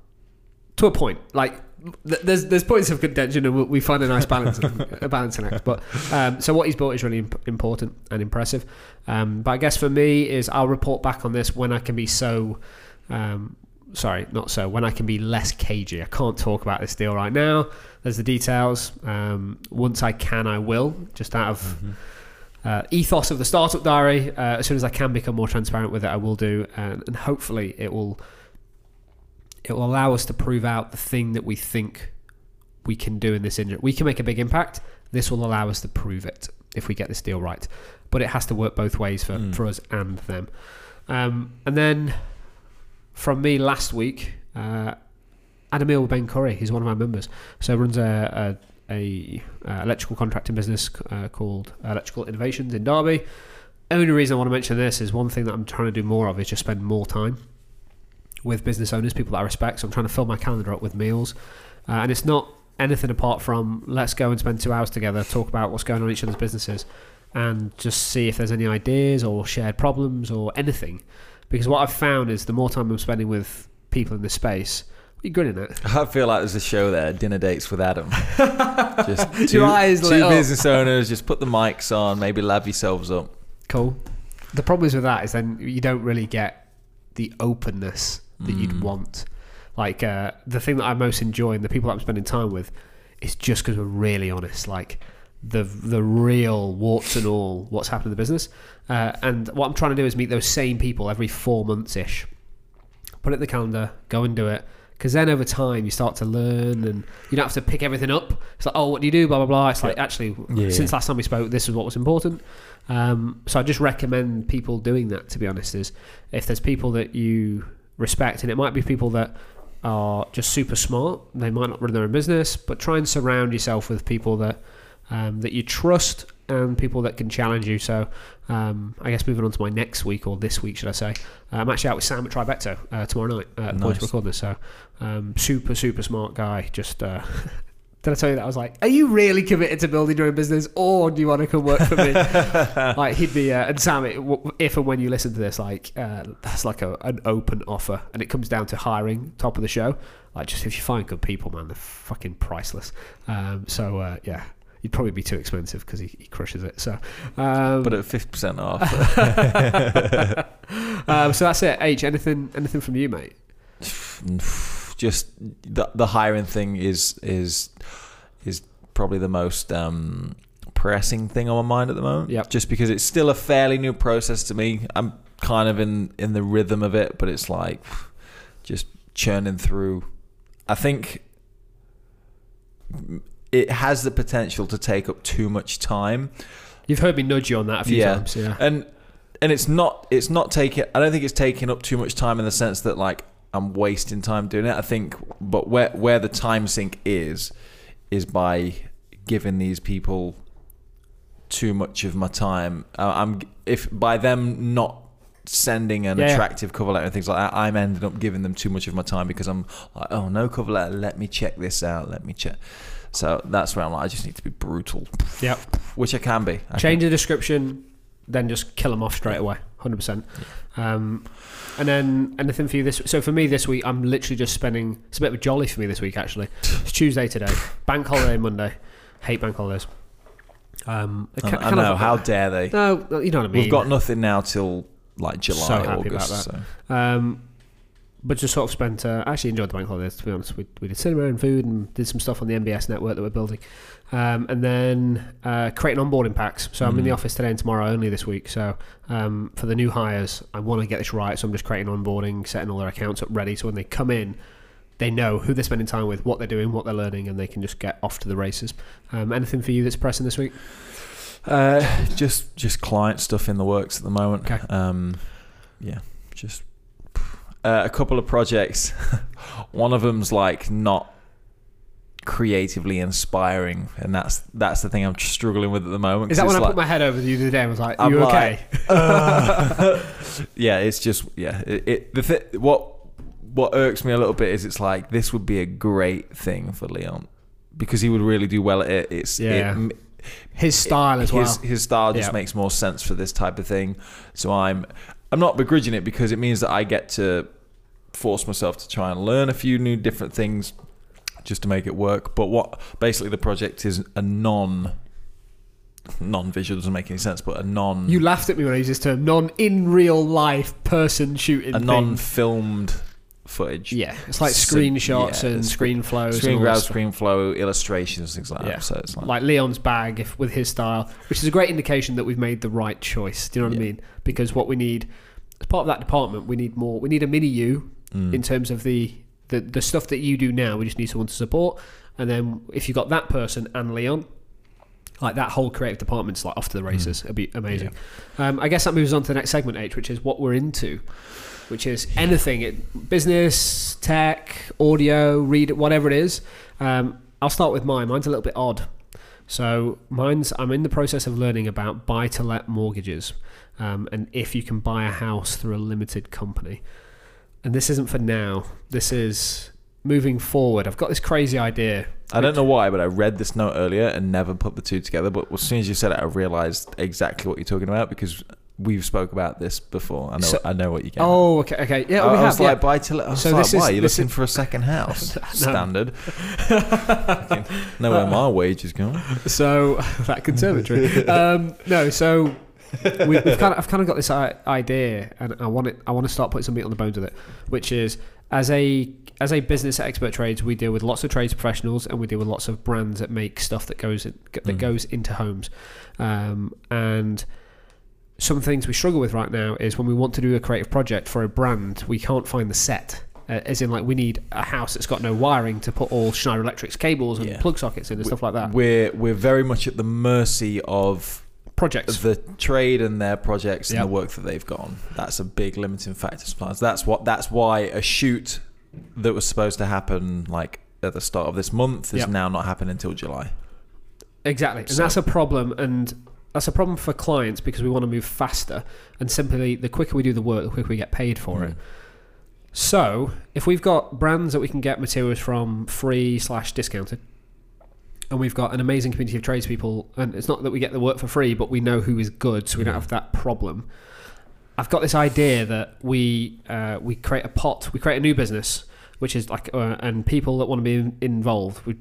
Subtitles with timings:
[0.75, 1.19] to a point.
[1.33, 1.61] Like,
[2.03, 4.59] there's there's points of contention, and we- find a nice balance,
[5.01, 5.63] a balancing act.
[5.63, 8.65] But um, so what he's built is really imp- important and impressive.
[9.07, 11.95] Um, but I guess for me is I'll report back on this when I can
[11.95, 12.59] be so.
[13.09, 13.55] Um,
[13.93, 14.67] sorry, not so.
[14.67, 16.01] When I can be less cagey.
[16.01, 17.69] I can't talk about this deal right now.
[18.03, 18.91] There's the details.
[19.03, 20.95] Um, once I can, I will.
[21.13, 21.75] Just out of
[22.65, 24.31] uh, ethos of the startup diary.
[24.35, 27.03] Uh, as soon as I can become more transparent with it, I will do, and,
[27.07, 28.19] and hopefully it will
[29.63, 32.11] it will allow us to prove out the thing that we think
[32.85, 33.79] we can do in this industry.
[33.81, 34.79] We can make a big impact.
[35.11, 37.67] This will allow us to prove it if we get this deal right.
[38.11, 39.53] But it has to work both ways for, Mm.
[39.55, 40.47] for us and them.
[41.07, 42.13] Um, and then
[43.13, 44.95] from me last week, uh,
[45.73, 47.29] Adamil Ben Curry, he's one of our members.
[47.59, 48.57] So runs a,
[48.89, 53.23] a, a uh, electrical contracting business uh, called Electrical Innovations in Derby.
[53.91, 56.03] Only reason I want to mention this is one thing that I'm trying to do
[56.03, 57.37] more of is just spend more time
[58.43, 59.79] with business owners, people that I respect.
[59.79, 61.35] So I'm trying to fill my calendar up with meals,
[61.87, 65.49] uh, and it's not anything apart from let's go and spend two hours together, talk
[65.49, 66.85] about what's going on in each other's businesses,
[67.33, 71.01] and just see if there's any ideas or shared problems or anything.
[71.49, 74.83] Because what I've found is the more time I'm spending with people in this space,
[75.21, 75.81] you're good in it.
[75.85, 78.09] I feel like there's a show there, dinner dates with Adam.
[79.05, 80.29] just two, Your eyes two up.
[80.29, 83.35] business owners, just put the mics on, maybe lab yourselves up.
[83.67, 83.97] Cool.
[84.53, 86.67] The problem is with that is then you don't really get
[87.15, 88.81] the openness that you'd Mm.
[88.81, 89.25] want.
[89.77, 92.49] Like uh, the thing that I most enjoy and the people that I'm spending time
[92.51, 92.71] with
[93.21, 94.67] is just because we're really honest.
[94.67, 94.99] Like
[95.41, 98.49] the the real warts and all what's happened in the business.
[98.89, 101.95] Uh, and what I'm trying to do is meet those same people every four months
[101.95, 102.25] ish.
[103.21, 104.65] Put it in the calendar, go and do it.
[104.97, 108.11] Because then over time you start to learn and you don't have to pick everything
[108.11, 108.33] up.
[108.57, 109.29] It's like, oh, what do you do?
[109.29, 109.69] Blah, blah, blah.
[109.69, 110.69] It's like, actually, Yeah.
[110.71, 112.41] since last time we spoke, this is what was important.
[112.89, 115.93] Um, so I just recommend people doing that, to be honest, is
[116.33, 117.63] if there's people that you
[117.99, 119.35] respect, and it might be people that
[119.83, 123.53] are just super smart, they might not run their own business, but try and surround
[123.53, 124.59] yourself with people that
[125.11, 127.79] um, that you trust and people that can challenge you.
[127.79, 128.07] So
[128.49, 131.11] um, I guess moving on to my next week or this week, should I say?
[131.53, 133.95] Uh, I'm actually out with Sam at Tribeca uh, tomorrow night uh, at the point
[133.95, 134.13] to Nice.
[134.13, 134.37] record this.
[134.37, 134.55] So
[134.99, 136.69] um, super super smart guy.
[136.71, 137.21] Just uh,
[138.01, 140.27] did I tell you that I was like, are you really committed to building your
[140.27, 142.13] own business, or do you want to come work for me?
[142.97, 144.17] like he'd be uh, and Sam, it,
[144.57, 148.01] if and when you listen to this, like uh, that's like a, an open offer,
[148.13, 149.97] and it comes down to hiring top of the show.
[150.33, 152.93] Like just if you find good people, man, they're fucking priceless.
[153.27, 154.45] Um, so uh, yeah,
[154.81, 156.79] he'd probably be too expensive because he, he crushes it.
[156.79, 156.93] So,
[157.35, 158.81] um, But at 50% off.
[161.09, 161.77] um, so that's it.
[161.81, 163.33] H, anything anything from you, mate?
[164.99, 165.27] just
[165.63, 167.69] the the hiring thing is is
[168.45, 168.61] is
[168.93, 170.35] probably the most um,
[170.73, 172.29] pressing thing on my mind at the moment.
[172.29, 172.49] Yep.
[172.49, 174.81] Just because it's still a fairly new process to me.
[174.95, 177.81] I'm kind of in in the rhythm of it, but it's like
[178.63, 178.85] just
[179.15, 180.03] churning through.
[180.67, 181.23] I think
[183.51, 186.29] it has the potential to take up too much time
[186.87, 188.15] You've heard me nudge you on that a few Yeah.
[188.15, 188.35] times.
[188.35, 188.55] Yeah.
[188.59, 188.85] and
[189.41, 192.39] and it's not it's not taking i don't think it's taking up too much time
[192.39, 193.23] in the sense that like
[193.53, 194.75] I'm wasting time doing it.
[194.75, 197.51] I think, but where where the time sink is,
[198.11, 198.73] is by
[199.25, 200.35] giving these people
[201.49, 202.85] too much of my time.
[202.97, 205.01] Uh, I'm if by them not
[205.45, 206.33] sending an Yeah, yeah.
[206.33, 208.93] attractive cover letter and things like that, I'm ending up giving them too much of
[208.93, 212.23] my time because I'm like, oh no cover letter, let me check this out, let
[212.23, 212.55] me check.
[213.11, 215.07] So that's where I'm like, I just need to be brutal,
[215.41, 215.57] Yep.
[215.95, 216.59] which I can be.
[216.69, 217.83] I Change the description,
[218.27, 219.57] then just kill them off straight away.
[219.77, 220.25] Hundred percent.
[220.77, 221.25] Um,
[221.77, 223.01] and then anything for you this?
[223.05, 225.01] So for me this week, I'm literally just spending.
[225.09, 226.17] It's a bit of a jolly for me this week.
[226.17, 227.53] Actually, it's Tuesday today.
[227.85, 228.73] Bank holiday Monday.
[229.21, 229.87] Hate bank holidays.
[230.87, 231.95] Um, I, I kind know.
[231.95, 232.69] how dare they?
[232.69, 233.63] No, you know what I mean.
[233.63, 236.47] We've got nothing now till like July, So happy August.
[236.47, 236.93] about So.
[236.95, 237.41] Um,
[238.23, 239.05] but just sort of spent.
[239.05, 240.15] Uh, I actually enjoyed the bank holidays.
[240.17, 242.53] To be honest, we, we did cinema and food and did some stuff on the
[242.55, 243.59] NBS network that we're building,
[244.11, 246.69] um, and then uh, creating onboarding packs.
[246.73, 247.13] So I'm in the Mm.
[247.13, 248.49] office today and tomorrow only this week.
[248.49, 251.37] So um, for the new hires, I want to get this right.
[251.39, 253.55] So I'm just creating onboarding, setting all their accounts up ready.
[253.55, 254.35] So when they come in,
[254.97, 257.47] they know who they're spending time with, what they're doing, what they're learning, and they
[257.47, 258.73] can just get off to the races.
[259.13, 260.51] Um, anything for you that's pressing this week?
[261.45, 264.43] Uh, just just client stuff in the works at the moment.
[264.51, 264.59] Okay.
[264.69, 265.15] Um,
[265.79, 265.99] yeah,
[266.35, 266.63] just
[267.63, 268.89] uh, a couple of projects.
[269.71, 271.13] One of them's like not
[272.25, 276.31] creatively inspiring, and that's that's the thing I'm struggling with at the moment.
[276.31, 277.99] Is that when I put my head over you the other day and was like,
[277.99, 280.03] I'm "You like, okay?" uh,
[280.55, 281.61] yeah, it's just yeah.
[281.65, 282.95] It, it the th- what
[283.53, 286.71] what irks me a little bit is it's like this would be a great thing
[286.71, 287.27] for Leon
[287.75, 289.07] because he would really do well at it.
[289.11, 289.77] It's Yeah.
[289.77, 289.97] it,
[290.53, 291.57] His style as his, well.
[291.67, 292.33] His style just Yeah.
[292.33, 293.95] makes more sense for this type of thing.
[294.33, 294.85] So I'm
[295.31, 297.47] I'm not begrudging it because it means that I get to
[298.13, 300.73] force myself to try and learn a few new different things
[301.43, 302.35] just to make it work.
[302.35, 304.93] But what basically the project is a non
[306.19, 308.89] non-visual doesn't make any sense, but a non You laughed at me when I used
[308.89, 309.23] this term.
[309.23, 311.75] Non in real life person shooting.
[311.75, 311.87] a thing.
[311.87, 312.95] non-filmed
[313.49, 313.91] footage.
[313.91, 316.37] Yeah, it's like So- screenshots yeah, and screen flows.
[316.37, 318.67] Screen grab, screen flow, illustrations, things like Yeah.
[318.69, 318.83] that.
[318.83, 322.15] So it's like, Like Leon's bag, if with his style, which is a great indication
[322.15, 323.49] that we've made the right choice.
[323.49, 323.99] Do you know what I mean?
[324.23, 325.07] Because what we need,
[325.59, 326.99] as part of that department, we need more.
[326.99, 329.13] We need a mini you mm, in terms of the,
[329.49, 330.77] the the stuff that you do now.
[330.77, 331.79] We just need someone to support,
[332.17, 334.25] and then if you got that person and Leon,
[335.21, 337.23] like that whole creative department's like off to the races.
[337.23, 337.91] It'd be amazing.
[338.37, 340.53] Um, I guess that moves on to the next segment, H, which is what we're
[340.53, 341.01] into,
[341.69, 346.41] which is anything, it, business, tech, audio, read, whatever it is.
[346.79, 348.07] Um, I'll start with mine.
[348.07, 348.87] Mine's a little bit odd.
[349.47, 353.33] So mine's I'm in the process of learning about buy to let mortgages,
[353.79, 356.83] um, and if you can buy a house through a limited company.
[357.63, 358.65] And this isn't for now.
[358.89, 359.71] This is
[360.03, 360.87] moving forward.
[360.87, 362.07] I've got this crazy idea.
[362.31, 364.99] I don't know why, but I read this note earlier and never put the two
[365.01, 365.29] together.
[365.29, 368.43] But as soon as you said it, I realized exactly what you're talking about because
[368.79, 370.29] we've spoke about this before.
[370.33, 370.47] I know.
[370.47, 371.21] So- I know what you get.
[371.21, 372.45] Oh, okay, okay, yeah, I, we I have.
[372.45, 372.67] was yeah.
[372.69, 373.21] like, buy to.
[373.21, 373.89] I was So like, this why?
[373.89, 375.37] You're this looking is- for a second house?
[375.53, 376.13] Standard.
[377.99, 379.17] Know where my wage is going.
[379.45, 379.95] So
[380.27, 381.27] that conservatory.
[381.27, 382.55] um, no, so
[383.03, 385.99] we, we've kind of, I've kind of got this idea, and I want it.
[386.07, 387.33] I want to start putting some meat on the bones with it,
[387.67, 388.17] which is
[388.51, 389.11] as a
[389.41, 392.39] as a business expert trades, we deal with lots of trades professionals, and we deal
[392.39, 394.77] with lots of brands that make stuff that goes in, that Mm.
[394.77, 395.69] goes into homes,
[396.19, 397.43] um, and.
[398.39, 400.89] Some things we struggle with right now is when we want to do a creative
[400.89, 403.23] project for a brand, we can't find the set.
[403.49, 406.31] Uh, as in, like, we need a house that's got no wiring to put all
[406.31, 407.59] Schneider Electric's cables and Yeah.
[407.61, 408.71] plug sockets in and stuff like that.
[408.71, 411.43] We're we're very much at the mercy of
[411.75, 412.17] Projects.
[412.17, 414.01] the trade and their projects Yeah.
[414.01, 414.97] and the work that they've got on.
[415.15, 416.45] That's a big limiting factor.
[416.45, 418.59] Sometimes that's what that's why a shoot
[419.17, 422.29] that was supposed to happen like at the start of this month is Yep.
[422.29, 423.51] now not happening until July.
[424.45, 426.13] Exactly, and that's a problem, and
[426.53, 428.83] that's a problem for clients because we want to move faster,
[429.19, 431.71] and simply the quicker we do the work, the quicker we get paid for it.
[431.71, 431.75] Mm.
[432.71, 437.19] So, if we've got brands that we can get materials from free slash discounted,
[438.31, 440.99] and we've got an amazing community of tradespeople, and it's not that we get the
[440.99, 443.01] work for free, but we know who is good, so we don't Mm.
[443.01, 443.87] have that problem.
[444.77, 448.33] I've got this idea that we uh, we create a pot, we create a new
[448.35, 448.85] business,
[449.17, 451.95] which is like, uh, and people that want to be in, involved, we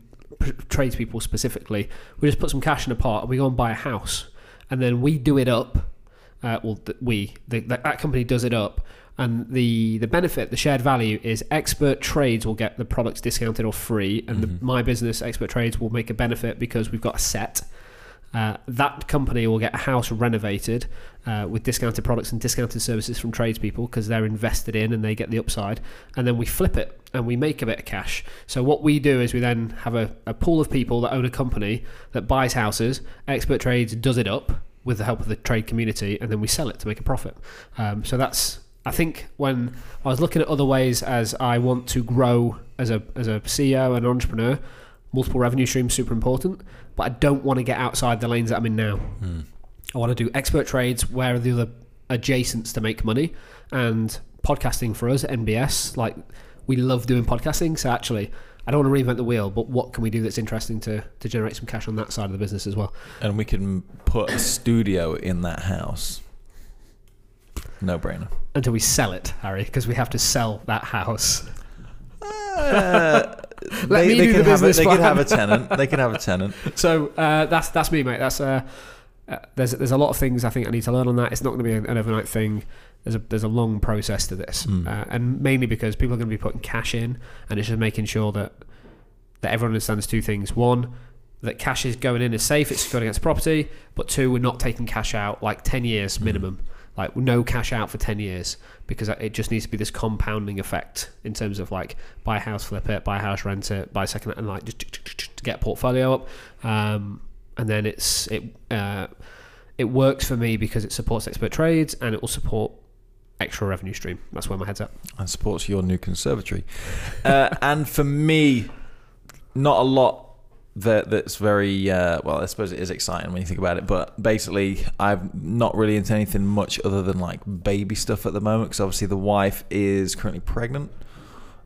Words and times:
tradespeople 0.69 1.19
specifically, 1.21 1.89
we 2.21 2.29
just 2.29 2.39
put 2.39 2.51
some 2.51 2.61
cash 2.61 2.87
in 2.87 2.93
a 2.93 2.95
pot, 2.97 3.23
and 3.23 3.31
we 3.31 3.39
go 3.39 3.47
and 3.47 3.57
buy 3.57 3.71
a 3.73 3.75
house, 3.75 4.29
and 4.71 4.81
then 4.83 5.01
we 5.01 5.19
do 5.19 5.39
it 5.39 5.49
up. 5.49 5.79
Uh, 6.43 6.59
well, 6.63 6.77
th- 6.77 6.99
we 7.01 7.35
the, 7.49 7.61
that 7.61 7.83
that 7.83 7.99
company 7.99 8.23
does 8.25 8.45
it 8.45 8.55
up, 8.55 8.81
and 9.17 9.47
the 9.51 9.99
the 9.99 10.07
benefit, 10.07 10.51
the 10.51 10.57
shared 10.57 10.81
value 10.81 11.19
is 11.23 11.45
expert 11.51 12.01
trades 12.01 12.47
will 12.47 12.55
get 12.55 12.79
the 12.79 12.85
products 12.85 13.21
discounted 13.21 13.65
or 13.67 13.73
free, 13.73 14.25
and 14.29 14.39
Mhm. 14.39 14.41
the, 14.61 14.65
my 14.65 14.83
business, 14.83 15.21
expert 15.21 15.51
trades, 15.51 15.81
will 15.81 15.91
make 15.91 16.11
a 16.11 16.15
benefit 16.15 16.59
because 16.59 16.91
we've 16.93 17.01
got 17.01 17.17
a 17.17 17.19
set. 17.19 17.63
Uh, 18.35 18.57
that 18.67 19.09
company 19.09 19.47
will 19.47 19.59
get 19.59 19.75
a 19.75 19.79
house 19.79 20.13
renovated 20.13 20.87
uh, 21.27 21.47
with 21.49 21.63
discounted 21.63 22.05
products 22.05 22.31
and 22.31 22.41
discounted 22.41 22.83
services 22.83 23.19
from 23.19 23.33
tradespeople 23.33 23.87
because 23.87 24.07
they're 24.09 24.27
invested 24.27 24.77
in 24.77 24.93
and 24.93 25.03
they 25.03 25.15
get 25.15 25.31
the 25.31 25.39
upside. 25.39 25.81
And 26.17 26.27
then 26.27 26.37
we 26.37 26.45
flip 26.45 26.77
it 26.77 27.01
and 27.15 27.27
we 27.27 27.37
make 27.37 27.63
a 27.63 27.67
bit 27.67 27.79
of 27.79 27.85
cash. 27.85 28.25
So 28.47 28.63
what 28.63 28.83
we 28.83 28.99
do 28.99 29.21
is 29.21 29.33
we 29.33 29.41
then 29.41 29.71
have 29.81 29.95
a, 29.95 30.15
a 30.27 30.35
pool 30.35 30.61
of 30.61 30.71
people 30.71 31.01
that 31.03 31.13
own 31.13 31.25
a 31.25 31.31
company 31.31 31.85
that 32.13 32.23
buys 32.23 32.53
houses. 32.53 33.01
Expert 33.27 33.61
Trades 33.61 33.95
does 33.95 34.19
it 34.19 34.29
up 34.29 34.53
with 34.85 34.99
the 34.99 35.05
help 35.05 35.21
of 35.21 35.29
the 35.29 35.37
trade 35.37 35.67
community, 35.67 36.19
and 36.21 36.31
then 36.31 36.41
we 36.41 36.49
sell 36.49 36.69
it 36.69 36.79
to 36.79 36.89
make 36.89 37.01
a 37.01 37.03
profit. 37.03 37.37
Um, 37.77 38.05
so 38.05 38.17
that's 38.17 38.61
I 38.87 38.91
think 38.91 39.27
when 39.37 39.75
I 40.03 40.09
was 40.09 40.21
looking 40.21 40.41
at 40.41 40.49
other 40.49 40.65
ways 40.65 41.03
as 41.03 41.35
I 41.35 41.59
want 41.59 41.87
to 41.89 42.03
grow 42.03 42.59
as 42.79 42.91
a 42.91 43.03
as 43.15 43.29
a 43.29 43.41
CEO 43.41 43.95
and 43.97 44.07
entrepreneur, 44.07 44.59
multiple 45.13 45.41
revenue 45.41 45.67
streams 45.67 45.95
super 45.95 46.13
important, 46.13 46.61
but 46.97 47.03
I 47.05 47.09
don't 47.11 47.45
want 47.45 47.59
to 47.59 47.63
get 47.63 47.79
outside 47.79 48.21
the 48.21 48.29
lanes 48.29 48.51
that 48.51 48.57
I'm 48.57 48.67
in 48.67 48.77
now. 48.77 49.01
I 49.95 49.99
want 49.99 50.11
to 50.11 50.15
do 50.25 50.31
expert 50.35 50.67
trades 50.67 51.09
where 51.11 51.35
are 51.35 51.39
the 51.39 51.53
other 51.53 51.69
adjacents 52.11 52.73
to 52.75 52.81
make 52.81 53.05
money 53.05 53.35
and 53.73 54.19
podcasting 54.43 54.95
for 54.97 55.09
us 55.09 55.25
at 55.25 55.31
NBS 55.31 55.97
like 55.97 56.17
we 56.67 56.77
love 56.77 57.07
doing 57.07 57.25
podcasting 57.25 57.79
so 57.79 57.91
actually 57.91 58.31
I 58.67 58.71
don't 58.71 58.85
want 58.85 58.95
to 58.97 59.05
reinvent 59.05 59.17
the 59.17 59.25
wheel 59.25 59.51
but 59.51 59.69
what 59.69 59.93
can 59.93 60.03
we 60.03 60.11
do 60.11 60.23
that's 60.23 60.39
interesting 60.39 60.81
to 60.81 61.03
to 61.21 61.29
generate 61.29 61.57
some 61.57 61.67
cash 61.67 61.89
on 61.89 61.97
that 61.97 62.13
side 62.13 62.27
of 62.27 62.33
the 62.33 62.39
business 62.39 62.67
as 62.67 62.77
well 62.77 62.93
And 63.21 63.37
we 63.37 63.45
can 63.45 63.83
put 64.05 64.31
a 64.31 64.39
studio 64.39 65.15
in 65.15 65.43
that 65.43 65.61
house. 65.61 66.21
No 67.81 67.99
brainer. 67.99 68.29
until 68.55 68.73
we 68.73 68.79
sell 68.81 69.13
it 69.13 69.29
Harry 69.43 69.65
because 69.65 69.87
we 69.87 69.95
have 69.95 70.11
to 70.11 70.19
sell 70.19 70.63
that 70.67 70.85
house 70.85 71.47
Uh, 72.23 73.35
Let 73.63 73.89
they, 73.89 74.09
me 74.09 74.19
they 74.19 74.27
do 74.27 74.33
can 74.33 74.45
the 74.45 74.51
have 74.51 74.63
a, 74.63 74.67
business 74.67 74.77
they 74.77 74.85
can 74.85 75.01
have 75.01 75.19
a 75.19 75.25
tenant. 75.25 75.71
They 75.77 75.87
can 75.87 75.99
have 75.99 76.15
a 76.15 76.19
tenant. 76.19 76.55
so 76.75 77.09
uh, 77.17 77.47
that's 77.47 77.69
that's 77.69 77.91
me 77.91 78.03
mate. 78.03 78.19
That's 78.19 78.41
uh, 78.41 78.63
uh, 79.29 79.39
there's 79.57 79.73
there's 79.73 79.91
a 79.91 79.99
lot 79.99 80.11
of 80.11 80.17
things 80.17 80.45
I 80.45 80.51
think 80.51 80.67
I 80.67 80.71
need 80.71 80.83
to 80.85 80.93
learn 80.93 81.09
on 81.09 81.17
that. 81.17 81.33
It's 81.33 81.43
not 81.43 81.51
going 81.51 81.59
to 81.59 81.65
be 81.65 81.73
an 81.73 81.99
overnight 81.99 82.29
thing. 82.29 82.65
There's 83.05 83.15
a 83.15 83.19
there's 83.19 83.45
a 83.45 83.49
long 83.49 83.81
process 83.81 84.27
to 84.29 84.37
this 84.37 84.67
Mm. 84.67 84.87
uh, 84.87 85.05
and 85.09 85.41
mainly 85.41 85.67
because 85.67 85.97
people 85.97 86.15
are 86.15 86.19
going 86.19 86.29
to 86.29 86.37
be 86.37 86.41
putting 86.41 86.61
cash 86.61 86.95
in 86.95 87.19
and 87.49 87.59
it's 87.59 87.69
just 87.69 87.79
making 87.79 88.05
sure 88.07 88.33
that 88.33 88.53
that 89.41 89.53
everyone 89.53 89.71
understands 89.73 90.07
two 90.07 90.23
things. 90.23 90.55
One 90.55 90.93
that 91.41 91.59
cash 91.59 91.85
is 91.85 91.95
going 91.97 92.21
in 92.23 92.35
is 92.35 92.43
safe 92.43 92.73
it's 92.73 92.83
secured 92.83 93.05
against 93.05 93.23
property 93.23 93.69
but 93.95 94.09
two 94.09 94.31
we're 94.33 94.41
not 94.41 94.59
taking 94.59 94.87
cash 94.87 95.15
out 95.15 95.41
like 95.41 95.63
10 95.63 95.85
years 95.85 96.21
minimum 96.21 96.59
like 96.99 97.17
no 97.17 97.43
cash 97.43 97.73
out 97.73 97.89
for 97.89 97.97
10 97.97 98.19
years 98.19 98.59
because 98.87 99.09
it 99.09 99.33
just 99.33 99.51
needs 99.51 99.65
to 99.65 99.71
be 99.71 99.77
this 99.77 99.91
compounding 99.91 100.59
effect 100.59 101.11
in 101.25 101.33
terms 101.33 101.61
of 101.61 101.71
like 101.71 101.97
buy 102.25 102.37
a 102.37 102.41
house 102.41 102.65
flip 102.65 102.89
it 102.91 103.05
buy 103.05 103.17
a 103.17 103.21
house 103.21 103.45
rent 103.45 103.71
it 103.71 103.93
buy 103.93 104.05
a 104.05 104.07
second 104.07 104.35
and 104.37 104.47
like 104.47 104.65
just 104.65 104.81
to 105.39 105.45
get 105.45 105.61
portfolio 105.61 106.15
up. 106.15 106.29
Um, 106.65 107.23
and 107.57 107.69
then 107.69 107.87
it's 107.87 108.27
it 108.29 108.43
uh, 108.71 109.07
it 109.79 109.85
works 109.85 110.27
for 110.27 110.37
me 110.37 110.57
because 110.57 110.85
it 110.85 110.93
supports 110.93 111.27
expert 111.27 111.53
trades 111.53 111.95
and 111.95 112.15
it 112.15 112.21
will 112.21 112.29
support 112.29 112.73
extra 113.41 113.67
revenue 113.67 113.93
stream. 113.93 114.19
That's 114.33 114.49
where 114.49 114.59
my 114.59 114.67
head's 114.67 114.81
at. 114.81 114.91
And 115.19 115.31
supports 115.31 115.69
your 115.69 115.83
new 115.83 115.99
conservatory. 115.99 116.65
Uh, 117.25 117.51
and 117.63 117.89
for 117.89 118.05
me, 118.05 118.69
not 119.55 119.81
a 119.81 119.83
lot 119.83 120.28
that 120.83 121.11
that's 121.11 121.37
very 121.37 121.91
uh, 121.91 122.21
well. 122.25 122.39
I 122.39 122.47
suppose 122.47 122.73
it 122.73 122.79
is 122.79 122.91
exciting 122.91 123.33
when 123.33 123.41
you 123.41 123.47
think 123.47 123.59
about 123.59 123.79
it, 123.79 123.87
but 123.87 124.21
basically, 124.21 124.85
I'm 124.99 125.31
not 125.35 125.77
really 125.77 125.97
into 125.97 126.15
anything 126.15 126.47
much 126.47 126.81
other 126.85 127.03
than 127.03 127.19
like 127.19 127.41
baby 127.63 127.95
stuff 127.95 128.27
at 128.27 128.33
the 128.33 128.41
moment. 128.41 128.71
Because 128.71 128.81
obviously, 128.81 129.07
the 129.07 129.17
wife 129.17 129.65
is 129.71 130.15
currently 130.15 130.41
pregnant, 130.41 130.91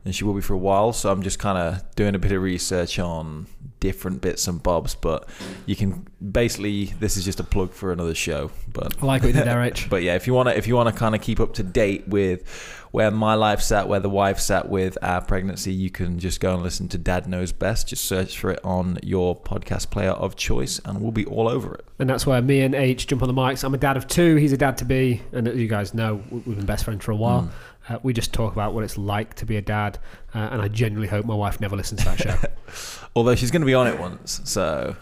and 0.05 0.15
she 0.15 0.23
will 0.23 0.33
be 0.33 0.41
for 0.41 0.53
a 0.53 0.57
while. 0.57 0.93
So 0.93 1.11
I'm 1.11 1.21
just 1.23 1.39
kind 1.39 1.57
of 1.57 1.95
doing 1.95 2.15
a 2.15 2.19
bit 2.19 2.31
of 2.31 2.41
research 2.41 2.99
on 2.99 3.47
different 3.79 4.21
bits 4.21 4.47
and 4.47 4.61
bobs. 4.63 4.95
But 4.95 5.27
you 5.65 5.75
can 5.75 6.07
basically, 6.31 6.85
this 6.99 7.17
is 7.17 7.25
just 7.25 7.39
a 7.39 7.43
plug 7.43 7.71
for 7.73 7.91
another 7.91 8.15
show. 8.15 8.51
But 8.71 9.01
I 9.01 9.05
like 9.05 9.21
what 9.21 9.27
you 9.29 9.33
did 9.33 9.45
there 9.47 9.59
Rich 9.59 9.89
but 9.89 10.03
yeah, 10.03 10.15
if 10.15 10.25
you 10.27 10.33
want 10.33 10.49
to, 10.49 10.57
if 10.57 10.67
you 10.67 10.75
want 10.75 10.89
to 10.93 10.95
kind 10.97 11.15
of 11.15 11.21
keep 11.21 11.39
up 11.39 11.53
to 11.55 11.63
date 11.63 12.07
with 12.07 12.79
where 12.91 13.09
my 13.09 13.33
life's 13.33 13.71
at, 13.71 13.87
where 13.87 13.99
the 13.99 14.09
wife's 14.09 14.51
at 14.51 14.69
with 14.69 14.97
our 15.01 15.19
pregnancy, 15.19 15.73
you 15.73 15.89
can 15.89 16.19
just 16.19 16.39
go 16.39 16.53
and 16.53 16.61
listen 16.61 16.87
to 16.89 16.97
Dad 16.97 17.27
Knows 17.27 17.51
Best. 17.51 17.87
Just 17.87 18.05
search 18.05 18.37
for 18.37 18.51
it 18.51 18.59
on 18.63 18.99
your 19.01 19.35
podcast 19.35 19.89
player 19.89 20.11
of 20.11 20.35
choice, 20.35 20.79
and 20.85 21.01
we'll 21.01 21.11
be 21.11 21.25
all 21.25 21.47
over 21.49 21.73
it. 21.73 21.85
and 21.99 22.07
that's 22.09 22.27
where 22.27 22.39
me 22.41 22.61
and 22.61 22.75
H 22.75 23.07
jump 23.07 23.21
on 23.23 23.27
the 23.27 23.33
mics. 23.33 23.63
I'm 23.63 23.73
a 23.73 23.77
dad 23.79 23.97
of 23.97 24.07
two. 24.07 24.35
He's 24.35 24.53
a 24.53 24.57
dad 24.57 24.77
to 24.77 24.85
be, 24.85 25.21
and 25.31 25.47
as 25.47 25.57
you 25.57 25.67
guys 25.67 25.93
know, 25.95 26.21
we- 26.29 26.39
we've 26.45 26.57
been 26.57 26.65
best 26.67 26.85
friends 26.85 27.03
for 27.03 27.11
a 27.11 27.15
while. 27.15 27.43
Mm. 27.43 27.49
Uh, 27.89 27.99
we 28.01 28.13
just 28.13 28.33
talk 28.33 28.53
about 28.53 28.73
what 28.73 28.83
it's 28.83 28.97
like 28.97 29.33
to 29.35 29.45
be 29.45 29.57
a 29.57 29.61
dad, 29.61 29.99
uh, 30.33 30.49
and 30.51 30.61
I 30.61 30.67
genuinely 30.69 31.09
hope 31.09 31.25
my 31.25 31.35
wife 31.35 31.59
never 31.59 31.75
listens 31.75 32.01
to 32.03 32.05
that 32.05 32.19
show. 32.19 32.37
Although 33.15 33.35
she's 33.35 33.51
going 33.51 33.61
to 33.61 33.65
be 33.65 33.73
on 33.73 33.87
it 33.87 33.99
once, 33.99 34.39
so 34.45 34.95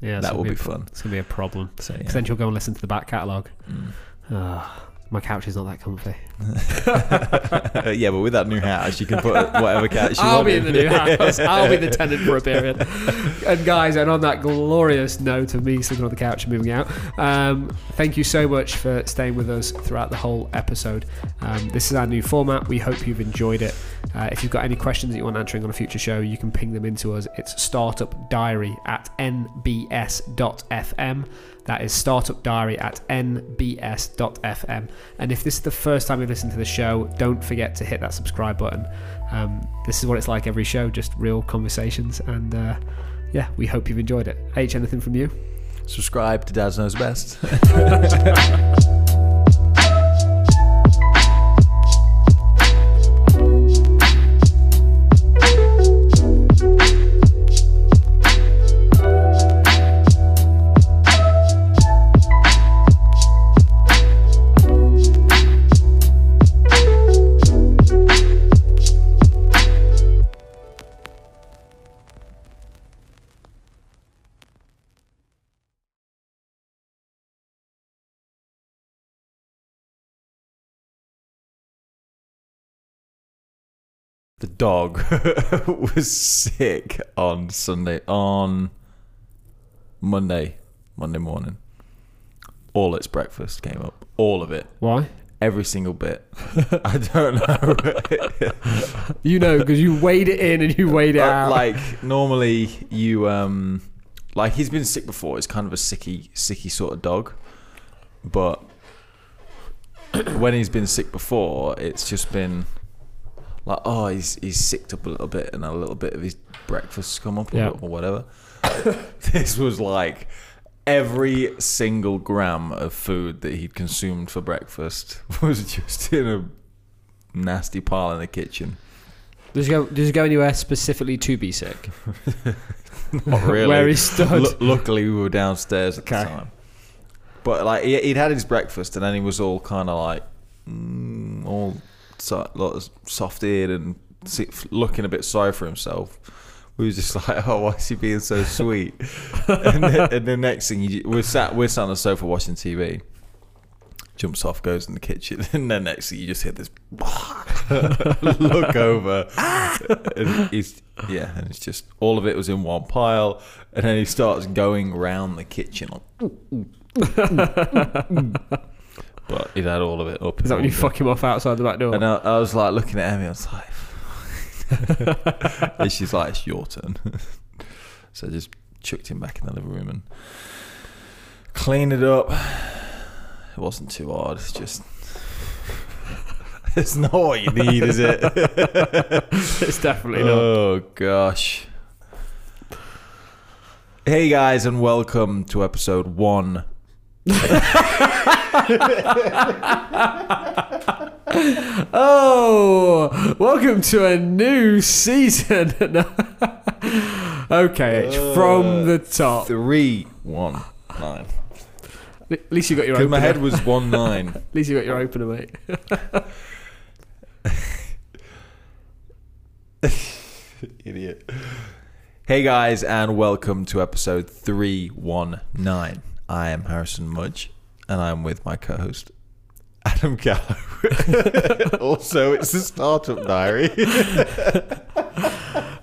Yeah, 0.00 0.20
that 0.22 0.36
will 0.36 0.42
be 0.44 0.50
a- 0.50 0.56
fun. 0.56 0.84
It's 0.88 1.02
gonna 1.02 1.12
be 1.12 1.18
a 1.18 1.24
problem. 1.24 1.70
So 1.78 1.94
yeah. 1.94 2.02
then 2.10 2.24
she'll 2.24 2.36
go 2.36 2.46
and 2.46 2.54
listen 2.54 2.74
to 2.74 2.80
the 2.80 2.86
back 2.88 3.06
catalogue. 3.06 3.48
Mm. 3.70 3.92
Ah, 4.30 4.85
my 5.10 5.20
couch 5.20 5.46
is 5.46 5.56
not 5.56 5.64
that 5.64 5.80
comfy. 5.80 6.16
yeah, 7.96 8.10
but 8.10 8.20
with 8.20 8.32
that 8.32 8.48
new 8.48 8.60
house, 8.60 9.00
you 9.00 9.06
can 9.06 9.20
put 9.20 9.34
whatever 9.34 9.86
couch 9.88 10.18
you 10.18 10.24
I'll 10.24 10.36
want 10.38 10.46
be 10.48 10.54
in 10.56 10.64
the 10.64 10.72
new 10.72 10.88
house. 10.88 11.38
I'll 11.40 11.70
be 11.70 11.76
the 11.76 11.90
tenant 11.90 12.22
for 12.22 12.36
a 12.36 12.40
period. 12.40 12.86
And 13.46 13.64
guys, 13.64 13.94
and 13.96 14.10
on 14.10 14.20
that 14.22 14.42
glorious 14.42 15.20
note 15.20 15.54
of 15.54 15.64
me 15.64 15.80
sleeping 15.80 16.04
on 16.04 16.10
the 16.10 16.16
couch 16.16 16.44
and 16.44 16.52
moving 16.52 16.72
out, 16.72 16.90
um, 17.18 17.68
thank 17.92 18.16
you 18.16 18.24
so 18.24 18.48
much 18.48 18.74
for 18.76 19.04
staying 19.06 19.36
with 19.36 19.48
us 19.48 19.70
throughout 19.70 20.10
the 20.10 20.16
whole 20.16 20.50
episode. 20.52 21.06
Um, 21.40 21.68
this 21.68 21.90
is 21.90 21.96
our 21.96 22.06
new 22.06 22.22
format. 22.22 22.66
We 22.66 22.78
hope 22.78 23.06
you've 23.06 23.20
enjoyed 23.20 23.62
it. 23.62 23.74
Uh, 24.14 24.28
if 24.32 24.42
you've 24.42 24.52
got 24.52 24.64
any 24.64 24.76
questions 24.76 25.12
that 25.12 25.18
you 25.18 25.24
want 25.24 25.36
answering 25.36 25.62
on 25.62 25.70
a 25.70 25.74
future 25.74 25.98
show, 26.00 26.18
you 26.20 26.36
can 26.36 26.50
ping 26.50 26.72
them 26.72 26.84
into 26.84 27.12
us. 27.14 27.28
It's 27.38 27.62
startup 27.62 28.28
diary 28.28 28.76
at 28.86 29.08
nbs.fm. 29.18 29.66
That 31.66 31.82
is 31.82 31.92
startup 31.92 32.42
diary 32.42 32.78
at 32.78 33.00
nbs.fm. 33.08 34.88
And 35.18 35.32
if 35.32 35.44
this 35.44 35.54
is 35.54 35.60
the 35.60 35.70
first 35.70 36.06
time 36.06 36.20
you've 36.20 36.30
listened 36.30 36.52
to 36.52 36.58
the 36.58 36.64
show, 36.64 37.10
don't 37.18 37.42
forget 37.42 37.74
to 37.76 37.84
hit 37.84 38.00
that 38.00 38.14
subscribe 38.14 38.58
button. 38.58 38.86
Um, 39.32 39.66
this 39.84 39.98
is 39.98 40.06
what 40.06 40.16
it's 40.18 40.28
like 40.28 40.46
every 40.46 40.64
show, 40.64 40.88
just 40.88 41.12
real 41.16 41.42
conversations. 41.42 42.20
And 42.20 42.54
uh, 42.54 42.76
yeah, 43.32 43.48
we 43.56 43.66
hope 43.66 43.88
you've 43.88 43.98
enjoyed 43.98 44.28
it. 44.28 44.38
H, 44.56 44.74
anything 44.74 45.00
from 45.00 45.14
you? 45.14 45.30
Subscribe 45.86 46.44
to 46.46 46.52
Dad 46.52 46.76
Knows 46.78 46.94
Best. 46.94 47.38
dog 84.58 85.02
was 85.66 86.10
sick 86.10 87.00
on 87.16 87.50
Sunday, 87.50 88.00
on 88.06 88.70
Monday, 90.00 90.56
Monday 90.96 91.18
morning. 91.18 91.58
All 92.72 92.94
its 92.94 93.06
breakfast 93.06 93.62
came 93.62 93.80
up. 93.82 94.04
All 94.16 94.42
of 94.42 94.52
it. 94.52 94.66
Why? 94.80 95.08
Every 95.40 95.64
single 95.64 95.92
bit. 95.92 96.26
I 96.84 96.98
don't 96.98 97.36
know. 97.36 98.52
You 99.22 99.38
know, 99.38 99.58
because 99.58 99.80
you 99.80 99.96
weighed 99.96 100.28
it 100.28 100.40
in 100.40 100.62
and 100.62 100.76
you 100.76 100.88
weighed 100.88 101.16
it 101.16 101.20
out. 101.20 101.50
like 101.50 101.76
normally 102.02 102.68
you 102.90 103.28
um 103.28 103.82
like 104.34 104.52
he's 104.54 104.70
been 104.70 104.84
sick 104.84 105.06
before. 105.06 105.36
He's 105.36 105.46
kind 105.46 105.66
of 105.66 105.72
a 105.72 105.76
sicky 105.76 106.30
sicky 106.32 106.70
sort 106.70 106.92
of 106.92 107.02
dog. 107.02 107.32
But 108.24 108.62
when 110.36 110.54
he's 110.54 110.68
been 110.68 110.86
sick 110.86 111.12
before, 111.12 111.78
it's 111.78 112.08
just 112.08 112.32
been 112.32 112.66
like 113.66 113.80
oh 113.84 114.06
he's 114.06 114.36
he's 114.36 114.58
sicked 114.58 114.94
up 114.94 115.04
a 115.06 115.10
little 115.10 115.26
bit 115.26 115.50
and 115.52 115.64
a 115.64 115.72
little 115.72 115.94
bit 115.94 116.14
of 116.14 116.22
his 116.22 116.36
breakfast's 116.66 117.18
come 117.18 117.38
up 117.38 117.52
or, 117.52 117.56
Yeah. 117.56 117.68
or 117.68 117.88
whatever. 117.88 118.24
this 119.32 119.58
was 119.58 119.78
like 119.80 120.28
every 120.86 121.54
single 121.60 122.18
gram 122.18 122.72
of 122.72 122.92
food 122.92 123.40
that 123.42 123.54
he'd 123.56 123.74
consumed 123.74 124.30
for 124.30 124.40
breakfast 124.40 125.20
was 125.42 125.74
just 125.74 126.12
in 126.12 126.26
a 126.26 126.44
nasty 127.34 127.80
pile 127.80 128.12
in 128.12 128.18
the 128.20 128.26
kitchen. 128.26 128.76
Does 129.52 129.66
he 129.66 129.70
go? 129.70 129.86
Does 129.86 130.06
he 130.06 130.12
go 130.12 130.24
anywhere 130.24 130.52
specifically 130.54 131.16
to 131.18 131.36
be 131.36 131.50
sick? 131.50 131.90
Not 133.26 133.42
really. 133.44 133.66
Where 133.68 133.88
he 133.88 133.94
stood. 133.94 134.30
Lu- 134.30 134.56
luckily, 134.60 135.04
we 135.04 135.14
were 135.14 135.28
downstairs 135.28 135.98
at 135.98 136.04
Okay. 136.04 136.22
the 136.24 136.28
time. 136.28 136.50
But 137.42 137.64
like 137.64 137.84
he, 137.84 137.98
he'd 138.00 138.16
had 138.16 138.30
his 138.32 138.44
breakfast, 138.44 138.96
and 138.96 139.04
then 139.04 139.14
he 139.14 139.20
was 139.20 139.40
all 139.40 139.60
kind 139.60 139.88
of 139.88 139.98
like 139.98 140.24
mm, 140.68 141.46
all 141.46 141.74
so, 142.18 142.50
like, 142.54 142.82
soft-eared 143.06 143.70
and 143.70 143.96
looking 144.70 145.04
a 145.04 145.08
bit 145.08 145.24
sorry 145.24 145.52
for 145.52 145.66
himself. 145.66 146.18
We 146.76 146.86
was 146.86 146.96
just 146.96 147.14
like, 147.28 147.46
"Oh, 147.46 147.60
why 147.60 147.72
is 147.72 147.88
he 147.88 147.94
being 147.94 148.20
so 148.20 148.42
sweet?" 148.44 148.94
and, 149.48 149.82
then, 149.82 150.12
and 150.12 150.26
the 150.26 150.36
next 150.36 150.68
thing, 150.68 150.82
you, 150.82 151.02
we're 151.04 151.22
sat 151.22 151.54
we're 151.54 151.68
sat 151.68 151.82
on 151.82 151.88
the 151.88 151.96
sofa 151.96 152.26
watching 152.26 152.54
TV. 152.54 153.02
Jumps 154.16 154.44
off, 154.46 154.62
goes 154.62 154.88
in 154.88 154.94
the 154.94 155.00
kitchen, 155.00 155.44
and 155.52 155.70
then 155.70 155.84
next 155.84 156.08
thing 156.08 156.18
you 156.18 156.26
just 156.26 156.42
hear 156.42 156.52
this 156.52 156.70
look 158.40 158.74
over, 158.74 159.28
and 160.16 160.48
he's 160.48 160.82
yeah, 161.08 161.36
and 161.36 161.48
it's 161.48 161.58
just 161.58 161.84
all 162.00 162.16
of 162.16 162.26
it 162.26 162.34
was 162.34 162.48
in 162.48 162.62
one 162.62 162.84
pile, 162.84 163.42
and 163.74 163.84
then 163.84 163.98
he 163.98 164.06
starts 164.06 164.46
going 164.46 164.94
round 164.94 165.36
the 165.36 165.44
kitchen. 165.44 165.90
Like, 165.90 166.02
but 169.28 169.50
he'd 169.54 169.64
had 169.64 169.80
all 169.80 170.00
of 170.00 170.08
it 170.08 170.22
up. 170.22 170.40
Is 170.42 170.48
that 170.48 170.56
when 170.56 170.64
you 170.64 170.72
fuck 170.72 171.00
him 171.00 171.08
off 171.08 171.24
outside 171.24 171.56
the 171.56 171.64
back 171.64 171.78
door? 171.78 171.94
And 171.94 172.04
I, 172.04 172.16
I 172.16 172.38
was 172.38 172.54
like 172.54 172.72
looking 172.72 172.98
at 172.98 173.12
Emmy. 173.12 173.26
I 173.26 173.30
was 173.30 173.48
like, 173.52 173.66
and 175.78 175.92
she's 175.92 176.12
like, 176.12 176.30
"It's 176.30 176.46
your 176.46 176.66
turn." 176.66 176.96
so 178.12 178.26
I 178.26 178.30
just 178.30 178.50
chucked 178.82 179.08
him 179.08 179.20
back 179.20 179.38
in 179.40 179.46
the 179.46 179.52
living 179.52 179.70
room 179.70 179.88
and 179.88 180.02
cleaned 181.54 181.92
it 181.92 182.02
up. 182.02 182.30
It 182.30 183.58
wasn't 183.58 183.90
too 183.90 184.12
hard. 184.12 184.38
It's 184.38 184.52
just. 184.52 184.82
It's 186.78 186.94
not 186.94 187.14
what 187.14 187.40
you 187.40 187.50
need, 187.52 187.84
is 187.84 187.98
it? 187.98 188.20
it's 188.22 189.80
definitely 189.80 190.24
not. 190.24 190.38
Oh 190.38 190.80
gosh. 190.94 191.66
Hey 194.04 194.28
guys, 194.28 194.66
and 194.66 194.82
welcome 194.82 195.44
to 195.46 195.64
episode 195.64 196.06
one. 196.06 196.64
Oh, 201.98 203.34
welcome 203.38 203.80
to 203.82 204.06
a 204.06 204.18
new 204.18 204.80
season. 204.80 205.74
okay, 207.50 208.06
it's 208.06 208.16
from 208.34 208.66
uh, 208.66 208.82
the 208.84 208.98
top. 208.98 209.46
Three, 209.46 210.06
one, 210.22 210.62
nine. 210.98 211.26
At 212.30 212.50
least 212.50 212.70
you 212.70 212.76
got 212.76 212.86
your 212.86 212.96
opener. 212.96 213.08
my 213.08 213.20
head 213.20 213.38
was 213.38 213.60
one 213.64 213.90
nine. 214.02 214.28
At 214.28 214.42
least 214.54 214.70
you 214.70 214.76
got 214.76 214.86
your 214.86 214.98
opener, 214.98 215.26
mate. 215.26 215.50
Idiot. 220.84 221.30
Hey 222.26 222.42
guys, 222.42 222.82
and 222.82 223.16
welcome 223.16 223.64
to 223.66 223.80
episode 223.80 224.28
319. 224.28 226.02
I 226.28 226.50
am 226.50 226.64
Harrison 226.64 227.08
Mudge, 227.08 227.52
and 227.88 228.00
I'm 228.00 228.22
with 228.22 228.44
my 228.44 228.56
co 228.56 228.76
host, 228.76 229.10
Adam 229.84 230.16
Gallo. 230.16 230.56
also, 231.80 232.32
it's 232.32 232.52
the 232.52 232.60
Startup 232.60 233.22
Diary. 233.26 233.70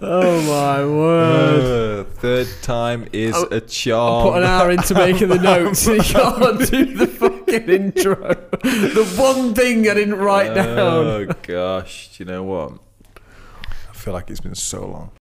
Oh 0.06 0.42
my 0.42 0.86
word! 0.86 2.02
Uh, 2.06 2.10
third 2.20 2.48
time 2.62 3.08
is 3.14 3.34
Oh, 3.38 3.48
a 3.52 3.62
charm. 3.62 4.28
I 4.28 4.32
Put 4.32 4.38
an 4.40 4.50
hour 4.50 4.70
into 4.72 4.94
making 4.96 5.30
the 5.30 5.38
notes. 5.42 5.88
and 5.88 5.96
you 5.98 6.04
can't 6.04 6.60
do 6.70 6.86
the 6.98 7.08
fucking 7.08 7.70
intro. 7.70 8.16
The 8.64 9.16
one 9.18 9.54
thing 9.54 9.90
I 9.90 9.94
didn't 9.94 10.16
write 10.16 10.54
down. 10.56 10.68
Oh 10.78 11.26
gosh, 11.44 12.10
do 12.18 12.24
you 12.24 12.30
know 12.30 12.44
what? 12.44 12.74
I 13.90 13.94
feel 13.94 14.14
like 14.14 14.30
it's 14.30 14.42
been 14.42 14.56
so 14.56 14.86
long. 14.86 15.12